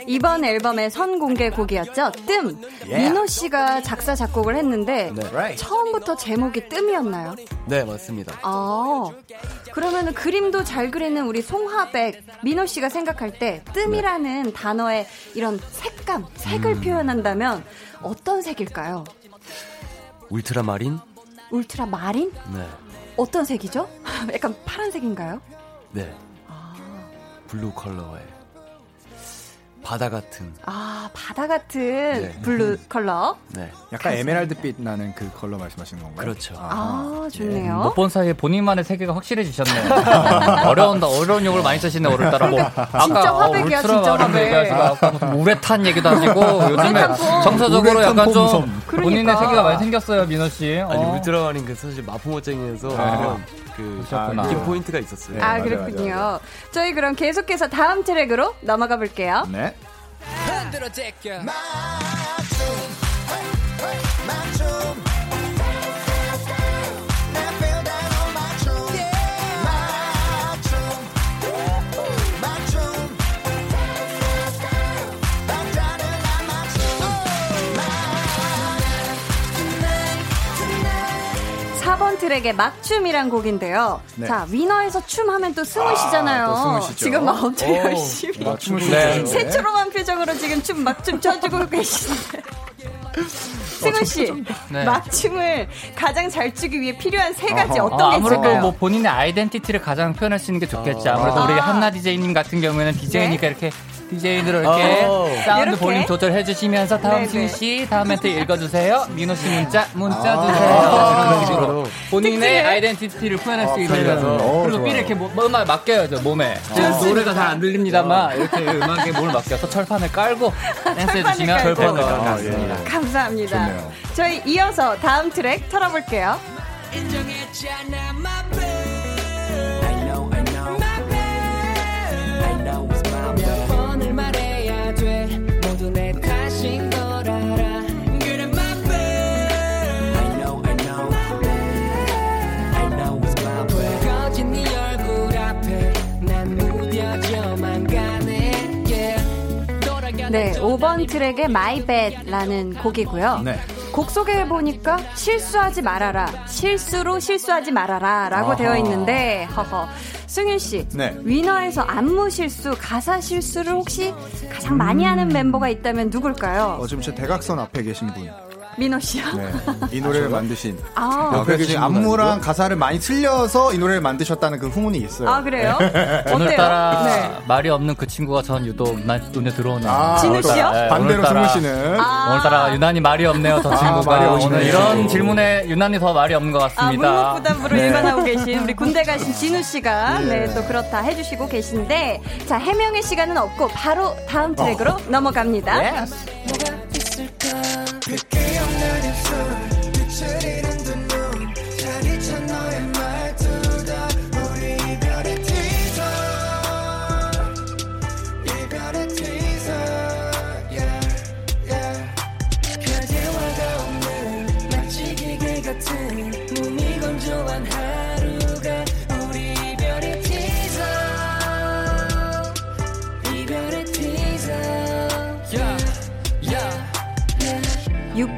이번 0.08 0.44
앨범의 0.46 0.92
선공개 0.92 1.50
곡이었죠. 1.50 2.12
뜸. 2.26 2.60
민호 2.86 3.28
씨가 3.28 3.82
작사 3.82 4.16
작곡을 4.16 4.56
했는데 4.56 5.12
처음부터 5.56 6.16
제목이 6.16 6.70
뜸이었나요? 6.70 7.36
네 7.66 7.84
맞습니다. 7.84 8.40
아, 8.42 9.10
그러면은 9.74 10.14
그림도 10.14 10.64
잘 10.64 10.92
그리는 10.92 11.26
우리 11.26 11.42
송하백 11.42 12.24
민호 12.44 12.66
씨가 12.66 12.90
생각할 12.90 13.38
때 13.38 13.64
뜸이라는 13.74 14.54
단어의 14.54 15.08
이런 15.36 15.60
색감, 15.72 16.26
색을 16.36 16.76
표현한다면 16.82 17.64
어떤 18.02 18.42
색일까요? 18.42 19.04
울트라 20.30 20.64
마린? 20.64 21.00
울트라 21.52 21.86
마린? 21.86 22.32
네. 22.54 22.68
어떤 23.16 23.46
색이죠? 23.46 23.90
약간 24.34 24.56
파란색인가요? 24.66 25.42
네. 25.92 26.14
블루 27.48 27.72
컬러의 27.74 28.22
바다 29.88 30.10
같은. 30.10 30.54
아, 30.66 31.08
바다 31.14 31.48
같은 31.48 31.80
네. 31.82 32.32
블루 32.42 32.76
컬러. 32.90 33.38
네. 33.56 33.72
약간 33.94 34.12
에메랄드빛 34.16 34.76
나는 34.80 35.16
그 35.16 35.32
컬러 35.32 35.58
말씀하시는 35.58 36.04
건가요? 36.04 36.26
그렇죠. 36.26 36.56
아, 36.58 37.26
좋네요. 37.32 37.76
못 37.84 37.96
본 37.96 38.10
사이에 38.10 38.34
본인만의 38.34 38.84
세계가 38.84 39.16
확실해지셨네요. 39.16 39.86
어려운, 40.68 41.02
어려운 41.02 41.46
용어를 41.46 41.64
많이 41.64 41.80
쓰시네, 41.80 42.10
오늘따라. 42.14 42.48
뭐, 42.48 42.60
아까, 42.62 43.00
진짜 43.00 43.32
어, 43.34 43.38
화백이야, 43.44 43.78
울트라 43.80 43.94
진짜 43.96 44.12
마린 44.12 44.26
화백. 44.28 44.44
얘기하시고, 44.44 44.76
아까 44.84 45.12
무슨 45.12 45.34
우레탄 45.34 45.86
얘기도 45.86 46.10
하시고, 46.10 46.42
요즘에. 46.72 47.08
정서적으로 47.44 48.04
약간 48.04 48.26
좀 48.34 48.46
폼섬. 48.46 48.82
본인의 48.88 49.24
그러니까. 49.24 49.38
세계가 49.38 49.64
많이 49.64 49.78
생겼어요, 49.80 50.26
민호 50.26 50.50
씨. 50.50 50.84
아니 50.90 51.02
어. 51.02 51.14
울트라 51.14 51.44
마린 51.44 51.66
그 51.66 51.74
사실 51.76 52.04
마포모쟁이에서 52.04 52.90
아. 52.98 53.38
그 53.78 54.04
그러셨구나. 54.10 54.42
느낌 54.44 54.64
포인트가 54.66 54.98
있었어요. 55.00 55.38
아, 55.40 55.50
맞아요, 55.60 55.64
그렇군요. 55.64 56.16
맞아요, 56.16 56.40
저희 56.72 56.94
그럼 56.94 57.14
계속해서 57.16 57.68
다음 57.70 58.04
트랙으로 58.04 58.56
넘어가 58.62 58.98
볼게요. 58.98 59.46
네. 59.52 59.76
흔들어 60.46 60.90
제껴. 60.90 61.40
4번 61.42 62.87
트랙의 82.28 82.54
막춤이란 82.56 83.30
곡인데요. 83.30 84.02
네. 84.16 84.28
자, 84.28 84.46
위너에서 84.50 85.06
춤 85.06 85.30
하면 85.30 85.54
또 85.56 85.64
승훈 85.64 85.96
씨잖아요. 85.96 86.48
또 86.48 86.56
승훈 86.58 86.82
씨죠. 86.82 86.96
지금 86.98 87.24
막 87.26 87.42
엄청 87.42 87.70
오, 87.72 87.76
열심히. 87.78 88.44
막춤을 88.44 88.82
네. 88.90 89.26
새초롬한 89.26 89.90
표정으로 89.92 90.38
지금 90.38 90.62
춤 90.62 90.84
막춤 90.84 91.22
춰주고 91.22 91.68
계신데. 91.72 92.42
승훈 93.80 94.04
씨, 94.04 94.34
네. 94.70 94.84
막춤을 94.84 95.70
가장 95.96 96.30
잘 96.30 96.54
추기 96.54 96.82
위해 96.82 96.98
필요한 96.98 97.32
세 97.34 97.48
가지 97.48 97.80
어허. 97.80 97.96
어떤 97.96 98.02
어, 98.08 98.10
게 98.10 98.16
아무래도 98.18 98.42
있을까요? 98.42 98.62
뭐 98.62 98.72
본인의 98.72 99.10
아이덴티티를 99.10 99.82
가장 99.82 100.14
표현할 100.14 100.38
수 100.38 100.52
있는 100.52 100.60
게 100.60 100.68
좋겠지. 100.68 101.08
아무래도 101.08 101.40
아. 101.40 101.46
우리 101.46 101.54
한나 101.54 101.90
DJ님 101.92 102.34
같은 102.34 102.60
경우에는 102.60 102.92
DJ니까 102.94 103.48
이렇게 103.48 103.72
DJ들을 104.10 104.62
이렇게 104.62 105.04
어. 105.06 105.28
사운드 105.46 105.70
이렇게? 105.70 105.80
볼륨 105.84 106.06
조절해 106.06 106.44
주시면서 106.44 106.98
다음. 107.00 107.26
승희 107.26 107.48
씨 107.50 107.88
다음 107.90 108.08
멘트 108.08 108.28
읽어주세요. 108.28 109.08
민호 109.12 109.36
씨 109.36 109.48
문자 109.50 109.86
문자 109.94 110.18
아. 110.34 110.48
주세요. 110.48 110.70
아. 110.70 111.28
이런 111.32 111.46
식으로 111.46 111.84
본인의? 112.12 112.66
아이덴티티를 112.66 113.38
표현할 113.38 113.68
수 113.68 113.74
아, 113.74 113.78
있는 113.78 113.88
표현해서. 114.04 114.36
어, 114.36 114.64
그리고. 114.64 114.84
삐를 114.84 115.00
이렇게 115.00 115.14
뭐, 115.14 115.32
음악 115.46 115.68
맡겨야죠 115.68 116.22
몸에. 116.22 116.58
지금 116.74 116.92
노래가 117.02 117.34
잘 117.34 117.48
안 117.48 117.60
들립니다만 117.62 118.38
이렇게 118.38 118.58
음악에 118.62 119.12
몸을 119.14 119.32
맡겨서 119.34 119.70
철판을 119.70 120.12
깔고 120.12 120.52
댄스 120.96 121.18
해 121.18 121.24
주시면 121.24 121.58
깔고. 121.64 121.76
절판을 121.82 122.04
아. 122.04 122.38
예. 122.42 122.84
감사합니다. 122.84 123.66
좋네요. 123.68 123.92
저희 124.14 124.42
이어서 124.46 124.96
다음 124.98 125.30
트랙 125.30 125.70
털어볼게요. 125.70 126.40
인정했잖아 126.94 128.14
네, 150.30 150.52
저 150.54 150.64
5번 150.66 151.08
트랙의 151.08 151.46
My 151.46 151.86
Bad라는 151.86 152.76
곡이고요. 152.76 153.42
네. 153.44 153.60
곡 153.92 154.12
소개해 154.12 154.48
보니까 154.48 154.98
실수하지 155.16 155.82
말아라, 155.82 156.46
실수로 156.48 157.20
실수하지 157.20 157.72
말아라라고. 157.72 158.56
되어 158.56 158.78
있는데, 158.78 159.46
허허. 159.56 159.88
승윤 160.28 160.60
씨, 160.60 160.88
네. 160.90 161.16
위너에서 161.24 161.82
안무 161.82 162.30
실수, 162.30 162.76
가사 162.78 163.20
실수를 163.20 163.74
혹시 163.74 164.14
가장 164.52 164.78
많이 164.78 165.04
하는 165.04 165.30
멤버가 165.30 165.70
있다면 165.70 166.10
누굴까요? 166.10 166.78
어, 166.80 166.86
지금 166.88 167.02
제 167.02 167.16
대각선 167.16 167.58
앞에 167.60 167.82
계신 167.84 168.08
분. 168.14 168.30
민호 168.78 169.00
씨요. 169.00 169.24
네. 169.36 169.52
이 169.92 170.00
노래를 170.00 170.30
만드신. 170.30 170.78
아, 170.94 171.32
아, 171.34 171.44
그래서 171.44 171.58
계신 171.64 171.78
안무랑? 171.82 172.40
가사를 172.42 172.76
많이 172.76 173.00
틀려서 173.00 173.74
이 173.74 173.78
노래를 173.80 174.02
만드셨다는 174.02 174.60
그 174.60 174.68
후문이 174.68 175.00
있어요. 175.00 175.28
아 175.30 175.42
그래요? 175.42 175.78
오늘따라 176.32 177.04
네. 177.04 177.32
말이 177.48 177.70
없는 177.70 177.96
그 177.96 178.06
친구가 178.06 178.44
전 178.44 178.66
유독 178.68 179.04
나- 179.06 179.18
눈에 179.18 179.50
들어오네요. 179.50 179.90
아, 179.90 180.18
진우 180.18 180.42
씨요? 180.44 180.72
네, 180.72 180.88
반대로 180.90 181.24
오늘따라- 181.24 181.48
승우 181.50 181.50
씨는. 181.50 182.00
아. 182.00 182.30
오늘따라 182.32 182.74
유난히 182.76 183.00
말이 183.00 183.26
없네요, 183.26 183.62
저 183.64 183.72
아, 183.72 183.76
친구가. 183.78 184.12
말이 184.16 184.26
없네요. 184.30 184.48
오늘 184.48 184.64
이런 184.64 185.08
질문에 185.08 185.64
유난히 185.68 186.00
더 186.00 186.14
말이 186.14 186.34
없는 186.36 186.52
것 186.52 186.62
아, 186.62 186.68
같습니다. 186.68 187.12
묵묵부답으로 187.34 187.76
네. 187.76 187.86
일만 187.88 188.06
하고 188.06 188.24
계신 188.24 188.60
우리 188.60 188.74
군대 188.76 189.02
가신 189.04 189.34
진우 189.34 189.64
씨가 189.64 190.22
예. 190.22 190.26
네, 190.26 190.54
또 190.54 190.64
그렇다 190.66 191.00
해주시고 191.02 191.48
계신데 191.48 192.22
자 192.48 192.58
해명의 192.58 193.02
시간은 193.02 193.38
없고 193.38 193.70
바로 193.70 194.16
다음 194.30 194.56
트랙으로 194.56 194.92
어. 194.92 194.98
넘어갑니다. 195.10 195.78
네. 195.80 195.92
뭐 195.92 196.58
같은 215.88 216.32
몸이 216.54 217.00
건조한 217.00 217.66
하 217.72 217.87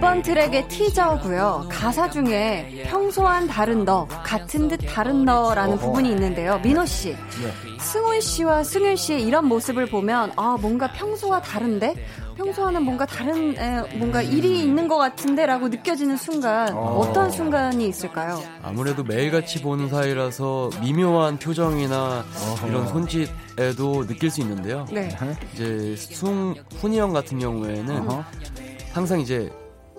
6번 0.10 0.24
트랙의 0.24 0.68
티저고요. 0.68 1.68
가사 1.70 2.10
중에 2.10 2.84
평소와는 2.88 3.48
다른 3.48 3.86
너, 3.86 4.08
같은 4.08 4.68
듯 4.68 4.78
다른 4.78 5.24
너라는 5.24 5.78
부분이 5.78 6.10
있는데요. 6.10 6.60
민호 6.64 6.86
씨, 6.86 7.16
승훈 7.80 8.20
씨와 8.20 8.64
승윤 8.64 8.96
씨의 8.96 9.24
이런 9.24 9.46
모습을 9.46 9.86
보면 9.86 10.32
아 10.36 10.58
뭔가 10.60 10.92
평소와 10.92 11.42
다른데 11.42 11.96
평소와는 12.38 12.84
뭔가 12.84 13.06
다른 13.06 13.56
에, 13.58 13.98
뭔가 13.98 14.22
일이 14.22 14.62
있는 14.62 14.88
것 14.88 14.98
같은데라고 14.98 15.68
느껴지는 15.68 16.18
순간 16.18 16.74
어. 16.74 17.12
떤 17.14 17.30
순간이 17.30 17.88
있을까요? 17.88 18.42
아무래도 18.64 19.04
매일같이 19.04 19.62
보는 19.62 19.90
사이라서 19.90 20.70
미묘한 20.82 21.38
표정이나 21.38 22.24
이런 22.68 22.88
손짓에도 22.88 24.08
느낄 24.08 24.32
수 24.32 24.42
있는데요. 24.42 24.86
네. 24.92 25.10
이제 25.54 25.96
승 25.98 26.56
훈이 26.78 26.98
형 26.98 27.14
같은 27.14 27.40
경우에는 27.40 28.08
항상 28.94 29.20
이제 29.20 29.52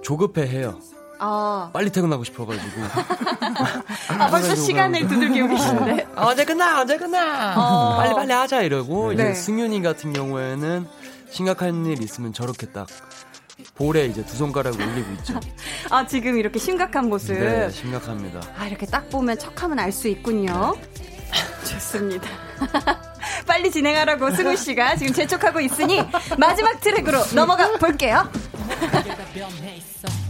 조급해 0.02 0.46
해요. 0.46 0.78
아, 1.22 1.68
빨리 1.74 1.90
퇴근하고 1.90 2.24
싶어가지고 2.24 2.66
아 4.18 4.30
벌써 4.30 4.54
시간을 4.54 5.06
두들기고 5.06 5.48
계신데. 5.48 6.06
아, 6.16 6.26
언제 6.26 6.44
끝나 6.46 6.80
언제 6.80 6.96
끝나 6.96 7.54
어. 7.58 7.96
빨리 7.98 8.14
빨리 8.14 8.32
하자 8.32 8.62
이러고 8.62 9.08
네. 9.12 9.14
이제 9.14 9.34
승윤이 9.34 9.82
같은 9.82 10.12
경우에는 10.14 10.86
심각한 11.30 11.84
일 11.84 12.02
있으면 12.02 12.32
저렇게 12.32 12.66
딱 12.68 12.86
볼에 13.74 14.06
이제 14.06 14.24
두 14.24 14.34
손가락 14.36 14.74
올리고 14.76 15.12
있죠. 15.18 15.38
아 15.90 16.06
지금 16.06 16.38
이렇게 16.38 16.58
심각한 16.58 17.08
모습. 17.10 17.34
네, 17.34 17.68
심각합니다. 17.70 18.40
아, 18.58 18.66
이렇게 18.66 18.86
딱 18.86 19.08
보면 19.10 19.38
척하면 19.38 19.78
알 19.78 19.92
수 19.92 20.08
있군요. 20.08 20.74
좋습니다. 21.64 22.28
빨리 23.46 23.70
진행하라고 23.70 24.30
승우 24.30 24.56
씨가 24.56 24.96
지금 24.96 25.12
재촉하고 25.12 25.60
있으니 25.60 26.02
마지막 26.38 26.80
트랙으로 26.80 27.24
넘어가 27.34 27.70
볼게요. 27.78 28.30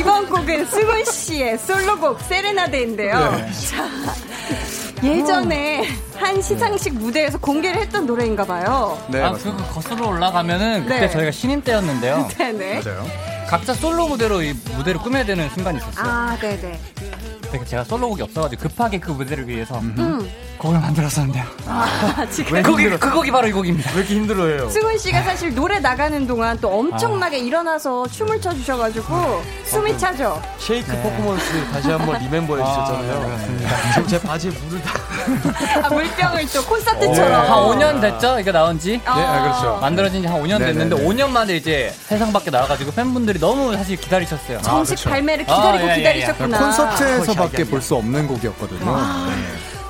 이번 0.00 0.30
곡은 0.30 0.64
승훈 0.64 1.04
씨의 1.04 1.58
솔로곡 1.58 2.22
세레나데인데요. 2.22 3.12
자, 3.68 3.86
예전에 5.04 5.86
한 6.16 6.40
시상식 6.40 6.94
무대에서 6.94 7.38
공개를 7.38 7.82
했던 7.82 8.06
노래인가 8.06 8.46
봐요. 8.46 8.98
네, 9.10 9.20
아, 9.20 9.32
맞습니다. 9.32 9.62
그거 9.66 9.74
거슬러 9.74 10.08
올라가면은 10.08 10.84
그때 10.84 11.00
네. 11.00 11.10
저희가 11.10 11.30
신인 11.30 11.60
때였는데요. 11.60 12.28
네네. 12.38 12.80
맞아요. 12.84 13.06
각자 13.46 13.74
솔로 13.74 14.08
무대로 14.08 14.40
이 14.40 14.54
무대를 14.74 15.02
꾸며야 15.02 15.24
되는 15.26 15.50
순간이 15.50 15.76
있었어요. 15.76 16.04
아, 16.06 16.36
네네. 16.40 16.80
되게 17.50 17.64
제가 17.64 17.84
솔로곡이 17.84 18.22
없어가지고 18.22 18.62
급하게 18.62 18.98
그 19.00 19.10
무대를 19.10 19.48
위해서 19.48 19.78
음. 19.78 20.30
곡을 20.58 20.78
만들었었는데요. 20.78 21.44
아, 21.66 22.26
지금. 22.30 22.62
그 22.62 22.70
곡이, 22.70 22.90
그 22.98 23.10
곡이 23.10 23.30
바로 23.30 23.46
이 23.48 23.52
곡입니다. 23.52 23.90
왜 23.92 23.98
이렇게 24.00 24.14
힘들어해요? 24.14 24.68
승훈 24.68 24.98
씨가 24.98 25.22
사실 25.22 25.54
노래 25.54 25.78
나가는 25.80 26.26
동안 26.26 26.58
또 26.60 26.68
엄청나게 26.68 27.38
일어나서 27.38 28.06
춤을 28.08 28.40
춰주셔가지고 28.42 29.42
숨이 29.64 29.96
차죠. 29.98 30.40
쉐이크 30.58 30.86
퍼포먼스 31.02 31.64
다시 31.72 31.90
한번 31.90 32.18
리멤버 32.20 32.58
해주셨잖아요. 32.58 33.38
지금 33.94 34.08
제 34.08 34.20
바지에 34.20 34.50
물을 34.50 34.82
다. 34.82 35.00
아, 35.82 35.88
물병을 35.88 36.46
또한 36.46 36.66
콘서트처럼. 36.68 37.46
5년 37.78 38.00
됐죠? 38.02 38.38
이게 38.38 38.52
나온 38.52 38.78
지? 38.78 39.00
아. 39.06 39.16
네, 39.18 39.24
아, 39.24 39.42
그렇죠. 39.42 39.78
만들어진 39.80 40.22
지 40.22 40.28
한 40.28 40.40
5년 40.42 40.58
네네네. 40.58 40.72
됐는데 40.74 41.04
5년 41.06 41.30
만에 41.30 41.56
이제 41.56 41.92
세상 42.06 42.32
밖에 42.32 42.50
나와가지고 42.50 42.92
팬분들이 42.92 43.38
너무 43.40 43.74
사실 43.74 43.96
기다리셨어요. 43.96 44.60
정식 44.62 44.94
그렇죠. 44.96 45.10
발매를 45.10 45.44
기다리고 45.46 45.68
아, 45.68 45.78
예, 45.78 45.86
예, 45.86 45.90
예. 45.92 45.96
기다리셨구나. 45.96 46.58
콘서트에서 46.58 47.34
밖에 47.40 47.64
볼 47.64 47.80
수 47.82 47.94
없는 47.96 48.26
곡이었거든요. 48.26 48.96
네. 48.96 49.32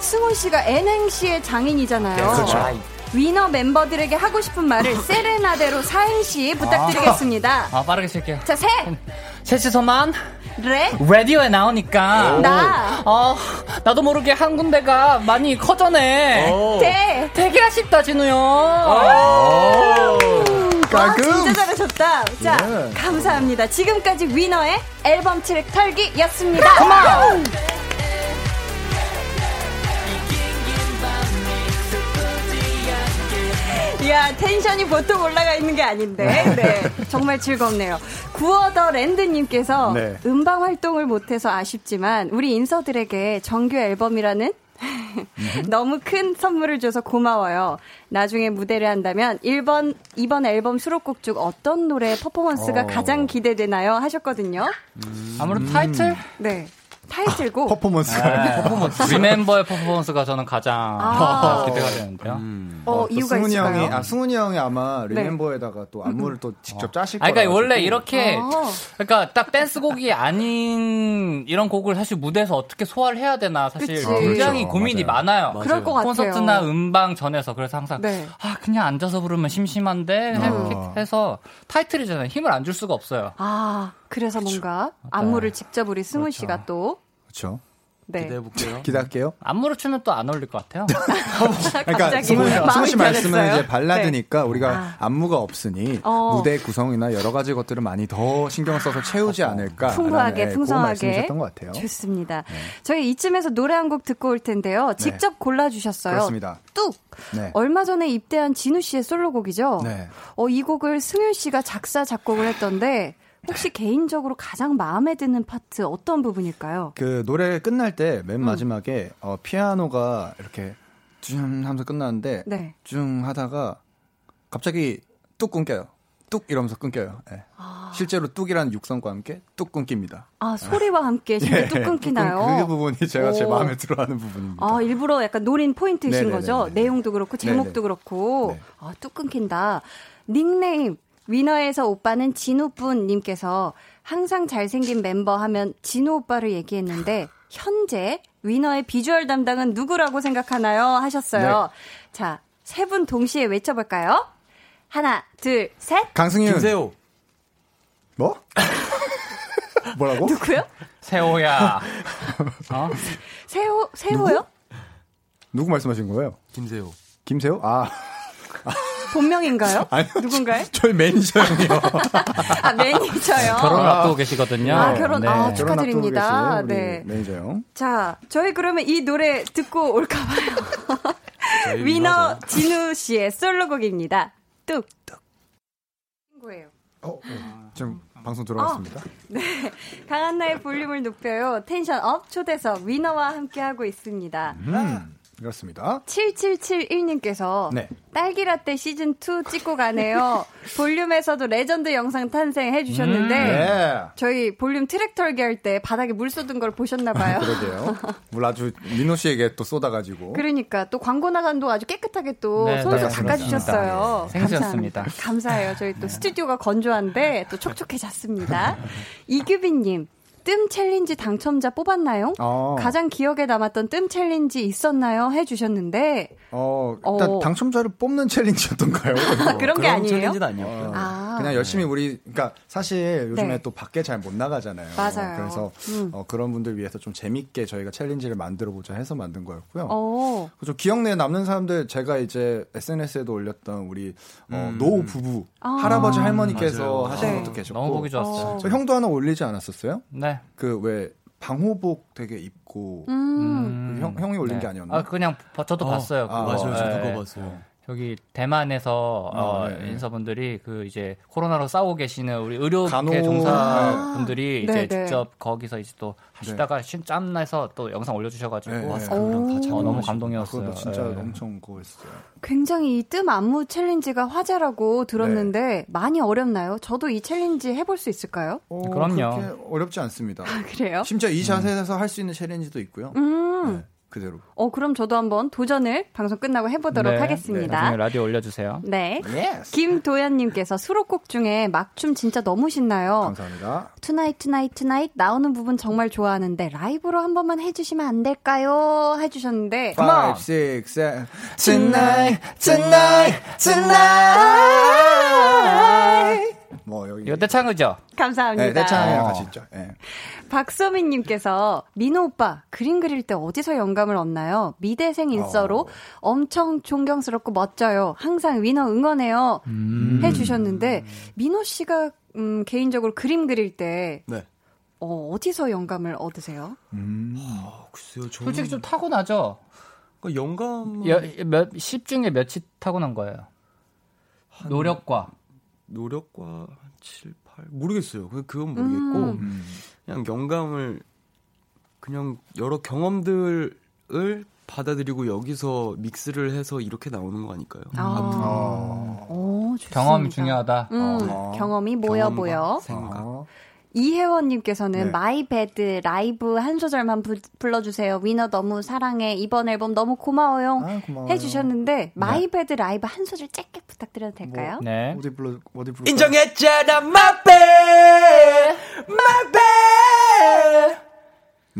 승훈 0.00 0.34
씨가 0.34 0.62
N행시의 0.64 1.42
장인이잖아요. 1.42 2.16
그렇죠. 2.32 2.80
위너 3.12 3.48
멤버들에게 3.48 4.14
하고 4.14 4.40
싶은 4.40 4.64
말을 4.68 4.94
세레나데로 4.96 5.82
사행시 5.82 6.54
부탁드리겠습니다. 6.54 7.66
아, 7.72 7.82
빠르게 7.82 8.06
칠게요. 8.06 8.38
자, 8.44 8.54
세, 8.54 8.68
셋이서만 9.42 10.12
레, 10.58 10.92
라디오에 11.08 11.48
나오니까. 11.48 12.38
나, 12.40 13.02
어, 13.04 13.36
나도 13.82 14.02
모르게 14.02 14.30
한 14.32 14.56
군데가 14.56 15.18
많이 15.18 15.58
커져네. 15.58 16.52
대. 16.80 17.30
되게 17.34 17.60
아쉽다, 17.62 18.02
진우 18.02 18.24
형. 18.24 18.38
와, 20.92 21.14
깔끔. 21.14 21.32
진짜 21.32 21.52
잘하셨다. 21.52 22.24
자, 22.42 22.58
예. 22.90 22.94
감사합니다. 22.94 23.68
지금까지 23.68 24.26
위너의 24.26 24.80
앨범 25.04 25.40
트랙 25.42 25.70
털기였습니다. 25.72 26.66
이야, 34.02 34.34
텐션이 34.36 34.86
보통 34.86 35.22
올라가 35.22 35.54
있는 35.54 35.76
게 35.76 35.82
아닌데, 35.82 36.24
네. 36.56 36.82
정말 37.08 37.38
즐겁네요. 37.38 38.00
구어더 38.32 38.90
랜드님께서 38.92 39.92
네. 39.92 40.16
음방 40.26 40.62
활동을 40.62 41.06
못해서 41.06 41.50
아쉽지만, 41.50 42.30
우리 42.32 42.54
인서들에게 42.54 43.40
정규 43.40 43.76
앨범이라는 43.76 44.52
너무 45.68 46.00
큰 46.02 46.34
선물을 46.34 46.78
줘서 46.78 47.00
고마워요. 47.00 47.78
나중에 48.08 48.50
무대를 48.50 48.86
한다면 48.86 49.38
1번, 49.44 49.94
2번 50.16 50.46
앨범 50.46 50.78
수록곡 50.78 51.22
중 51.22 51.36
어떤 51.36 51.88
노래 51.88 52.16
퍼포먼스가 52.16 52.82
어. 52.82 52.86
가장 52.86 53.26
기대되나요? 53.26 53.92
하셨거든요. 53.94 54.70
아무래도 55.38 55.66
타이틀? 55.72 56.16
네. 56.38 56.66
타이틀곡. 57.10 57.68
퍼포먼스가. 57.68 58.62
퍼포먼스. 58.62 59.02
리멤버의 59.14 59.64
퍼포먼스가 59.64 60.24
저는 60.24 60.44
가장 60.44 60.98
아. 61.00 61.64
기대가 61.66 61.86
되는데요. 61.88 62.40
어, 62.86 63.06
또 63.06 63.08
이유가 63.10 63.26
승훈이 63.36 63.52
있을까요? 63.54 63.76
형이 63.82 63.92
아 63.92 64.02
승훈이 64.02 64.34
형이 64.34 64.58
아마 64.58 65.06
네. 65.08 65.16
리멤버에다가 65.16 65.86
또 65.90 66.04
안무를 66.04 66.38
또 66.38 66.52
직접 66.62 66.92
짜실 66.92 67.18
아, 67.22 67.30
거예요. 67.30 67.34
그러니까 67.50 67.54
원래 67.54 67.80
이렇게 67.82 68.38
아. 68.40 68.50
그러니까 68.96 69.32
딱 69.32 69.52
댄스곡이 69.52 70.12
아닌 70.12 71.44
이런 71.48 71.68
곡을 71.68 71.94
사실 71.94 72.16
무대에서 72.16 72.56
어떻게 72.56 72.84
소화를 72.84 73.18
해야 73.18 73.36
되나 73.36 73.68
사실 73.68 73.96
그치. 73.96 74.06
굉장히 74.06 74.60
그렇죠. 74.60 74.68
고민이 74.72 75.04
맞아요. 75.04 75.22
많아요. 75.24 75.60
그럴 75.60 75.84
것 75.84 75.92
같아요. 75.92 76.06
콘서트나 76.14 76.62
음방 76.62 77.14
전에서 77.16 77.54
그래서 77.54 77.76
항상 77.76 78.00
네. 78.00 78.26
아 78.42 78.56
그냥 78.60 78.86
앉아서 78.86 79.20
부르면 79.20 79.48
심심한데 79.48 80.36
어. 80.38 80.94
해, 80.96 81.04
서 81.04 81.38
타이틀이잖아요. 81.66 82.26
힘을 82.26 82.50
안 82.52 82.60
줄 82.64 82.74
수가 82.74 82.92
없어요. 82.94 83.32
아, 83.38 83.92
그래서 84.10 84.40
뭔가 84.40 84.92
안무를 85.10 85.52
직접 85.52 85.88
우리 85.88 86.02
승훈 86.02 86.30
씨가 86.30 86.66
또 86.66 86.98
그렇죠. 87.28 87.60
네. 88.06 88.22
기대해 88.24 88.40
볼게요. 88.40 88.80
기대할게요. 88.82 89.32
안무를 89.40 89.76
추면 89.76 90.02
또 90.02 90.10
안 90.10 90.28
어울릴 90.28 90.48
것 90.48 90.68
같아요. 90.68 90.84
그러니까 91.86 92.20
승훈 92.22 92.50
씨 92.86 92.96
말씀은 92.96 93.30
변했어요? 93.30 93.52
이제 93.60 93.66
발라드니까 93.68 94.44
우리가 94.46 94.68
아. 94.70 94.96
안무가 94.98 95.36
없으니 95.36 96.00
어. 96.02 96.34
무대 96.36 96.58
구성이나 96.58 97.12
여러 97.12 97.30
가지 97.30 97.54
것들을 97.54 97.80
많이 97.82 98.08
더 98.08 98.48
신경 98.48 98.80
써서 98.80 99.00
채우지 99.00 99.44
않을까. 99.44 99.90
풍부하게, 99.90 100.48
풍성하게. 100.48 100.88
말씀이셨던 100.88 101.38
것 101.38 101.54
같아요. 101.54 101.70
좋습니다. 101.72 102.42
저희 102.82 103.10
이쯤에서 103.10 103.50
노래 103.50 103.74
한 103.74 103.88
곡 103.90 104.02
듣고 104.04 104.28
올 104.30 104.38
텐데요. 104.40 104.92
직접 104.98 105.38
골라 105.38 105.68
주셨어요. 105.68 106.14
그렇습니다. 106.14 106.58
뚝! 106.74 106.94
네. 107.34 107.50
얼마 107.54 107.84
전에 107.84 108.08
입대한 108.08 108.54
진우 108.54 108.80
씨의 108.80 109.02
솔로곡이죠. 109.04 109.82
네. 109.84 110.08
어, 110.36 110.48
이 110.48 110.62
곡을 110.62 111.00
승윤 111.00 111.32
씨가 111.32 111.62
작사, 111.62 112.04
작곡을 112.04 112.46
했던데, 112.48 113.14
혹시 113.48 113.70
개인적으로 113.70 114.34
가장 114.36 114.76
마음에 114.76 115.14
드는 115.14 115.44
파트 115.44 115.82
어떤 115.82 116.22
부분일까요? 116.22 116.92
그 116.94 117.24
노래 117.24 117.58
끝날 117.58 117.96
때 117.96 118.20
음. 118.24 118.26
맨 118.26 118.40
마지막에 118.40 119.10
어, 119.20 119.36
피아노가 119.42 120.34
이렇게 120.38 120.74
쭉 121.20 121.38
하면서 121.38 121.84
끝나는데 121.84 122.44
네. 122.46 122.74
쭉 122.84 122.98
하다가 123.24 123.80
갑자기 124.50 125.00
뚝 125.38 125.50
끊겨요. 125.50 125.86
뚝 126.28 126.44
이러면서 126.48 126.76
끊겨요. 126.76 127.22
예. 127.32 127.42
실제로 127.92 128.28
뚝이라는 128.28 128.72
육성과 128.72 129.10
함께 129.10 129.42
뚝 129.56 129.72
끊깁니다. 129.72 130.28
아, 130.38 130.56
소리와 130.56 131.04
함께 131.04 131.40
진짜 131.40 131.66
뚝 131.66 131.82
끊기나요? 131.82 132.58
그 132.60 132.66
부분이 132.68 132.96
제가 132.98 133.32
제 133.32 133.44
오. 133.44 133.50
마음에 133.50 133.76
들어하는 133.76 134.16
부분입니다. 134.16 134.64
아, 134.64 134.80
일부러 134.80 135.22
약간 135.24 135.42
노린 135.42 135.74
포인트이신 135.74 136.28
네네네네. 136.28 136.40
거죠? 136.40 136.70
내용도 136.72 137.10
그렇고, 137.10 137.36
제목도 137.36 137.72
네네. 137.72 137.82
그렇고. 137.82 138.52
네. 138.54 138.60
아, 138.78 138.94
뚝 139.00 139.12
끊긴다. 139.12 139.82
닉네임, 140.28 140.98
위너에서 141.30 141.86
오빠는 141.86 142.34
진우뿐님께서 142.34 143.72
항상 144.02 144.48
잘생긴 144.48 145.00
멤버 145.00 145.36
하면 145.36 145.74
진우 145.82 146.14
오빠를 146.16 146.50
얘기했는데, 146.52 147.28
현재 147.50 148.20
위너의 148.42 148.82
비주얼 148.84 149.26
담당은 149.28 149.74
누구라고 149.74 150.20
생각하나요? 150.20 150.84
하셨어요. 150.84 151.70
네. 151.72 152.12
자, 152.12 152.40
세 152.64 152.86
분 152.86 153.06
동시에 153.06 153.44
외쳐볼까요? 153.44 154.26
하나, 154.88 155.24
둘, 155.40 155.70
셋. 155.78 156.12
강승윤 156.14 156.52
김세호. 156.52 156.92
뭐? 158.16 158.34
뭐라고? 159.98 160.26
누구요? 160.26 160.64
세호야. 161.00 161.80
어? 162.72 162.90
세호, 163.46 163.88
세호요? 163.94 164.46
누구 165.52 165.70
말씀하신 165.70 166.08
거예요? 166.08 166.36
김세호. 166.52 166.92
김세호? 167.24 167.60
아, 167.62 167.88
본명인가요? 169.12 169.86
아니요. 169.90 170.12
누군가요? 170.22 170.64
저희 170.72 170.92
매니저 170.92 171.40
형이요. 171.40 171.68
아, 172.62 172.72
매니저요. 172.72 173.56
결혼을 173.60 173.86
앞두고 173.88 174.16
계시거든요. 174.16 174.74
아, 174.74 174.94
결혼, 174.94 175.20
네. 175.20 175.28
아, 175.28 175.32
결혼 175.32 175.50
앞두고 175.50 175.68
축하드립니다. 175.70 176.62
네. 176.62 177.02
매니저 177.06 177.32
형. 177.34 177.64
자, 177.74 178.16
저희 178.28 178.52
그러면 178.54 178.84
이 178.88 179.02
노래 179.02 179.44
듣고 179.44 179.94
올까봐요. 179.94 180.40
위너. 181.84 182.38
진우 182.46 182.94
씨의 182.94 183.30
솔로곡입니다. 183.30 184.32
뚝. 184.66 184.86
친구예요. 186.32 186.68
어, 187.02 187.18
지금 187.74 188.00
방송 188.24 188.44
들어갔습니다. 188.44 189.02
강한나의 190.08 190.60
볼륨을 190.62 191.02
높여요. 191.02 191.62
텐션 191.66 192.02
up 192.04 192.30
초대석 192.30 192.82
위너와 192.84 193.28
함께하고 193.34 193.84
있습니다. 193.84 194.56
음, 194.66 195.16
그렇습니다. 195.40 196.02
7771님께서 196.06 197.70
네. 197.72 197.88
딸기라떼 198.12 198.74
시즌2 198.74 199.48
찍고 199.48 199.76
가네요. 199.76 200.44
볼륨에서도 200.76 201.46
레전드 201.46 201.92
영상 201.94 202.28
탄생해 202.28 202.84
주셨는데 202.84 203.34
네. 203.34 204.00
저희 204.16 204.54
볼륨 204.56 204.86
트랙 204.86 205.14
털기 205.14 205.40
할 205.42 205.60
때 205.62 205.78
바닥에 205.80 206.12
물 206.12 206.30
쏟은 206.30 206.58
걸 206.58 206.70
보셨나 206.70 207.12
봐요. 207.12 207.38
그러게요. 207.44 207.96
물 208.30 208.44
아주 208.44 208.72
민호 208.96 209.16
씨에게 209.16 209.56
또 209.56 209.64
쏟아가지고. 209.64 210.32
그러니까 210.34 210.88
또 210.90 210.98
광고 210.98 211.30
나간 211.30 211.58
동안 211.58 211.76
아주 211.76 211.86
깨끗하게 211.86 212.34
또 212.40 212.66
네, 212.66 212.82
손으로 212.82 213.08
네, 213.08 213.08
닦아주셨어요. 213.08 214.28
그렇습니다. 214.28 214.28
생수였습니다. 214.28 215.02
감사합니다. 215.02 215.04
감사해요. 215.22 215.74
저희 215.78 215.94
또 216.00 216.08
스튜디오가 216.08 216.56
건조한데 216.56 217.46
또 217.50 217.58
촉촉해졌습니다. 217.58 218.76
이규빈님. 219.26 220.06
뜸 220.44 220.68
challenge 220.68 221.16
당첨자 221.16 221.70
뽑았나요? 221.70 222.32
어. 222.38 222.76
가장 222.78 223.08
기억에 223.08 223.46
남았던 223.46 223.88
뜸 223.88 224.08
challenge 224.08 224.64
있었나요? 224.64 225.30
해주셨는데 225.30 226.28
어, 226.52 226.96
일단 226.96 227.30
어. 227.30 227.38
당첨자를 227.40 227.92
뽑는 227.98 228.28
challenge였던가요? 228.28 229.14
그런 229.58 229.58
게 229.58 229.66
그런 229.82 229.86
아니에요? 229.86 230.08
challenge는 230.08 230.42
아니었고요. 230.46 230.88
어, 230.88 230.92
아. 230.94 231.34
그냥 231.38 231.54
열심히 231.54 231.84
우리 231.84 232.18
그러니까 232.18 232.52
사실 232.68 233.28
요즘에 233.30 233.48
네. 233.48 233.58
또 233.62 233.70
밖에 233.70 234.02
잘 234.02 234.20
못 234.20 234.34
나가잖아요. 234.34 234.88
맞아요. 234.96 235.36
그래서 235.38 235.72
음. 235.88 236.10
어, 236.12 236.24
그런 236.28 236.52
분들 236.52 236.76
위해서 236.76 236.98
좀 236.98 237.14
재밌게 237.14 237.64
저희가 237.64 237.90
challenge를 237.90 238.36
만들어 238.36 238.70
보자 238.70 238.92
해서 238.94 239.14
만든 239.14 239.44
거였고요. 239.46 239.88
어. 239.90 240.50
좀 240.64 240.74
기억에 240.76 241.14
남는 241.14 241.46
사람들 241.46 241.88
제가 241.88 242.18
이제 242.18 242.64
SNS에도 242.74 243.32
올렸던 243.32 243.86
우리 243.88 244.14
어, 244.50 244.74
노 244.78 245.02
부부 245.04 245.46
아. 245.60 245.70
할아버지 245.70 246.18
할머니께서 246.18 246.82
맞아요. 246.82 247.04
하신 247.06 247.28
네. 247.30 247.38
것도 247.38 247.52
계셨고 247.54 247.80
너무 247.80 247.94
보기 247.94 248.10
좋았어요. 248.10 248.46
어. 248.56 248.58
저 248.60 248.68
형도 248.68 248.92
하나 248.92 249.06
올리지 249.06 249.42
않았었어요? 249.44 250.02
네. 250.10 250.40
그왜 250.56 251.10
방호복 251.40 252.14
되게 252.14 252.36
입고 252.38 253.06
음. 253.08 253.94
그 253.96 254.02
형, 254.02 254.14
형이 254.18 254.38
올린 254.38 254.56
네. 254.56 254.60
게 254.60 254.66
아니었나? 254.68 254.94
아, 254.98 255.02
그냥 255.02 255.34
버- 255.54 255.64
저도 255.64 255.86
어. 255.86 255.90
봤어요. 255.90 256.24
아, 256.30 256.44
그거. 256.44 256.64
맞아요. 256.64 256.76
저 256.76 256.88
네. 256.88 257.00
그거 257.02 257.18
봤어요. 257.18 257.58
저기 257.90 258.14
대만에서 258.34 259.32
어, 259.34 259.64
아, 259.64 259.68
네, 259.68 259.78
네. 259.80 259.90
인사분들이 259.90 260.60
그 260.64 260.84
이제 260.86 261.16
코로나로 261.26 261.66
싸우고 261.66 261.96
계시는 261.96 262.38
우리 262.40 262.54
의료 262.54 262.86
간호- 262.86 263.20
종사분들이 263.24 264.58
아, 264.68 264.72
이제 264.72 264.72
네, 264.72 264.86
네. 264.86 265.06
직접 265.06 265.36
거기서 265.40 265.80
이제 265.80 265.92
또 265.98 266.14
하시다가 266.32 266.82
신 266.82 267.04
짬나서 267.04 267.70
또 267.74 267.90
영상 267.90 268.14
올려주셔가지고 268.14 268.76
네, 268.76 268.82
네. 268.82 268.92
오. 268.94 268.98
참- 269.60 269.72
어, 269.72 269.82
너무 269.82 270.00
감동이었어요. 270.02 270.72
진짜 270.74 271.02
네. 271.02 271.16
엄청 271.18 271.60
그거 271.60 271.78
했어요. 271.78 272.12
굉장히 272.42 272.98
이 272.98 273.02
뜸 273.02 273.28
안무 273.28 273.64
challenge가 273.64 274.26
화제라고 274.28 275.04
들었는데 275.06 275.60
네. 275.60 275.84
많이 275.88 276.20
어렵나요? 276.20 276.78
저도 276.80 277.08
이 277.08 277.20
challenge 277.20 277.74
해볼 277.74 277.98
수 277.98 278.08
있을까요? 278.08 278.60
어, 278.68 278.82
그럼요. 278.82 279.16
그렇게 279.16 279.62
어렵지 279.68 279.98
않습니다. 279.98 280.44
그래요? 280.70 281.02
심지어 281.04 281.28
이 281.28 281.42
자세에서 281.42 281.96
할수 281.96 282.20
있는 282.20 282.34
challenge도 282.34 282.78
있고요. 282.82 283.12
음. 283.16 283.82
네. 284.10 284.20
그대로. 284.20 284.40
어, 284.56 284.70
그럼 284.70 284.94
저도 284.94 285.16
한번 285.16 285.50
도전을 285.50 286.06
방송 286.12 286.38
끝나고 286.38 286.68
해보도록 286.68 287.14
네, 287.14 287.18
하겠습니다. 287.20 287.80
나중에 287.80 287.96
라디오 287.96 288.22
올려주세요. 288.24 288.82
네. 288.84 289.22
Yes. 289.24 289.70
김도현님께서 289.70 290.76
수록곡 290.76 291.28
중에 291.28 291.68
막춤 291.68 292.14
진짜 292.16 292.40
너무 292.42 292.68
신나요. 292.70 293.20
감사합니다. 293.20 293.90
tonight 294.00 294.38
tonight 294.38 294.74
tonight 294.74 295.12
나오는 295.14 295.52
부분 295.52 295.76
정말 295.76 296.10
좋아하는데 296.10 296.70
라이브로 296.70 297.20
한 297.20 297.34
번만 297.34 297.60
해주시면 297.60 298.04
안 298.06 298.22
될까요? 298.24 299.16
해주셨는데 299.20 299.92
Five, 299.92 300.38
six, 300.38 300.98
seven. 300.98 301.26
Tonight, 301.56 302.40
tonight, 302.58 303.40
tonight. 303.58 305.00
뭐 306.84 307.08
여기. 307.08 307.24
이거 307.24 307.36
떼창이죠? 307.36 307.96
감사합니다. 308.16 308.64
네, 308.64 308.72
대창이랑 308.72 309.24
어. 309.24 309.28
같이 309.28 309.42
있죠. 309.44 309.64
예. 309.74 309.90
박소민님께서 310.48 311.84
민호 311.94 312.24
오빠 312.24 312.62
그림 312.70 313.00
그릴 313.00 313.22
때 313.22 313.34
어디서 313.34 313.76
영감을 313.76 314.16
얻나요? 314.16 314.74
미대생 314.78 315.30
인서로 315.30 315.88
엄청 316.20 316.82
존경스럽고 316.82 317.52
멋져요. 317.52 318.14
항상 318.18 318.62
위너 318.62 318.86
응원해요. 318.88 319.60
해주셨는데 320.22 321.04
민호 321.34 321.64
씨가 321.64 322.10
음, 322.36 322.64
개인적으로 322.64 323.14
그림 323.14 323.46
그릴 323.46 323.76
때 323.76 324.22
네. 324.26 324.44
어, 325.00 325.30
어디서 325.32 325.70
영감을 325.70 326.14
얻으세요? 326.18 326.76
아, 326.92 327.84
글쎄요, 327.90 328.30
저는 328.30 328.52
솔직히 328.52 328.68
좀 328.68 328.80
타고나죠? 328.80 329.58
그러니까 330.20 330.42
영감 330.42 331.08
여, 331.08 331.20
몇, 331.46 331.70
10 331.76 332.06
중에 332.06 332.30
몇이 332.30 332.60
타고난 332.78 333.14
거예요? 333.14 333.46
노력과. 334.68 335.28
노력과 335.90 336.44
한 336.44 336.90
7, 337.00 337.34
8 337.44 337.66
모르겠어요. 337.70 338.28
그 338.28 338.42
그건 338.46 338.74
모르겠고 338.74 339.38
음. 339.40 339.62
그냥 340.04 340.24
영감을 340.26 341.00
그냥 342.00 342.38
여러 342.58 342.78
경험들을 342.78 343.74
받아들이고 344.66 345.26
여기서 345.26 345.96
mix를 345.98 346.52
해서 346.52 346.80
이렇게 346.80 347.10
나오는 347.10 347.44
거 347.46 347.52
아닐까요? 347.52 347.82
어. 347.98 349.26
오, 349.28 349.76
좋습니다. 349.76 350.00
경험이 350.00 350.30
중요하다. 350.30 350.88
음, 350.92 351.18
어. 351.28 351.52
경험이 351.56 351.96
모여 351.96 352.30
보여. 352.30 352.78
생각. 352.82 353.20
어. 353.26 353.46
이혜원님께서는 353.92 355.04
네. 355.06 355.10
My 355.10 355.46
Bad 355.46 356.00
라이브 356.04 356.56
한 356.56 356.78
소절만 356.78 357.22
부- 357.22 357.34
불러주세요. 357.58 358.20
위너 358.22 358.48
너무 358.48 358.82
사랑해. 358.82 359.34
이번 359.34 359.68
앨범 359.68 359.94
너무 359.94 360.16
고마워요. 360.16 360.82
아, 360.84 361.00
고마워요. 361.06 361.32
해주셨는데 361.32 362.12
My 362.14 362.46
Bad 362.48 362.74
라이브 362.74 363.06
한 363.10 363.24
소절 363.24 363.48
짧게 363.48 363.80
부탁드려도 363.86 364.34
될까요? 364.36 364.78
네. 364.82 365.14
어디 365.18 365.30
불러 365.30 365.58
어디 365.74 365.90
불러. 365.92 366.08
인정했잖아, 366.10 366.98
my 366.98 367.42
bad, 367.44 368.78
my 369.08 369.52
bad. 369.52 371.09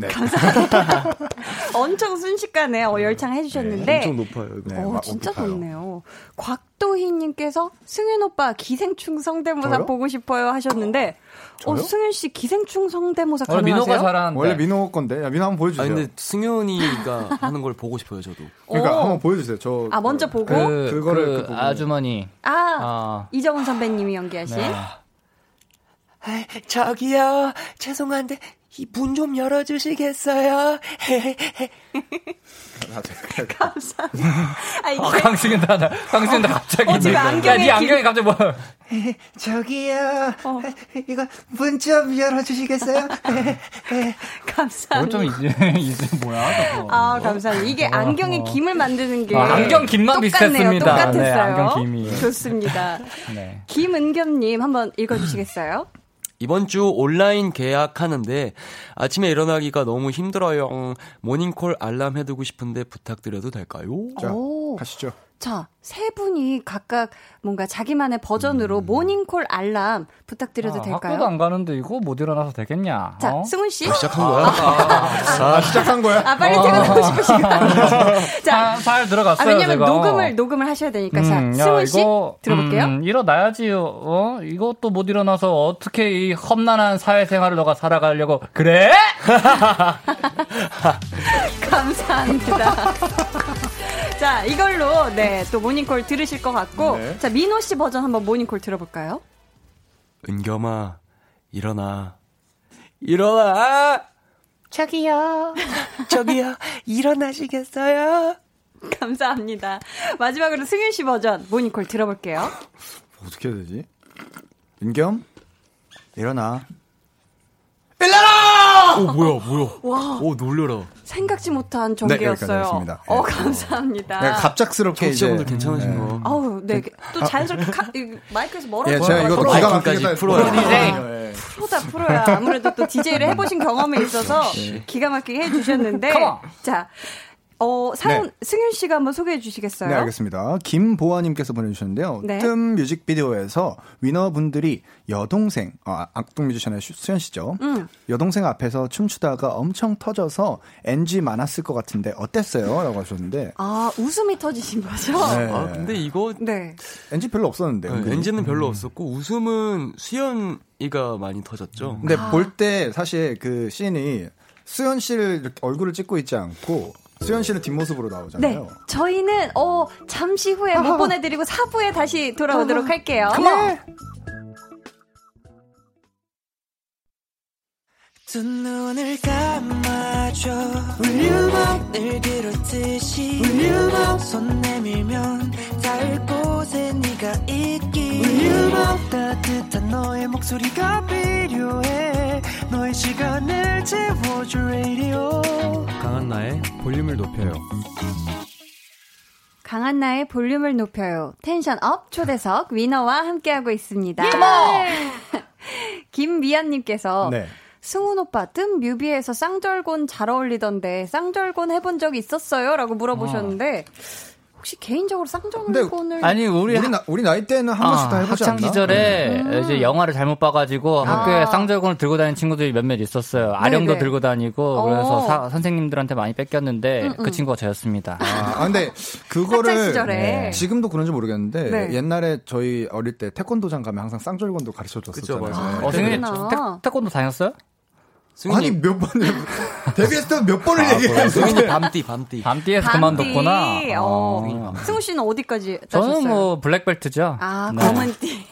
네. 0.01 0.07
엄청 1.73 2.17
순식간에 2.17 2.83
어, 2.83 3.01
열창 3.01 3.33
해주셨는데 3.33 3.97
엄청 3.97 4.17
높아요. 4.17 4.57
이거. 4.57 4.75
네, 4.75 4.83
어, 4.83 4.89
막 4.91 5.03
진짜 5.03 5.29
높아요. 5.31 5.47
좋네요. 5.49 6.01
곽도희님께서 6.37 7.71
승윤 7.85 8.21
오빠 8.23 8.53
기생충 8.53 9.19
성대모사 9.19 9.69
저요? 9.69 9.85
보고 9.85 10.07
싶어요 10.07 10.49
하셨는데 10.49 11.17
어, 11.65 11.75
저요? 11.75 11.85
승윤 11.85 12.11
씨 12.11 12.29
기생충 12.29 12.89
성대모사 12.89 13.45
원래 13.49 13.61
가능하세요? 13.71 13.85
민호가 13.85 14.05
잘하는데. 14.11 14.39
원래 14.39 14.55
민호 14.55 14.91
건데. 14.91 15.23
야, 15.23 15.29
민호 15.29 15.45
한번 15.45 15.57
보여주세요. 15.57 15.85
아 15.85 15.87
근데 15.95 16.11
승현이가 16.15 17.29
하는 17.41 17.61
걸 17.61 17.73
보고 17.73 17.97
싶어요, 17.97 18.21
저도. 18.21 18.43
그러니까 18.67 18.97
오. 18.97 18.99
한번 19.01 19.19
보여주세요. 19.19 19.59
저. 19.59 19.87
아 19.91 20.01
먼저 20.01 20.29
보고 20.29 20.45
그, 20.45 20.89
그거를 20.91 21.43
그 21.43 21.47
그. 21.47 21.53
아주머니. 21.55 22.27
아 22.41 22.51
아. 22.51 23.27
이정훈 23.31 23.63
선배님이 23.65 24.15
연기하신 24.15 24.57
네. 24.57 24.73
저기요, 26.67 27.51
죄송한데 27.79 28.35
이 28.35 28.37
문 28.93 29.15
좀 29.15 29.35
열어주시겠어요? 29.35 30.79
아 34.83 34.91
이게 34.91 35.01
아, 35.01 35.09
강승현 35.09 35.61
다, 35.61 35.77
나. 35.77 35.89
강승현다 35.89 36.47
갑자기. 36.49 36.89
어, 36.89 36.99
지금 36.99 37.15
야, 37.15 37.21
안경에 37.23 37.57
네 37.57 37.63
길- 37.63 37.71
안경이 37.73 38.03
갑자기 38.03 38.25
뭐. 38.25 38.35
저기요. 39.37 40.33
이거 41.07 41.25
문 41.49 41.79
좀 41.79 42.17
열어주시겠어요? 42.17 43.07
감사합니다. 44.45 44.97
이건 44.97 45.09
좀 45.09 45.23
이제, 45.25 45.73
이제 45.77 46.17
뭐야, 46.25 46.75
저거. 46.75 46.87
아, 46.91 47.19
감사합니다. 47.19 47.69
이게 47.69 47.85
안경의 47.87 48.43
김을 48.45 48.73
만드는 48.75 49.27
게. 49.27 49.35
아, 49.37 49.53
안경 49.55 49.85
김만 49.85 50.15
똑같네요. 50.21 50.31
비슷했습니다. 50.31 50.85
똑같았어요. 50.85 51.21
네, 51.23 51.31
안경 51.31 51.83
김이. 51.83 52.17
좋습니다. 52.19 52.99
네. 53.33 53.61
김은겸님 53.67 54.61
한번 54.61 54.91
읽어주시겠어요? 54.97 55.87
이번 56.41 56.65
주 56.67 56.89
온라인 56.89 57.51
계약하는데 57.51 58.53
아침에 58.95 59.29
일어나기가 59.29 59.85
너무 59.85 60.09
힘들어요. 60.09 60.95
모닝콜 61.21 61.75
알람 61.79 62.17
해두고 62.17 62.43
싶은데 62.43 62.83
부탁드려도 62.83 63.51
될까요? 63.51 64.07
자, 64.19 64.33
오. 64.33 64.75
가시죠. 64.75 65.11
자, 65.41 65.67
세 65.81 66.11
분이 66.11 66.61
각각 66.63 67.09
뭔가 67.41 67.65
자기만의 67.65 68.19
버전으로 68.21 68.81
모닝콜 68.81 69.43
알람 69.49 70.05
부탁드려도 70.27 70.77
아, 70.77 70.81
될까요? 70.83 71.13
학교도 71.13 71.25
안 71.25 71.39
가는데 71.39 71.73
이거 71.75 71.99
못 71.99 72.21
일어나서 72.21 72.51
되겠냐? 72.51 73.15
자, 73.19 73.33
어? 73.33 73.43
승훈 73.43 73.71
씨. 73.71 73.91
시작한 73.91 74.27
거야? 74.29 74.45
아, 74.45 75.59
시작한 75.61 76.03
거야? 76.03 76.19
아, 76.19 76.37
빨리 76.37 76.53
퇴근하고 76.61 77.01
싶으신 77.01 77.41
거 77.41 77.47
아니죠? 77.47 77.81
자, 78.45 78.73
아, 78.73 78.75
잘 78.75 79.07
들어갔어요. 79.09 79.43
아, 79.43 79.49
왜냐면 79.51 79.79
제가. 79.79 79.85
녹음을, 79.87 80.35
녹음을 80.35 80.67
하셔야 80.67 80.91
되니까. 80.91 81.23
자, 81.23 81.39
음, 81.39 81.57
야, 81.57 81.63
승훈 81.63 81.85
씨. 81.87 82.01
이거, 82.01 82.35
들어볼게요. 82.43 82.83
음, 82.83 83.03
일어나야지요. 83.03 83.83
어? 83.83 84.37
이것도 84.43 84.91
못 84.91 85.09
일어나서 85.09 85.55
어떻게 85.65 86.11
이 86.11 86.33
험난한 86.33 86.99
사회생활을 86.99 87.57
너가 87.57 87.73
살아가려고 87.73 88.41
그래? 88.53 88.91
감사합니다. 91.67 92.93
자, 94.21 94.45
이걸로, 94.45 95.09
네, 95.15 95.43
또 95.51 95.59
모닝콜 95.59 96.05
들으실 96.05 96.43
것 96.43 96.51
같고. 96.51 96.95
네. 96.95 97.17
자, 97.17 97.27
민호 97.27 97.59
씨 97.59 97.75
버전 97.75 98.03
한번 98.03 98.23
모닝콜 98.23 98.59
들어볼까요? 98.59 99.19
은겸아, 100.29 100.99
일어나. 101.51 102.17
일어나! 102.99 104.03
저기요. 104.69 105.55
저기요, 106.07 106.55
일어나시겠어요? 106.85 108.35
감사합니다. 108.99 109.79
마지막으로 110.19 110.65
승윤 110.65 110.91
씨 110.91 111.03
버전 111.03 111.47
모닝콜 111.49 111.85
들어볼게요. 111.85 112.47
어떻게 113.25 113.49
해야 113.49 113.57
되지? 113.57 113.85
은겸? 114.83 115.25
일어나. 116.15 116.67
오, 118.99 119.13
뭐야, 119.13 119.43
뭐야. 119.43 119.69
와, 119.81 120.19
오, 120.21 120.35
놀려라. 120.35 120.85
생각지 121.15 121.51
못한 121.51 121.91
네, 121.91 121.95
전개였어요. 121.95 122.59
하겠습니다. 122.59 123.01
어, 123.07 123.25
네. 123.25 123.31
감사합니다. 123.33 124.21
내가 124.21 124.35
갑작스럽게 124.37 125.07
이제. 125.09 125.27
청취자분들 125.27 125.45
괜찮으신 125.45 125.97
거. 125.97 126.21
아우, 126.23 126.61
네. 126.63 126.81
또 127.13 127.23
자연스럽게 127.25 127.65
카, 127.71 127.87
이 127.93 128.17
마이크에서 128.33 128.67
멀어져. 128.67 128.93
예, 128.95 128.99
제가 129.01 129.19
이것도 129.23 129.41
프로. 129.41 129.51
기가 129.53 129.69
막히게 129.69 130.15
풀어야 130.15 130.51
돼. 130.51 131.33
프로다, 131.33 131.79
프로야. 131.79 132.23
아무래도 132.27 132.73
또 132.75 132.87
DJ를 132.87 133.27
해보신 133.29 133.59
경험이 133.59 134.01
있어서 134.03 134.43
기가 134.85 135.09
막히게 135.09 135.41
해주셨는데. 135.43 136.13
자, 136.61 136.87
어, 137.63 137.93
사연, 137.95 138.23
네. 138.23 138.31
승윤 138.41 138.71
씨가 138.71 138.95
한번 138.95 139.13
소개해 139.13 139.39
주시겠어요? 139.39 139.89
네, 139.89 139.95
알겠습니다. 139.95 140.57
김보아 140.63 141.21
님께서 141.21 141.53
보내 141.53 141.71
주셨는데요. 141.71 142.21
네. 142.23 142.39
뜸 142.39 142.73
뮤직비디오에서 142.75 143.77
위너분들이 144.01 144.81
여동생, 145.09 145.73
어, 145.85 146.05
악동 146.13 146.47
뮤지션의 146.47 146.81
슈- 146.81 146.93
수현 146.93 147.19
씨죠. 147.19 147.57
음. 147.61 147.87
여동생 148.09 148.45
앞에서 148.45 148.87
춤추다가 148.87 149.49
엄청 149.53 149.95
터져서 149.97 150.59
NG 150.85 151.21
많았을 151.21 151.63
것 151.63 151.75
같은데 151.75 152.13
어땠어요? 152.17 152.81
라고 152.81 152.99
하셨는데. 152.99 153.53
아, 153.57 153.91
웃음이 153.97 154.39
터지신 154.39 154.81
거죠? 154.81 155.11
네. 155.13 155.51
아, 155.51 155.71
근데 155.71 155.93
이거 155.93 156.33
네. 156.41 156.75
NG 157.11 157.27
별로 157.27 157.47
없었는데. 157.47 157.89
네, 157.89 157.95
은근히. 157.95 158.15
엔진은 158.15 158.43
별로 158.43 158.65
없었고 158.67 159.05
웃음은 159.11 159.93
수연이가 159.97 161.17
많이 161.19 161.43
터졌죠. 161.43 161.99
근데 161.99 162.15
아. 162.15 162.31
볼때 162.31 162.91
사실 162.91 163.37
그 163.39 163.69
씬이 163.69 164.25
수현 164.65 164.99
씨를 164.99 165.41
이렇게 165.41 165.55
얼굴을 165.61 165.93
찍고 165.93 166.17
있지 166.17 166.35
않고 166.35 166.93
수현 167.21 167.43
씨는 167.43 167.61
뒷모습으로 167.61 168.09
네. 168.09 168.15
나오잖아요. 168.15 168.67
저희는, 168.87 169.51
어, 169.55 169.85
잠시 170.07 170.53
후에 170.53 170.75
못 170.77 170.97
보내드리고 170.97 171.43
4부에 171.43 171.93
다시 171.93 172.35
돌아오도록 172.35 172.89
할게요. 172.89 173.31
두 178.31 178.41
눈을 178.41 179.17
감아줘 179.19 180.51
volume 181.03 181.69
up 181.69 181.91
늘 181.91 182.21
그렇듯이 182.21 183.41
volume 183.43 184.01
up 184.01 184.21
손 184.21 184.61
내밀면 184.61 185.51
닿을 185.83 186.25
곳에 186.25 186.93
네가 186.93 187.33
있기 187.49 188.21
volume 188.23 188.88
up 188.88 189.09
따뜻한 189.09 189.89
너의 189.89 190.27
목소리가 190.29 191.05
필요해 191.07 192.41
너의 192.71 192.93
시간을 192.93 193.83
채워줘 193.83 194.59
radio 194.59 195.41
강한나의 196.01 196.61
볼륨을 196.83 197.17
높여요. 197.17 197.51
강한나의 199.61 200.29
볼륨을 200.29 200.77
높여요. 200.77 201.33
tension 201.41 201.77
up 201.83 202.09
초대석 202.13 202.71
위너와 202.71 203.27
함께하고 203.27 203.71
있습니다. 203.71 204.23
김미연님께서 206.11 207.29
네. 207.29 207.47
승훈 207.81 208.19
오빠 208.19 208.45
뜸 208.45 208.79
뮤비에서 208.79 209.33
쌍절곤 209.33 210.05
잘 210.07 210.29
어울리던데 210.29 211.07
쌍절곤 211.07 211.71
해본 211.71 211.97
적 211.99 212.15
있었어요? 212.15 212.75
라고 212.75 212.93
물어보셨는데 212.93 213.85
혹시 214.55 214.79
개인적으로 214.79 215.25
쌍절곤을 215.25 216.23
아니 216.23 216.45
우리 216.45 216.77
우리, 216.77 216.87
나, 216.87 217.01
우리 217.07 217.23
나이 217.23 217.47
때는 217.47 217.73
한 217.73 217.89
번씩 217.89 218.09
다 218.11 218.17
해보지 218.19 218.43
학창 218.43 218.57
않나? 218.57 218.67
시절에 218.67 219.41
음. 219.41 219.61
이제 219.63 219.81
영화를 219.81 220.13
잘못 220.13 220.37
봐가지고 220.37 220.99
학교에 221.03 221.41
아. 221.41 221.45
쌍절곤을 221.47 221.97
들고 221.97 222.17
다니는 222.17 222.35
친구들이 222.35 222.71
몇몇 222.71 223.01
있었어요. 223.01 223.53
아령도 223.55 223.93
네네. 223.93 223.99
들고 223.99 224.19
다니고 224.19 224.63
어. 224.63 224.83
그래서 224.83 225.21
사- 225.25 225.49
선생님들한테 225.49 226.13
많이 226.13 226.33
뺏겼는데 226.33 227.01
음, 227.07 227.13
음. 227.17 227.23
그 227.23 227.31
친구가 227.31 227.55
저였습니다. 227.55 228.19
아, 228.21 228.53
아, 228.57 228.63
근데 228.65 228.91
그거를 229.27 229.71
학창 229.71 229.87
시절에. 229.87 230.15
네. 230.15 230.51
지금도 230.51 230.89
그런지 230.89 231.11
모르겠는데 231.11 231.63
네. 231.71 231.93
옛날에 231.95 232.37
저희 232.45 232.87
어릴 232.91 233.17
때 233.17 233.31
태권도장 233.31 233.81
가면 233.81 233.99
항상 234.03 234.19
쌍절곤도 234.19 234.71
가르쳐 234.73 235.01
그쵸, 235.01 235.11
줬었잖아요. 235.39 235.81
맞아요. 235.81 235.87
어. 235.87 236.47
태- 236.49 236.81
태권도 236.83 237.09
다녔어요? 237.09 237.53
아니 238.49 238.71
몇 238.71 238.97
번을 238.99 239.27
데뷔했을 239.95 240.27
때 240.27 240.41
몇 240.45 240.63
번을 240.63 240.83
아, 240.85 240.93
얘기했어요. 240.95 241.29
승현이 241.47 241.67
밤띠 241.67 242.03
밤띠. 242.03 242.41
밤띠에서 242.41 242.87
밤띠. 242.89 243.17
그만뒀구나. 243.17 243.79
어. 243.99 244.43
어. 244.43 244.73
승우 244.83 244.99
씨는 245.01 245.21
어디까지 245.23 245.79
따셨어요? 245.89 246.13
저는 246.13 246.29
뭐 246.29 246.59
블랙벨트죠. 246.59 247.37
아, 247.39 247.71
네. 247.75 247.85
검은 247.85 248.15
띠. 248.19 248.45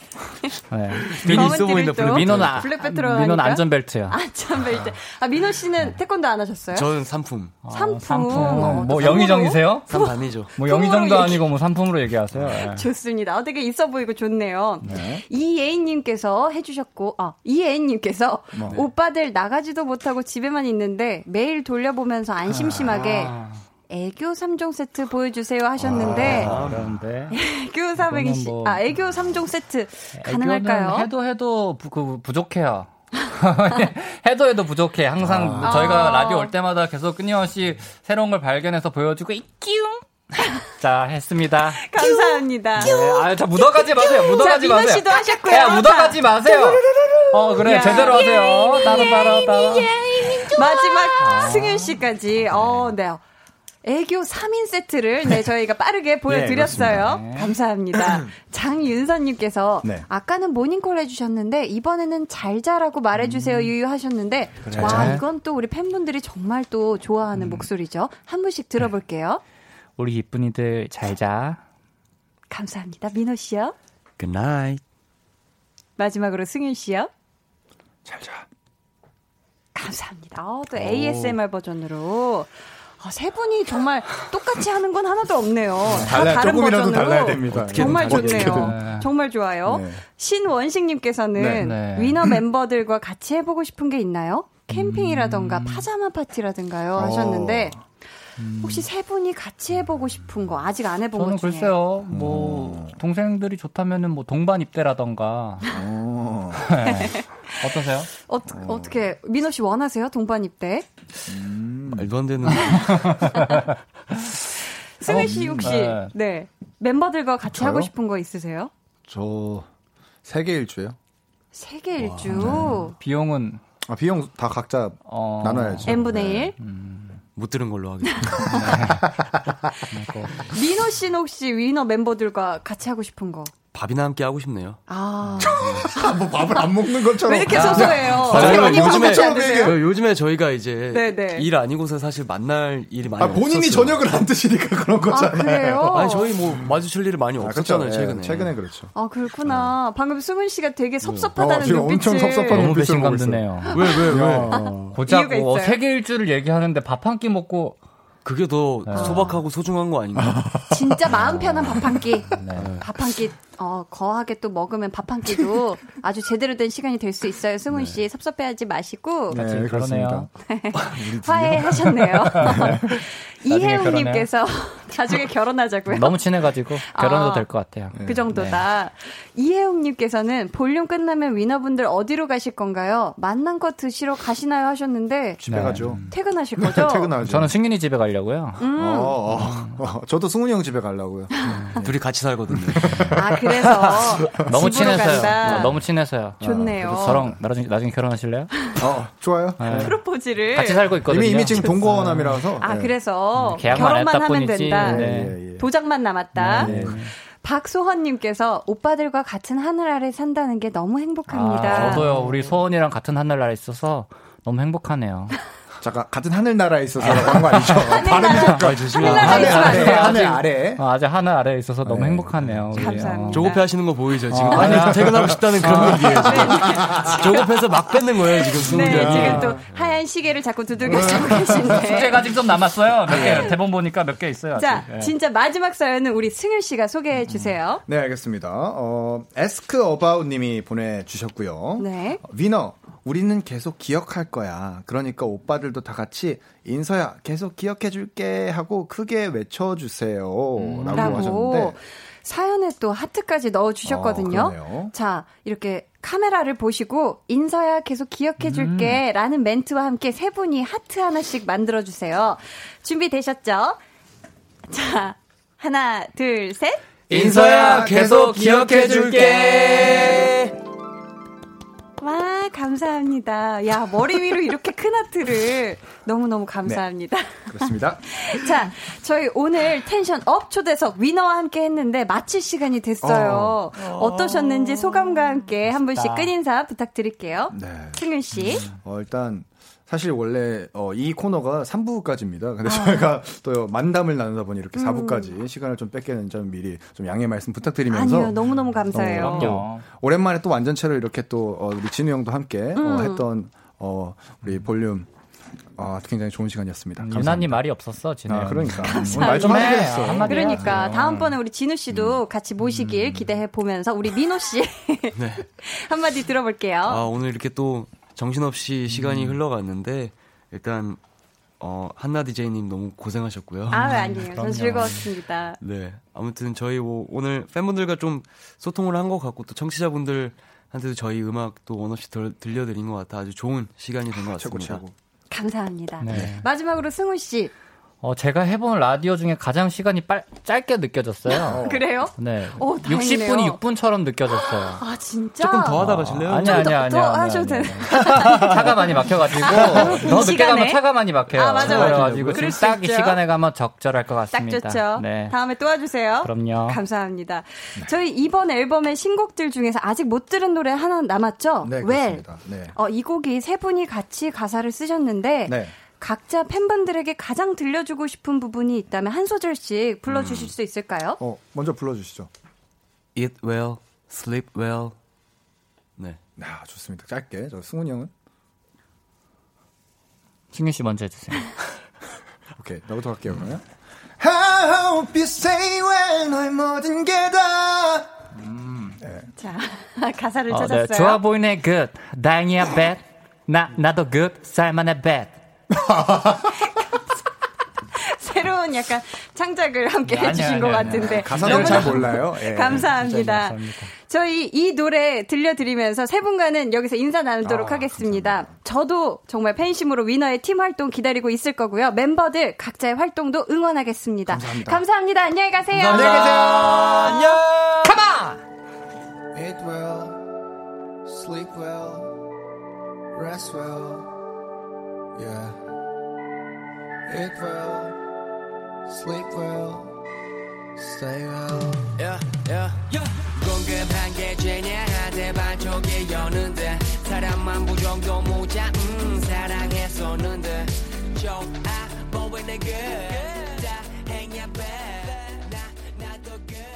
네. 0.71 0.89
괜히 1.25 1.45
있어 1.47 1.65
보인다. 1.65 1.91
또 1.93 2.13
민호는 2.15 2.45
아- 2.45 2.61
민호는? 2.61 3.39
안전벨트요. 3.39 4.09
안전벨트. 4.11 4.91
아, 5.19 5.27
민호 5.27 5.51
씨는 5.51 5.95
태권도 5.95 6.27
안 6.27 6.39
하셨어요? 6.41 6.75
저는 6.75 7.03
상품. 7.03 7.49
상품. 7.71 7.99
상품. 7.99 8.37
어, 8.37 8.73
뭐또 8.87 9.03
영의정이세요? 9.03 9.81
상 9.85 10.05
반이죠. 10.05 10.45
뭐 10.57 10.69
영의정도 10.69 11.17
아니고 11.19 11.47
뭐 11.47 11.57
상품으로 11.57 11.99
얘기하세요. 12.01 12.47
예. 12.49 12.75
좋습니다. 12.75 13.37
어, 13.37 13.43
되게 13.43 13.61
있어 13.61 13.87
보이고 13.87 14.13
좋네요. 14.13 14.81
네. 14.83 15.23
이예인님께서 15.29 16.49
해주셨고, 16.51 17.15
아, 17.17 17.33
이예인님께서 17.43 18.43
뭐. 18.57 18.73
오빠들 18.77 19.33
나가지도 19.33 19.85
못하고 19.85 20.23
집에만 20.23 20.65
있는데 20.67 21.23
매일 21.25 21.63
돌려보면서 21.63 22.33
안 22.33 22.53
심심하게 22.53 23.23
아, 23.27 23.49
애교 23.91 24.33
3종 24.33 24.71
세트 24.71 25.07
보여주세요 25.09 25.65
하셨는데, 25.65 26.45
아, 26.47 26.67
그런데 26.69 27.27
애교 27.33 27.81
300이, 27.95 28.45
뭐- 28.45 28.67
아, 28.67 28.79
애교 28.81 29.05
3종 29.09 29.47
세트 29.47 29.87
가능할까요? 30.23 30.97
해도 30.99 31.25
해도 31.25 31.75
부, 31.77 31.89
그, 31.89 32.19
부족해요. 32.21 32.85
해도 34.27 34.47
해도 34.47 34.63
부족해. 34.63 35.07
항상 35.07 35.61
아. 35.63 35.71
저희가 35.71 36.11
라디오 36.11 36.37
올 36.37 36.51
때마다 36.51 36.85
계속 36.85 37.15
끊임없이 37.17 37.75
새로운 38.03 38.29
걸 38.29 38.39
발견해서 38.41 38.91
보여주고 38.91 39.33
이끼웅. 39.33 39.99
자 40.79 41.05
했습니다. 41.05 41.71
감사합니다. 41.91 42.81
네, 42.81 42.91
아유 43.23 43.35
자 43.35 43.47
묻어가지 43.47 43.95
마세요. 43.95 44.21
묻어가지 44.29 44.67
민호 44.67 44.75
마세요. 44.75 44.93
씨도 44.97 45.09
하셨고요. 45.09 45.55
야 45.55 45.67
묻어가지 45.69 46.21
마세요. 46.21 46.71
어 47.33 47.55
그래 47.55 47.73
야. 47.77 47.81
제대로 47.81 48.13
하세요. 48.13 48.83
따로 48.85 49.09
따로 49.09 49.45
따로. 49.47 49.75
마지막 50.59 51.49
승윤 51.51 51.77
씨까지. 51.79 52.47
어, 52.51 52.91
네. 52.93 53.09
애교 53.89 54.21
3인 54.21 54.67
세트를 54.67 55.27
네 55.27 55.41
저희가 55.41 55.73
빠르게 55.73 56.19
보여드렸어요. 56.19 57.19
네. 57.19 57.35
감사합니다. 57.39 58.27
장윤선님께서 58.51 59.81
네. 59.83 60.03
아까는 60.07 60.53
모닝콜 60.53 60.99
해주셨는데 60.99 61.65
이번에는 61.65 62.27
잘 62.27 62.61
자라고 62.61 63.01
말해주세요 63.01 63.63
유유하셨는데 63.63 64.51
그래. 64.63 64.81
와 64.81 65.15
이건 65.15 65.39
또 65.41 65.55
우리 65.55 65.65
팬분들이 65.65 66.21
정말 66.21 66.63
또 66.69 66.99
좋아하는 66.99 67.47
음. 67.47 67.49
목소리죠. 67.49 68.09
한 68.25 68.43
분씩 68.43 68.69
들어볼게요. 68.69 69.41
우리 69.97 70.15
이쁜이들 70.17 70.89
잘 70.91 71.15
자. 71.15 71.57
감사합니다. 72.49 73.09
민호 73.13 73.35
씨요. 73.35 73.73
Good 74.19 74.37
night. 74.37 74.83
마지막으로 75.95 76.45
승윤 76.45 76.75
씨요. 76.75 77.09
잘 78.03 78.21
자. 78.21 78.45
감사합니다. 79.73 80.45
어, 80.45 80.61
또 80.69 80.77
ASMR 80.77 81.49
버전으로. 81.49 82.45
아, 83.01 83.09
세 83.11 83.29
분이 83.29 83.63
정말 83.65 84.03
똑같이 84.31 84.69
하는 84.69 84.91
건 84.91 85.05
하나도 85.05 85.35
없네요. 85.35 85.73
다 86.07 86.17
달라요. 86.17 86.35
다른 86.35 86.51
조금이라도 86.53 86.83
버전으로. 86.85 87.03
달라야 87.09 87.25
됩니다. 87.25 87.65
정말. 87.67 88.09
좋네요. 88.09 88.99
정말 89.01 89.29
좋아요. 89.29 89.77
네. 89.77 89.89
신원식님께서는 90.17 91.41
네, 91.41 91.65
네. 91.65 91.95
위너 91.99 92.25
멤버들과 92.25 92.99
같이 92.99 93.35
해보고 93.35 93.63
싶은 93.63 93.89
게 93.89 93.99
있나요? 93.99 94.45
캠핑이라던가 94.67 95.61
파자마 95.65 96.09
파티라든가요 96.09 96.97
하셨는데 96.97 97.71
혹시 98.61 98.81
세 98.81 99.01
분이 99.01 99.33
같이 99.33 99.75
해보고 99.75 100.07
싶은 100.07 100.47
거 100.47 100.59
아직 100.59 100.85
안 100.85 101.01
해본 101.03 101.19
저는 101.19 101.33
것 101.35 101.39
중에 101.41 101.51
글쎄요, 101.51 102.05
뭐, 102.07 102.87
동생들이 102.97 103.57
좋다면은 103.57 104.11
뭐, 104.11 104.23
동반 104.23 104.61
입대라던가. 104.61 105.59
어. 105.81 106.51
네. 106.69 107.09
어떠세요? 107.65 107.99
어, 108.27 108.37
어떻게 108.67 109.19
민호 109.27 109.51
씨 109.51 109.61
원하세요? 109.61 110.09
동반 110.09 110.43
입대? 110.45 110.83
말도 111.91 112.17
안 112.17 112.27
되는. 112.27 112.47
승희 115.01 115.27
씨 115.27 115.47
혹시 115.47 115.69
네. 115.69 116.07
네 116.13 116.47
멤버들과 116.77 117.37
같이 117.37 117.59
저요? 117.61 117.69
하고 117.69 117.81
싶은 117.81 118.07
거 118.07 118.17
있으세요? 118.17 118.69
저 119.07 119.63
세계 120.23 120.53
일주요. 120.53 120.89
세계 121.51 121.99
일주 121.99 122.93
비용은, 122.99 123.59
아 123.87 123.95
비용 123.95 124.27
다 124.37 124.47
각자 124.47 124.91
어. 125.03 125.41
나눠야죠. 125.43 125.89
n분의 125.89 126.35
1. 126.35 126.53
못 127.39 127.49
들은 127.49 127.69
걸로 127.69 127.93
하겠습니다. 127.93 128.21
민호 130.61 130.89
씨는 130.89 131.19
혹시 131.19 131.55
위너 131.55 131.85
멤버들과 131.85 132.59
같이 132.63 132.89
하고 132.89 133.01
싶은 133.01 133.31
거? 133.31 133.43
밥이나 133.79 134.03
함께 134.03 134.25
하고 134.25 134.39
싶네요. 134.39 134.75
아, 134.87 135.39
뭐 136.17 136.27
밥을 136.29 136.57
안 136.57 136.73
먹는 136.73 137.01
것처럼. 137.01 137.31
왜 137.31 137.39
이렇게 137.39 137.61
소소해요? 137.61 138.13
아, 138.13 138.41
많이 138.61 138.77
요즘에 138.77 139.13
요즘에 139.81 140.13
저희가 140.15 140.49
이제 140.51 140.91
네네. 140.93 141.37
일 141.39 141.55
아니고서 141.55 141.97
사실 141.97 142.25
만날 142.27 142.85
일이 142.89 143.07
많이 143.07 143.23
아, 143.23 143.27
본인이 143.27 143.57
없었어요. 143.67 143.71
저녁을 143.85 144.13
안 144.13 144.25
드시니까 144.25 144.67
그런 144.83 144.97
아, 144.97 145.01
거잖아요. 145.01 145.37
그래요? 145.43 145.93
아니 145.95 146.09
저희 146.09 146.33
뭐 146.33 146.57
마주칠 146.67 147.05
일이 147.05 147.15
많이 147.15 147.37
아, 147.37 147.41
없었잖아요 147.41 147.89
그렇죠. 147.89 148.01
예, 148.01 148.05
최근에. 148.05 148.21
최근에 148.21 148.55
그렇죠. 148.55 148.87
아, 148.93 149.07
그렇구나. 149.09 149.93
방금 149.95 150.19
수근 150.19 150.49
씨가 150.49 150.71
되게 150.71 150.97
어, 150.97 150.99
섭섭하다는 150.99 151.65
지금 151.65 151.79
눈빛을. 151.87 152.11
엄청 152.13 152.19
섭섭한 152.19 152.61
너무 152.61 152.73
배신감. 152.73 153.15
드네요. 153.15 153.61
왜 153.77 153.85
왜 153.85 154.09
왜? 154.09 154.49
고작 154.93 155.31
어, 155.31 155.35
있어요? 155.35 155.59
세계 155.65 155.93
일주를 155.93 156.27
얘기하는데 156.29 156.79
밥 156.81 157.05
한 157.05 157.17
끼 157.19 157.29
먹고 157.29 157.77
그게 158.23 158.45
더 158.45 158.83
소박하고 159.05 159.49
소중한 159.49 159.89
거 159.89 160.03
아닌가? 160.03 160.43
진짜 160.75 161.07
마음 161.09 161.39
편한 161.39 161.63
밥 161.63 161.81
한 161.83 161.97
끼. 161.99 162.11
네. 162.45 162.79
밥한 162.81 163.09
끼, 163.11 163.29
어, 163.59 163.85
거하게 163.89 164.39
또 164.39 164.49
먹으면 164.49 164.89
밥 164.91 165.09
한 165.11 165.21
끼도 165.21 165.75
아주 166.03 166.21
제대로 166.21 166.55
된 166.55 166.69
시간이 166.69 166.97
될 166.97 167.13
수 167.13 167.27
있어요. 167.27 167.57
승훈 167.57 167.85
씨 167.85 168.07
섭섭해하지 168.07 168.65
마시고. 168.65 169.33
네, 169.35 169.41
나중에 169.43 169.67
그렇습니다. 169.67 170.27
화해하셨네요. 171.25 172.23
나중에 172.33 172.79
이혜웅님께서 173.43 174.45
나중에 174.97 175.25
결혼하자고요. 175.25 175.97
너무 175.99 176.17
친해가지고 176.17 176.75
결혼해도 176.99 177.31
아. 177.31 177.33
될것 177.33 177.69
같아요. 177.71 177.89
그 178.05 178.13
정도다. 178.13 178.91
이혜웅님께서는 179.35 180.49
볼륨 180.51 180.87
끝나면 180.87 181.35
위너분들 181.35 181.85
어디로 181.85 182.27
가실 182.27 182.51
건가요? 182.53 183.13
만난 183.17 183.59
거 183.59 183.71
드시러 183.71 184.15
가시나요? 184.15 184.67
하셨는데 184.67 185.37
집에 185.39 185.57
네. 185.57 185.63
가죠. 185.63 185.97
퇴근하실 186.09 186.59
거죠? 186.59 186.87
퇴근하죠. 186.87 187.25
저는 187.31 187.47
승윤이 187.47 187.79
집에 187.79 187.97
가려고요. 187.97 188.53
음. 188.61 188.79
어, 188.81 189.37
어, 189.77 189.83
어, 189.83 190.01
저도 190.05 190.27
승훈이 190.27 190.51
형 190.51 190.61
집에 190.63 190.79
가려고요. 190.81 191.27
둘이 191.83 191.97
같이 191.99 192.21
살거든요. 192.21 192.59
아 193.11 193.35
그 193.39 193.47
래서 193.49 194.17
너무 194.51 194.69
집으로 194.69 194.91
친해서요. 194.91 195.21
간다. 195.21 195.57
어, 195.57 195.61
너무 195.61 195.79
친해서요. 195.79 196.33
좋네요. 196.41 196.87
그래서 196.89 197.05
저랑 197.05 197.35
나중에, 197.39 197.67
나중에 197.67 197.91
결혼하실래요? 197.91 198.47
어, 198.83 199.07
좋아요. 199.19 199.53
네. 199.59 199.77
프로포즈를 199.79 200.55
같이 200.55 200.73
살고 200.73 200.97
있거든요. 200.97 201.23
이미 201.23 201.31
이미 201.33 201.45
지금 201.45 201.61
동거남이라서. 201.63 202.57
아 202.61 202.75
네. 202.75 202.81
그래서 202.81 203.57
계약만 203.59 203.87
결혼만 204.05 204.21
하면. 204.21 204.45
된다. 204.45 204.91
네. 204.93 205.03
예, 205.29 205.53
예. 205.53 205.57
도장만 205.57 206.03
남았다. 206.03 206.67
네. 206.67 206.83
박소헌님께서 207.43 208.63
오빠들과 208.67 209.23
같은 209.23 209.57
하늘 209.57 209.89
아래 209.89 210.11
산다는 210.11 210.59
게 210.59 210.71
너무 210.71 210.99
행복합니다. 210.99 211.63
아, 211.87 211.91
저도요. 211.91 212.23
우리 212.25 212.43
소원이랑 212.43 212.89
같은 212.89 213.17
하늘나라에 213.17 213.53
있어서 213.53 214.07
너무 214.43 214.61
행복하네요. 214.61 215.27
잠깐 215.81 216.03
같은 216.11 216.31
하늘나라에 216.31 216.83
있어서 216.83 217.07
그런 217.23 217.41
거 217.41 217.47
아니죠? 217.49 217.73
하늘나라, 217.89 218.57
하늘나라 218.59 219.31
하늘 219.31 219.47
아래. 219.49 219.95
하늘 219.95 220.25
아래. 220.27 220.75
어, 220.77 220.89
아직 220.91 221.05
하늘 221.05 221.33
아래에 221.33 221.59
있어서 221.59 221.83
너무 221.83 222.01
네. 222.01 222.07
행복하네요. 222.07 222.71
우리. 222.75 222.83
감사합니다. 222.83 223.29
어. 223.29 223.31
조급해 223.31 223.59
하시는 223.61 223.85
거 223.85 223.93
보이죠? 223.93 224.31
지금 224.31 224.47
어, 224.49 224.59
아니. 224.61 224.93
퇴근하고 224.93 225.27
싶다는 225.27 225.61
그런 225.61 225.93
얘기예요. 225.93 226.21
지금. 226.21 227.23
조급해서 227.23 227.67
막 227.67 227.91
뺏는 227.91 228.17
거예요 228.17 228.43
지금 228.43 228.59
승훈이 228.59 228.89
네. 228.89 229.11
지금 229.11 229.39
또 229.39 229.57
하얀 229.73 230.05
시계를 230.05 230.41
자꾸 230.41 230.65
두들겨주고 230.65 231.27
계신데. 231.27 231.79
숙제가 231.87 232.17
아직 232.19 232.33
좀 232.33 232.45
남았어요. 232.47 233.05
몇 233.07 233.15
개, 233.23 233.47
대본 233.47 233.71
보니까 233.71 234.03
몇 234.03 234.17
개 234.19 234.29
있어요. 234.29 234.57
자, 234.59 234.83
예. 234.93 234.99
진짜 234.99 235.29
마지막 235.29 235.73
사연은 235.73 236.11
우리 236.13 236.29
승윤 236.29 236.59
씨가 236.61 236.87
소개해 236.87 237.25
주세요. 237.25 237.81
네, 237.85 237.97
알겠습니다. 237.99 238.49
어, 238.51 239.23
에스크 239.37 239.81
어바웃 239.83 240.27
님이 240.27 240.61
보내주셨고요. 240.61 241.79
네. 241.81 242.17
위너, 242.33 242.73
우리는 243.03 243.41
계속 243.41 243.77
기억할 243.77 244.25
거야. 244.25 244.83
그러니까 244.85 245.25
오빠들도 245.25 245.81
다 245.81 245.93
같이 245.93 246.39
인서야, 246.65 247.17
계속 247.23 247.55
기억해 247.55 247.89
줄게 247.89 248.49
하고 248.49 248.87
크게 248.87 249.27
외쳐 249.27 249.75
주세요. 249.75 250.21
라고 250.85 250.95
라고. 250.95 251.17
하셨는데. 251.17 251.73
사연에 252.21 252.69
또 252.79 252.91
하트까지 252.91 253.49
넣어 253.51 253.73
주셨거든요. 253.73 254.39
어, 254.39 254.49
그러네요. 254.49 254.89
자, 254.93 255.25
이렇게 255.45 255.87
카메라를 256.01 256.53
보시고 256.53 257.23
인서야 257.27 257.79
계속 257.81 258.09
기억해 258.09 258.51
줄게 258.53 259.11
라는 259.13 259.41
멘트와 259.43 259.83
함께 259.83 260.11
세 260.11 260.29
분이 260.29 260.61
하트 260.61 260.99
하나씩 260.99 261.45
만들어 261.45 261.83
주세요. 261.83 262.37
준비되셨죠? 262.83 263.77
자, 264.69 265.15
하나, 265.57 266.05
둘, 266.15 266.53
셋. 266.53 266.73
인서야 267.09 267.85
계속 267.85 268.33
기억해 268.33 268.87
줄게. 268.87 270.68
와, 272.01 272.49
감사합니다. 272.51 273.65
야, 273.67 273.87
머리 273.91 274.21
위로 274.21 274.41
이렇게 274.41 274.71
큰 274.71 274.93
하트를 274.95 275.77
너무너무 276.05 276.45
감사합니다. 276.45 277.17
그렇습니다. 277.49 277.97
자, 278.47 278.71
저희 279.01 279.29
오늘 279.33 279.83
tension 279.85 280.21
up 280.25 280.49
초대석 280.51 280.97
위너와 280.97 281.35
함께 281.37 281.63
했는데 281.63 282.05
마칠 282.05 282.41
시간이 282.41 282.79
됐어요. 282.79 283.71
어떠셨는지 283.77 284.75
소감과 284.75 285.27
함께 285.27 285.69
한 285.69 285.85
분씩 285.85 286.15
끝인사 286.15 286.65
부탁드릴게요. 286.67 287.51
네. 287.59 287.67
승윤 287.95 288.21
씨. 288.21 288.57
어, 288.83 288.99
일단 288.99 289.43
사실 289.89 290.11
원래 290.11 290.67
어, 290.73 290.93
이 290.93 291.13
코너가 291.13 291.63
3부까지입니다. 291.63 292.55
근데 292.55 292.69
저희가 292.69 293.23
또 293.41 293.65
만담을 293.65 294.17
나누다 294.17 294.43
보니 294.43 294.59
이렇게 294.59 294.79
4부까지 294.79 295.47
시간을 295.47 295.77
좀된점 295.77 296.51
미리 296.51 296.77
좀 296.93 297.07
양해 297.07 297.25
말씀 297.25 297.53
부탁드리면서 297.53 298.15
아니요, 298.17 298.31
너무너무 298.31 298.71
감사해요. 298.71 299.25
어, 299.25 299.39
또 299.39 299.79
오랜만에 300.01 300.43
또 300.43 300.51
완전체로 300.51 300.93
이렇게 300.93 301.23
또 301.23 301.57
어, 301.59 301.71
우리 301.73 301.89
진우 301.89 302.11
형도 302.11 302.31
함께 302.31 302.61
어, 302.61 302.79
음. 302.79 303.03
했던 303.03 303.49
어, 303.79 304.13
우리 304.43 304.59
볼륨 304.59 305.07
어, 305.75 305.97
굉장히 306.07 306.29
좋은 306.29 306.49
시간이었습니다. 306.49 307.07
유난히 307.15 307.47
말이 307.47 307.71
없었어, 307.71 308.13
진우 308.13 308.35
아, 308.35 308.41
형. 308.41 308.49
그러니까 308.49 308.83
오늘 309.15 309.27
말좀 309.27 309.51
하게 309.51 309.75
됐어. 309.75 310.05
한마디 310.05 310.35
그러니까 310.35 310.81
해야죠. 310.81 310.93
다음번에 310.93 311.37
우리 311.37 311.49
진우 311.49 311.75
씨도 311.75 312.23
음. 312.25 312.29
같이 312.29 312.53
모시길 312.53 313.13
기대해 313.13 313.47
보면서 313.47 313.91
우리 313.95 314.11
민호 314.11 314.37
씨 314.37 314.61
한마디 315.89 316.27
들어볼게요. 316.27 316.79
아, 316.79 317.05
오늘 317.05 317.29
이렇게 317.29 317.49
또 317.49 317.87
정신없이 318.23 318.89
시간이 318.89 319.23
흘러갔는데 319.23 320.11
일단 320.51 320.97
어, 321.61 321.87
한나 321.95 322.23
디제이님 322.23 322.67
너무 322.67 322.91
고생하셨고요. 322.97 323.69
아, 323.71 323.87
왜 323.89 323.95
아니에요. 323.95 324.35
전. 324.35 324.51
즐거웠습니다. 324.51 325.55
네. 325.61 325.93
아무튼 326.13 326.53
저희 326.53 326.79
뭐 326.79 327.05
오늘 327.09 327.47
팬분들과 327.53 327.95
좀 327.95 328.21
소통을 328.57 328.97
한 328.97 329.07
것 329.07 329.19
같고 329.19 329.43
또 329.43 329.53
청취자분들한테도 329.53 330.95
저희 330.97 331.21
음악 331.21 331.63
또 331.63 331.77
원없이 331.77 332.11
들, 332.11 332.33
들려드린 332.41 332.87
것 332.89 332.95
같아 332.95 333.19
아주 333.19 333.33
좋은 333.33 333.67
시간이 333.77 334.11
된것 334.11 334.37
최고 334.37 334.57
같습니다. 334.57 334.79
최고. 334.79 334.93
감사합니다. 335.29 336.01
네. 336.03 336.41
마지막으로 336.43 336.89
승훈 336.89 337.17
씨. 337.17 337.49
어, 338.01 338.15
제가 338.15 338.43
해본 338.43 338.79
라디오 338.79 339.17
중에 339.17 339.35
가장 339.35 339.67
시간이 339.67 339.99
빨, 340.01 340.23
짧게 340.45 340.77
느껴졌어요. 340.77 341.67
그래요? 341.69 342.05
네. 342.15 342.47
오, 342.57 342.77
다행이네요. 342.79 343.35
60분이 343.35 343.59
6분처럼 343.59 344.03
느껴졌어요. 344.05 344.61
아, 344.79 344.95
진짜? 344.97 345.43
조금 345.43 345.61
더 345.65 345.81
하다 345.81 345.97
가실래요? 345.97 346.33
아니, 346.33 346.45
좀 346.45 346.55
아니, 346.55 346.63
더- 346.63 346.75
아니. 346.77 346.89
더 346.91 346.99
하셔도. 347.11 347.55
아니. 347.55 347.67
차가 348.55 348.75
많이 348.75 348.93
막혀가지고, 348.93 349.41
더 349.41 350.15
늦게 350.19 350.31
시간에? 350.31 350.49
가면 350.51 350.69
차가 350.69 350.93
많이 350.93 351.11
막혀요. 351.11 351.41
아, 351.41 351.51
맞아, 351.51 351.77
맞아. 351.77 351.85
그래가지고 351.87 352.33
지금 352.33 352.49
딱 352.51 352.83
이 352.85 352.87
시간에 352.87 353.25
가면 353.25 353.53
적절할 353.53 354.05
것 354.05 354.31
같습니다. 354.31 354.69
좋죠. 354.69 354.99
네. 355.01 355.27
다음에 355.29 355.55
또 355.55 355.65
와주세요. 355.65 356.21
그럼요. 356.23 356.67
감사합니다. 356.67 357.43
저희 357.89 358.11
이번 358.11 358.49
앨범의 358.49 358.95
신곡들 358.95 359.51
중에서 359.51 359.77
아직 359.83 360.07
못 360.07 360.25
들은 360.27 360.53
노래 360.53 360.71
하나 360.71 361.01
남았죠? 361.01 361.65
네, 361.69 361.77
Well. 361.79 361.83
그렇습니다. 361.83 362.37
네. 362.45 362.63
어, 362.75 362.87
이 362.87 363.01
곡이 363.01 363.41
세 363.41 363.57
분이 363.57 363.87
같이 363.87 364.31
가사를 364.31 364.71
쓰셨는데 364.71 365.47
네. 365.49 365.67
각자 365.99 366.43
팬분들에게 366.43 367.13
가장 367.13 367.55
들려주고 367.55 368.07
싶은 368.07 368.39
부분이 368.39 368.77
있다면 368.79 369.11
한 369.11 369.25
소절씩 369.25 370.01
불러주실 370.01 370.49
수 370.49 370.61
있을까요? 370.61 371.17
어, 371.19 371.37
먼저 371.53 371.73
불러주시죠. 371.73 372.29
Eat 373.15 373.35
well, 373.43 373.75
sleep 374.09 374.47
well. 374.57 374.91
네. 375.95 376.17
아, 376.41 376.63
좋습니다. 376.65 377.05
짧게. 377.05 377.49
저 377.49 377.61
승훈이 377.61 377.91
형은? 377.91 378.09
승윤 380.51 380.71
씨 380.71 380.83
먼저 380.83 381.05
해주세요. 381.05 381.37
오케이. 382.59 382.79
나부터 382.87 383.11
할게요, 383.11 383.35
그러면. 383.35 383.61
I 384.21 384.69
hope 384.69 385.19
you 385.19 385.23
say 385.23 385.81
well, 385.81 386.29
너의 386.29 386.51
모든 386.51 387.03
게 387.03 387.13
다. 387.31 388.19
자, 389.35 389.57
가사를 390.17 390.51
어, 390.51 390.59
네. 390.59 390.67
찾았어요. 390.67 390.97
좋아 390.97 391.17
보이네, 391.17 391.61
good. 391.61 391.93
다행이야, 392.21 392.75
bad. 392.75 393.01
나, 393.45 393.71
나도 393.77 394.09
good. 394.09 394.35
살만해, 394.43 395.01
bad. 395.01 395.38
새로운 398.19 398.73
약간 398.75 399.01
창작을 399.33 399.87
함께 399.89 400.15
아니요, 400.17 400.29
해주신 400.29 400.53
아니요, 400.55 400.61
것 400.61 400.67
아니요. 400.75 400.91
같은데. 400.91 401.21
가사를 401.21 401.65
잘 401.65 401.81
몰라요. 401.83 402.35
예. 402.41 402.53
감사합니다. 402.55 403.33
감사합니다. 403.33 403.73
저희 404.07 404.45
이 404.47 404.73
노래 404.73 405.27
들려드리면서 405.27 406.05
세 406.07 406.21
분과는 406.21 406.73
여기서 406.73 406.95
인사 406.95 407.21
나누도록 407.21 407.71
아, 407.71 407.75
하겠습니다. 407.75 408.47
저도 408.63 409.19
정말 409.27 409.53
팬심으로 409.55 410.03
위너의 410.05 410.39
팀 410.39 410.61
활동 410.61 410.89
기다리고 410.89 411.29
있을 411.29 411.53
거고요. 411.53 411.91
멤버들 411.91 412.57
각자의 412.57 412.95
활동도 412.95 413.45
응원하겠습니다. 413.51 414.33
감사합니다. 414.33 414.71
감사합니다. 414.71 415.21
안녕히 415.23 415.51
가세요. 415.51 415.87
안녕히 415.87 416.17
계세요. 416.17 416.33
안녕. 416.33 417.31
Eat 419.37 419.57
well, 419.65 420.09
sleep 421.07 421.49
well, 421.57 421.93
rest 423.19 423.53
well. 423.55 424.03
Yeah. 425.19 425.51
Eat 427.11 427.33
well, 427.41 428.87
sleep 428.87 429.25
well, 429.35 429.83
stay 430.77 431.25
well. 431.25 431.71
yeah, 431.99 432.19
yeah. 432.47 432.71
궁금한 433.41 434.13
게 434.13 434.35
죄냐 434.35 434.85
한대 434.85 435.33
반쪽에 435.33 436.09
여는데 436.11 436.77
사랑만 437.05 437.65
부정도 437.65 438.21
모자 438.21 438.71
음 438.75 439.19
사랑했었는데 439.21 440.65
좋아 441.19 441.41
다행이야 444.05 444.45
bad 444.53 445.49
나 445.49 445.57
나도 445.97 446.31
good 446.45 446.69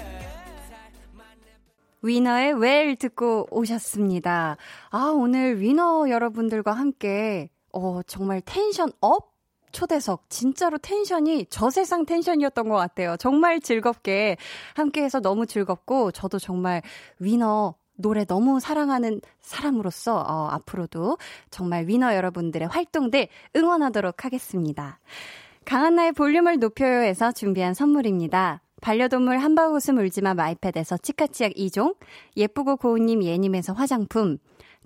위너의 2.02 2.54
Well 2.54 2.96
듣고 2.96 3.48
오셨습니다. 3.52 4.58
아, 4.90 5.14
오늘 5.16 5.62
위너 5.62 6.10
여러분들과 6.10 6.74
함께, 6.74 7.50
어, 7.72 8.02
정말 8.04 8.42
tension 8.42 8.92
up? 9.00 9.33
초대석. 9.74 10.30
진짜로 10.30 10.78
tension이 10.78 11.48
저세상 11.50 12.06
tension이었던 12.06 12.70
것 12.70 12.76
같아요. 12.76 13.18
정말 13.18 13.60
즐겁게 13.60 14.38
함께해서 14.76 15.20
너무 15.20 15.46
즐겁고, 15.46 16.12
저도 16.12 16.40
정말 16.40 16.82
위너 17.20 17.76
노래 17.96 18.24
너무 18.24 18.60
사랑하는 18.62 19.20
사람으로서, 19.42 20.16
어, 20.16 20.48
앞으로도 20.52 21.18
정말 21.52 21.88
위너 21.88 22.16
여러분들의 22.16 22.70
활동들 22.70 23.28
응원하도록 23.56 24.24
하겠습니다. 24.24 25.00
강한나의 25.66 26.14
볼륨을 26.14 26.60
높여요에서 26.60 27.32
준비한 27.32 27.74
선물입니다. 27.74 28.62
반려동물 28.82 29.38
함박웃음 29.38 29.98
울지마 29.98 30.34
마이펫에서 30.34 30.98
치카치약 30.98 31.54
2종, 31.54 31.96
예쁘고 32.36 32.76
고운님 32.76 33.24
예님에서 33.24 33.72
화장품, 33.72 34.38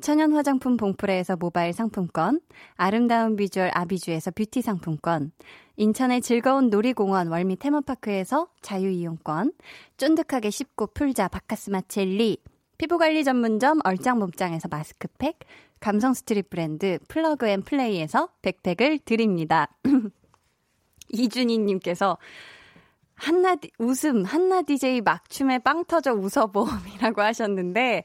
천연 0.02 0.34
화장품 0.34 0.78
봉프레에서 0.78 1.36
모바일 1.38 1.74
상품권, 1.74 2.40
아름다운 2.76 3.36
비주얼 3.36 3.72
아비주에서 3.74 4.32
뷰티 4.32 4.61
상품권, 4.61 5.32
인천의 5.76 6.22
즐거운 6.22 6.69
놀이공원 6.69 7.28
월미 7.28 7.57
테마파크에서 7.57 8.48
자유이용권, 8.61 9.53
쫀득하게 9.98 10.49
씹고 10.49 10.88
풀자 10.88 11.28
박카스맛 11.28 11.82
젤리, 11.88 12.38
피부관리 12.78 13.24
전문점 13.24 13.80
얼짱몸짱에서 13.84 14.68
마스크팩, 14.69 15.40
감성 15.80 16.14
street 16.14 16.49
브랜드 16.49 16.99
플러그 17.07 17.48
앤 17.48 17.61
플레이에서 17.61 18.30
백팩을 18.41 18.99
드립니다. 18.99 19.69
이준희님께서 21.10 22.18
한나 23.18 23.56
디- 23.56 23.72
웃음 23.80 24.23
한나 24.23 24.61
DJ 24.61 25.02
막춤에 25.02 25.60
빵 25.60 25.84
터져 25.85 26.14
웃어봄이라고 26.14 27.22
하셨는데 27.22 28.03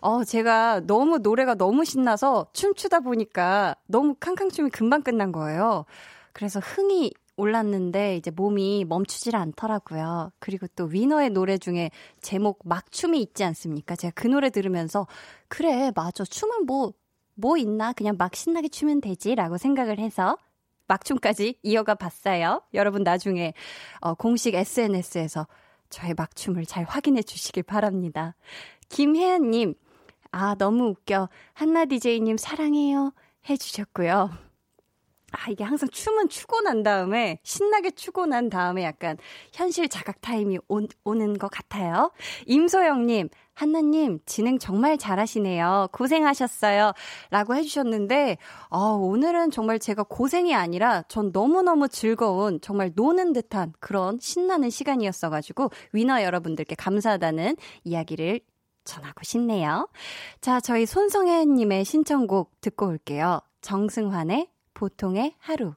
어 0.00 0.22
제가 0.24 0.80
너무 0.86 1.18
노래가 1.18 1.54
너무 1.54 1.84
신나서 1.84 2.46
춤추다 2.52 3.00
보니까 3.00 3.74
너무 3.86 4.14
캉캉춤이 4.20 4.70
금방 4.70 5.02
끝난 5.02 5.32
거예요. 5.32 5.86
그래서 6.32 6.60
흥이 6.60 7.12
올랐는데 7.36 8.16
이제 8.16 8.30
몸이 8.30 8.84
멈추질 8.86 9.34
않더라고요. 9.34 10.30
그리고 10.38 10.66
또 10.76 10.84
위너의 10.84 11.30
노래 11.30 11.56
중에 11.56 11.90
제목 12.20 12.60
막춤이 12.64 13.18
있지 13.22 13.44
않습니까? 13.44 13.96
제가 13.96 14.12
그 14.14 14.26
노래 14.26 14.50
들으면서 14.50 15.06
그래 15.48 15.90
맞아 15.94 16.22
춤은 16.24 16.66
뭐뭐 16.66 17.56
있나 17.56 17.94
그냥 17.94 18.16
막 18.18 18.36
신나게 18.36 18.68
추면 18.68 19.00
되지라고 19.00 19.56
생각을 19.56 19.98
해서 19.98 20.36
막춤까지 20.90 21.58
이어가 21.62 21.94
봤어요. 21.94 22.62
여러분 22.74 23.04
나중에 23.04 23.54
어, 24.00 24.14
공식 24.14 24.54
SNS에서 24.54 25.46
저의 25.88 26.14
막춤을 26.14 26.66
잘 26.66 26.84
확인해 26.84 27.22
주시길 27.22 27.62
바랍니다. 27.62 28.34
김혜연님, 28.88 29.74
아 30.32 30.56
너무 30.56 30.88
웃겨 30.88 31.28
한나 31.52 31.84
DJ님 31.84 32.36
사랑해요 32.36 33.12
해주셨고요. 33.48 34.30
아 35.32 35.46
아, 35.46 35.48
이게 35.48 35.62
항상 35.62 35.88
춤은 35.88 36.28
추고 36.28 36.60
난 36.62 36.82
다음에, 36.82 37.38
신나게 37.44 37.92
추고 37.92 38.26
난 38.26 38.50
다음에 38.50 38.82
약간 38.82 39.16
현실 39.52 39.88
자각 39.88 40.20
타임이 40.20 40.58
오, 40.66 40.80
오는 41.04 41.38
것 41.38 41.48
같아요. 41.48 42.10
임소영님, 42.46 43.28
한나님, 43.60 44.20
진행 44.24 44.58
정말 44.58 44.96
잘하시네요. 44.96 45.88
고생하셨어요. 45.92 46.92
라고 47.28 47.54
해주셨는데, 47.54 48.38
아, 48.70 48.78
오늘은 48.78 49.50
정말 49.50 49.78
제가 49.78 50.02
고생이 50.04 50.54
아니라 50.54 51.02
전 51.08 51.30
너무너무 51.30 51.86
즐거운, 51.86 52.58
정말 52.62 52.90
노는 52.94 53.34
듯한 53.34 53.74
그런 53.78 54.18
신나는 54.18 54.70
시간이었어가지고, 54.70 55.68
위너 55.92 56.22
여러분들께 56.22 56.74
감사하다는 56.74 57.56
이야기를 57.84 58.40
전하고 58.84 59.24
싶네요. 59.24 59.90
자, 60.40 60.58
저희 60.60 60.86
손성혜님의 60.86 61.84
신청곡 61.84 62.62
듣고 62.62 62.86
올게요. 62.86 63.40
정승환의 63.60 64.48
보통의 64.72 65.34
하루. 65.38 65.74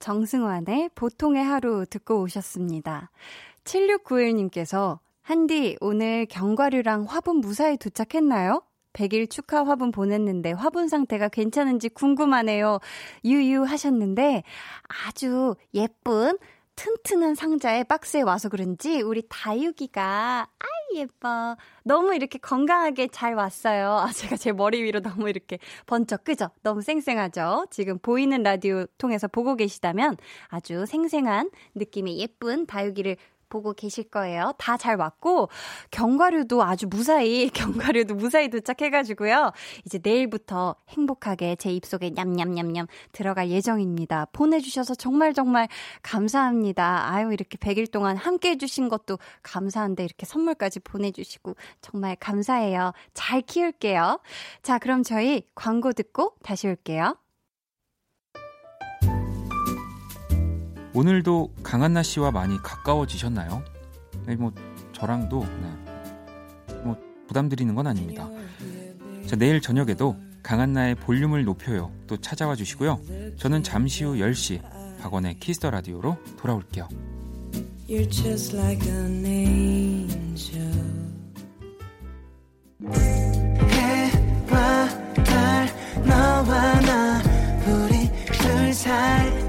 정승환의 0.00 0.90
보통의 0.96 1.44
하루 1.44 1.86
듣고 1.86 2.20
오셨습니다. 2.22 3.12
7691님께서 3.62 4.98
한디 5.28 5.76
오늘 5.82 6.24
견과류랑 6.24 7.04
화분 7.04 7.42
무사히 7.42 7.76
도착했나요? 7.76 8.62
100일 8.94 9.28
축하 9.28 9.62
화분 9.62 9.92
보냈는데 9.92 10.52
화분 10.52 10.88
상태가 10.88 11.28
괜찮은지 11.28 11.90
궁금하네요. 11.90 12.78
유유 13.26 13.64
하셨는데 13.64 14.42
아주 15.06 15.54
예쁜 15.74 16.38
튼튼한 16.76 17.34
상자에 17.34 17.84
박스에 17.84 18.22
와서 18.22 18.48
그런지 18.48 19.02
우리 19.02 19.22
다육이가 19.28 20.48
아이 20.58 20.98
예뻐. 20.98 21.58
너무 21.84 22.14
이렇게 22.14 22.38
건강하게 22.38 23.08
잘 23.08 23.34
왔어요. 23.34 23.98
아, 23.98 24.10
제가 24.10 24.38
제 24.38 24.52
머리 24.52 24.82
위로 24.82 25.00
너무 25.00 25.28
이렇게 25.28 25.58
번쩍 25.84 26.24
끄죠? 26.24 26.48
너무 26.62 26.80
쌩쌩하죠? 26.80 27.66
지금 27.70 27.98
보이는 27.98 28.42
라디오 28.42 28.86
통해서 28.96 29.28
보고 29.28 29.56
계시다면 29.56 30.16
아주 30.46 30.86
생생한 30.86 31.50
느낌의 31.74 32.18
예쁜 32.18 32.64
다육이를 32.64 33.18
보고 33.48 33.72
계실 33.74 34.04
거예요. 34.04 34.52
다 34.58 34.78
잘 34.78 34.96
왔고 34.96 35.48
견과류도 35.90 36.62
아주 36.62 36.86
무사히 36.88 37.50
견과류도 37.98 38.14
무사히 38.14 38.48
도착해가지고요. 38.48 39.52
이제 39.84 39.98
내일부터 40.02 40.76
행복하게 40.88 41.56
제 41.56 41.70
입속에 41.70 42.10
냠냠냠냠 42.10 42.86
들어갈 43.12 43.50
예정입니다. 43.50 44.26
보내주셔서 44.32 44.94
정말 44.94 45.34
정말 45.34 45.68
감사합니다. 46.02 47.10
아유 47.12 47.32
이렇게 47.32 47.58
100일 47.58 47.90
동안 47.90 48.16
함께 48.16 48.50
해주신 48.50 48.88
것도 48.88 49.18
감사한데 49.42 50.04
이렇게 50.04 50.24
선물까지 50.26 50.80
보내주시고 50.80 51.56
정말 51.80 52.16
감사해요. 52.16 52.92
잘 53.14 53.42
키울게요. 53.42 54.20
자 54.62 54.78
그럼 54.78 55.02
저희 55.02 55.42
광고 55.54 55.92
듣고 55.92 56.34
다시 56.42 56.68
올게요. 56.68 57.16
오늘도 60.94 61.52
강한나 61.62 62.02
씨와 62.02 62.30
많이 62.30 62.56
가까워지셨나요? 62.62 63.62
네, 64.26 64.36
뭐 64.36 64.52
저랑도 64.92 65.44
네. 65.44 66.74
뭐 66.84 66.96
부담 67.26 67.48
드리는 67.48 67.74
건 67.74 67.86
아닙니다. 67.86 68.28
자, 69.26 69.36
내일 69.36 69.60
저녁에도 69.60 70.16
강한나의 70.42 70.94
볼륨을 70.96 71.44
높여요. 71.44 71.92
또 72.06 72.16
찾아와 72.16 72.54
주시고요. 72.56 73.00
저는 73.36 73.62
잠시 73.62 74.04
후 74.04 74.14
10시 74.14 74.62
박원의 75.00 75.38
Kiss 75.38 75.56
the 75.56 75.70
Radio로 75.70 76.16
돌아올게요. 76.38 76.88
너와 86.06 86.80
나 86.80 87.22
우리 87.66 88.10
둘 88.32 88.72
사이 88.72 89.48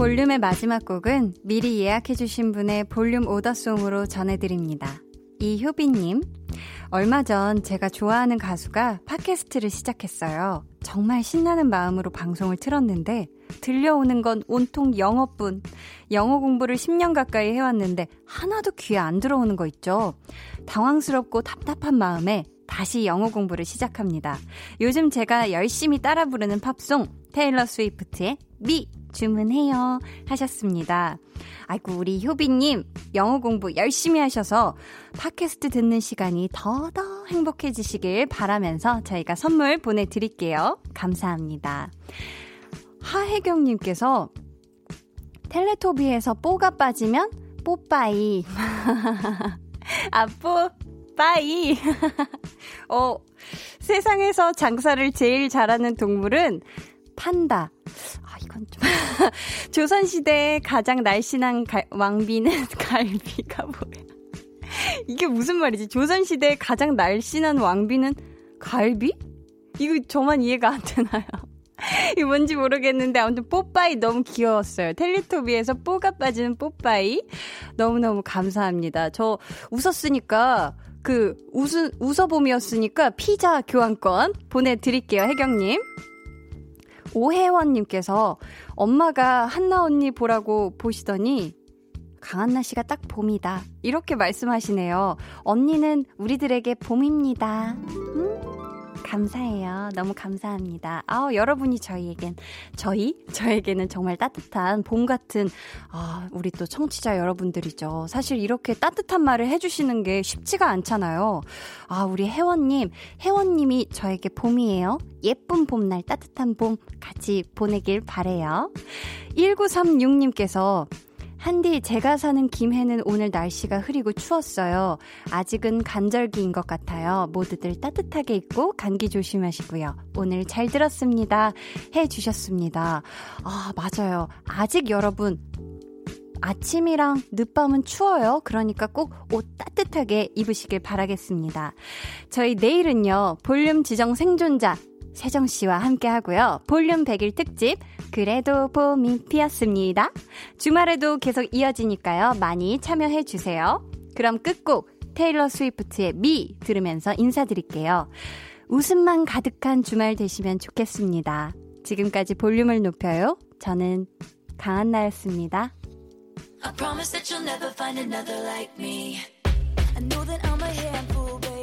볼륨의 0.00 0.38
마지막 0.38 0.86
곡은 0.86 1.34
미리 1.44 1.80
예약해주신 1.80 2.52
분의 2.52 2.84
볼륨 2.84 3.28
오더송으로 3.28 4.06
전해드립니다. 4.06 4.98
이효빈님, 5.40 6.22
얼마 6.88 7.22
전 7.22 7.62
제가 7.62 7.90
좋아하는 7.90 8.38
가수가 8.38 9.00
팟캐스트를 9.04 9.68
시작했어요. 9.68 10.64
정말 10.82 11.22
신나는 11.22 11.68
마음으로 11.68 12.08
방송을 12.08 12.56
틀었는데, 12.56 13.26
들려오는 13.60 14.22
건 14.22 14.42
온통 14.48 14.96
영어뿐. 14.96 15.62
영어 16.12 16.38
공부를 16.38 16.76
10년 16.76 17.12
가까이 17.12 17.52
해왔는데, 17.52 18.06
하나도 18.24 18.70
귀에 18.78 18.96
안 18.96 19.20
들어오는 19.20 19.54
거 19.54 19.66
있죠? 19.66 20.14
당황스럽고 20.64 21.42
답답한 21.42 21.98
마음에 21.98 22.44
다시 22.66 23.04
영어 23.04 23.28
공부를 23.28 23.66
시작합니다. 23.66 24.38
요즘 24.80 25.10
제가 25.10 25.52
열심히 25.52 25.98
따라 25.98 26.24
부르는 26.24 26.60
팝송, 26.60 27.06
테일러 27.34 27.66
스위프트의 27.66 28.38
미 28.60 28.88
주문해요 29.12 30.00
하셨습니다. 30.26 31.18
아이고 31.66 31.92
우리 31.92 32.24
효비님 32.24 32.84
영어 33.14 33.38
공부 33.38 33.74
열심히 33.76 34.20
하셔서 34.20 34.76
팟캐스트 35.18 35.70
듣는 35.70 36.00
시간이 36.00 36.48
더더 36.52 37.26
행복해지시길 37.28 38.26
바라면서 38.26 39.02
저희가 39.04 39.34
선물 39.34 39.78
보내드릴게요. 39.78 40.78
감사합니다. 40.94 41.90
하혜경님께서 43.00 44.30
텔레토비에서 45.48 46.34
뽀가 46.34 46.70
빠지면 46.70 47.30
뽀빠이 47.64 48.44
아 50.12 50.26
뽀빠이 50.26 51.76
어 52.88 53.16
세상에서 53.80 54.52
장사를 54.52 55.12
제일 55.12 55.48
잘하는 55.48 55.96
동물은 55.96 56.60
판다. 57.20 57.70
아, 58.22 58.36
이건 58.42 58.66
좀. 58.70 58.82
조선시대의 59.72 60.60
가장 60.60 61.02
날씬한 61.02 61.64
갈, 61.64 61.86
왕비는 61.90 62.50
갈비가 62.78 63.64
뭐야. 63.64 64.06
이게 65.06 65.26
무슨 65.26 65.56
말이지? 65.56 65.88
조선시대의 65.88 66.58
가장 66.58 66.96
날씬한 66.96 67.58
왕비는 67.58 68.14
갈비? 68.58 69.12
이거 69.78 70.02
저만 70.08 70.40
이해가 70.40 70.70
안 70.70 70.80
되나요? 70.80 71.24
이 72.16 72.24
뭔지 72.24 72.56
모르겠는데 72.56 73.20
아무튼 73.20 73.48
뽀빠이 73.50 73.96
너무 73.96 74.22
귀여웠어요. 74.22 74.94
텔레토비에서 74.94 75.74
뽀가 75.74 76.12
빠지는 76.12 76.56
뽀빠이 76.56 77.20
너무너무 77.76 78.22
감사합니다. 78.24 79.10
저 79.10 79.38
웃었으니까 79.70 80.74
그 81.02 81.36
웃은 81.52 81.92
웃어봄이었으니까 81.98 83.10
피자 83.10 83.60
교환권 83.60 84.34
보내드릴게요, 84.48 85.22
혜경님. 85.22 85.80
오혜원님께서 87.14 88.38
엄마가 88.76 89.46
한나 89.46 89.82
언니 89.84 90.10
보라고 90.10 90.76
보시더니 90.76 91.54
강한나 92.20 92.62
씨가 92.62 92.82
딱 92.82 93.00
봄이다. 93.08 93.62
이렇게 93.82 94.14
말씀하시네요. 94.14 95.16
언니는 95.42 96.04
우리들에게 96.18 96.74
봄입니다. 96.74 97.72
음? 97.72 98.59
감사해요. 99.10 99.88
너무 99.96 100.12
감사합니다. 100.14 101.02
아, 101.08 101.30
여러분이 101.34 101.80
저희에겐, 101.80 102.36
저희? 102.76 103.16
저에게는 103.32 103.88
정말 103.88 104.16
따뜻한 104.16 104.84
봄 104.84 105.04
같은, 105.04 105.48
아, 105.90 106.28
우리 106.30 106.52
또 106.52 106.64
청취자 106.64 107.18
여러분들이죠. 107.18 108.06
사실 108.08 108.38
이렇게 108.38 108.72
따뜻한 108.72 109.22
말을 109.22 109.48
해주시는 109.48 110.04
게 110.04 110.22
쉽지가 110.22 110.68
않잖아요. 110.68 111.40
아, 111.88 112.04
우리 112.04 112.28
혜원님, 112.28 112.90
혜원님이 113.20 113.88
저에게 113.90 114.28
봄이에요. 114.28 114.98
예쁜 115.24 115.66
봄날, 115.66 116.02
따뜻한 116.02 116.54
봄 116.54 116.76
같이 117.00 117.42
보내길 117.56 118.02
바래요. 118.02 118.70
1936님께서 119.36 120.86
한디, 121.40 121.80
제가 121.80 122.18
사는 122.18 122.48
김해는 122.48 123.00
오늘 123.06 123.30
날씨가 123.32 123.78
흐리고 123.80 124.12
추웠어요. 124.12 124.98
아직은 125.30 125.82
간절기인 125.82 126.52
것 126.52 126.66
같아요. 126.66 127.28
모두들 127.32 127.80
따뜻하게 127.80 128.34
입고 128.36 128.74
감기 128.76 129.08
조심하시고요. 129.08 129.96
오늘 130.18 130.44
잘 130.44 130.66
들었습니다. 130.66 131.52
해 131.96 132.06
주셨습니다. 132.06 133.02
아, 133.42 133.72
맞아요. 133.74 134.28
아직 134.44 134.90
여러분, 134.90 135.38
아침이랑 136.42 137.22
늦밤은 137.32 137.84
추워요. 137.84 138.42
그러니까 138.44 138.86
꼭 138.86 139.10
옷 139.32 139.46
따뜻하게 139.56 140.28
입으시길 140.34 140.80
바라겠습니다. 140.80 141.72
저희 142.30 142.54
내일은요, 142.54 143.38
볼륨 143.42 143.82
지정 143.82 144.14
생존자 144.14 144.76
세정 145.20 145.46
씨와 145.46 145.76
함께 145.76 146.08
하고요. 146.08 146.62
볼륨 146.66 147.04
100일 147.04 147.34
특집 147.34 147.78
그래도 148.10 148.68
봄이 148.68 149.26
피었습니다. 149.28 150.10
주말에도 150.56 151.18
계속 151.18 151.46
이어지니까요. 151.52 152.38
많이 152.40 152.78
참여해 152.78 153.24
주세요. 153.24 153.86
그럼 154.16 154.38
끝곡 154.38 154.88
테일러 155.12 155.50
스위프트의 155.50 156.14
미 156.14 156.56
들으면서 156.60 157.12
인사드릴게요. 157.18 158.08
웃음만 158.68 159.26
가득한 159.26 159.82
주말 159.82 160.16
되시면 160.16 160.58
좋겠습니다. 160.58 161.52
지금까지 161.84 162.34
볼륨을 162.34 162.80
높여요. 162.80 163.36
저는 163.58 164.06
강한나였습니다. 164.56 165.74
I 166.62 166.72
promise 166.76 167.12
that 167.12 167.30
you'll 167.30 167.44
never 167.44 167.70
find 167.74 168.00
another 168.00 168.42
like 168.42 168.72
me. 168.78 169.18
I 169.96 170.00
know 170.00 170.24
that 170.24 170.42
I'm 170.46 170.62
a 170.62 170.72
handful, 170.72 171.38
but 171.40 171.59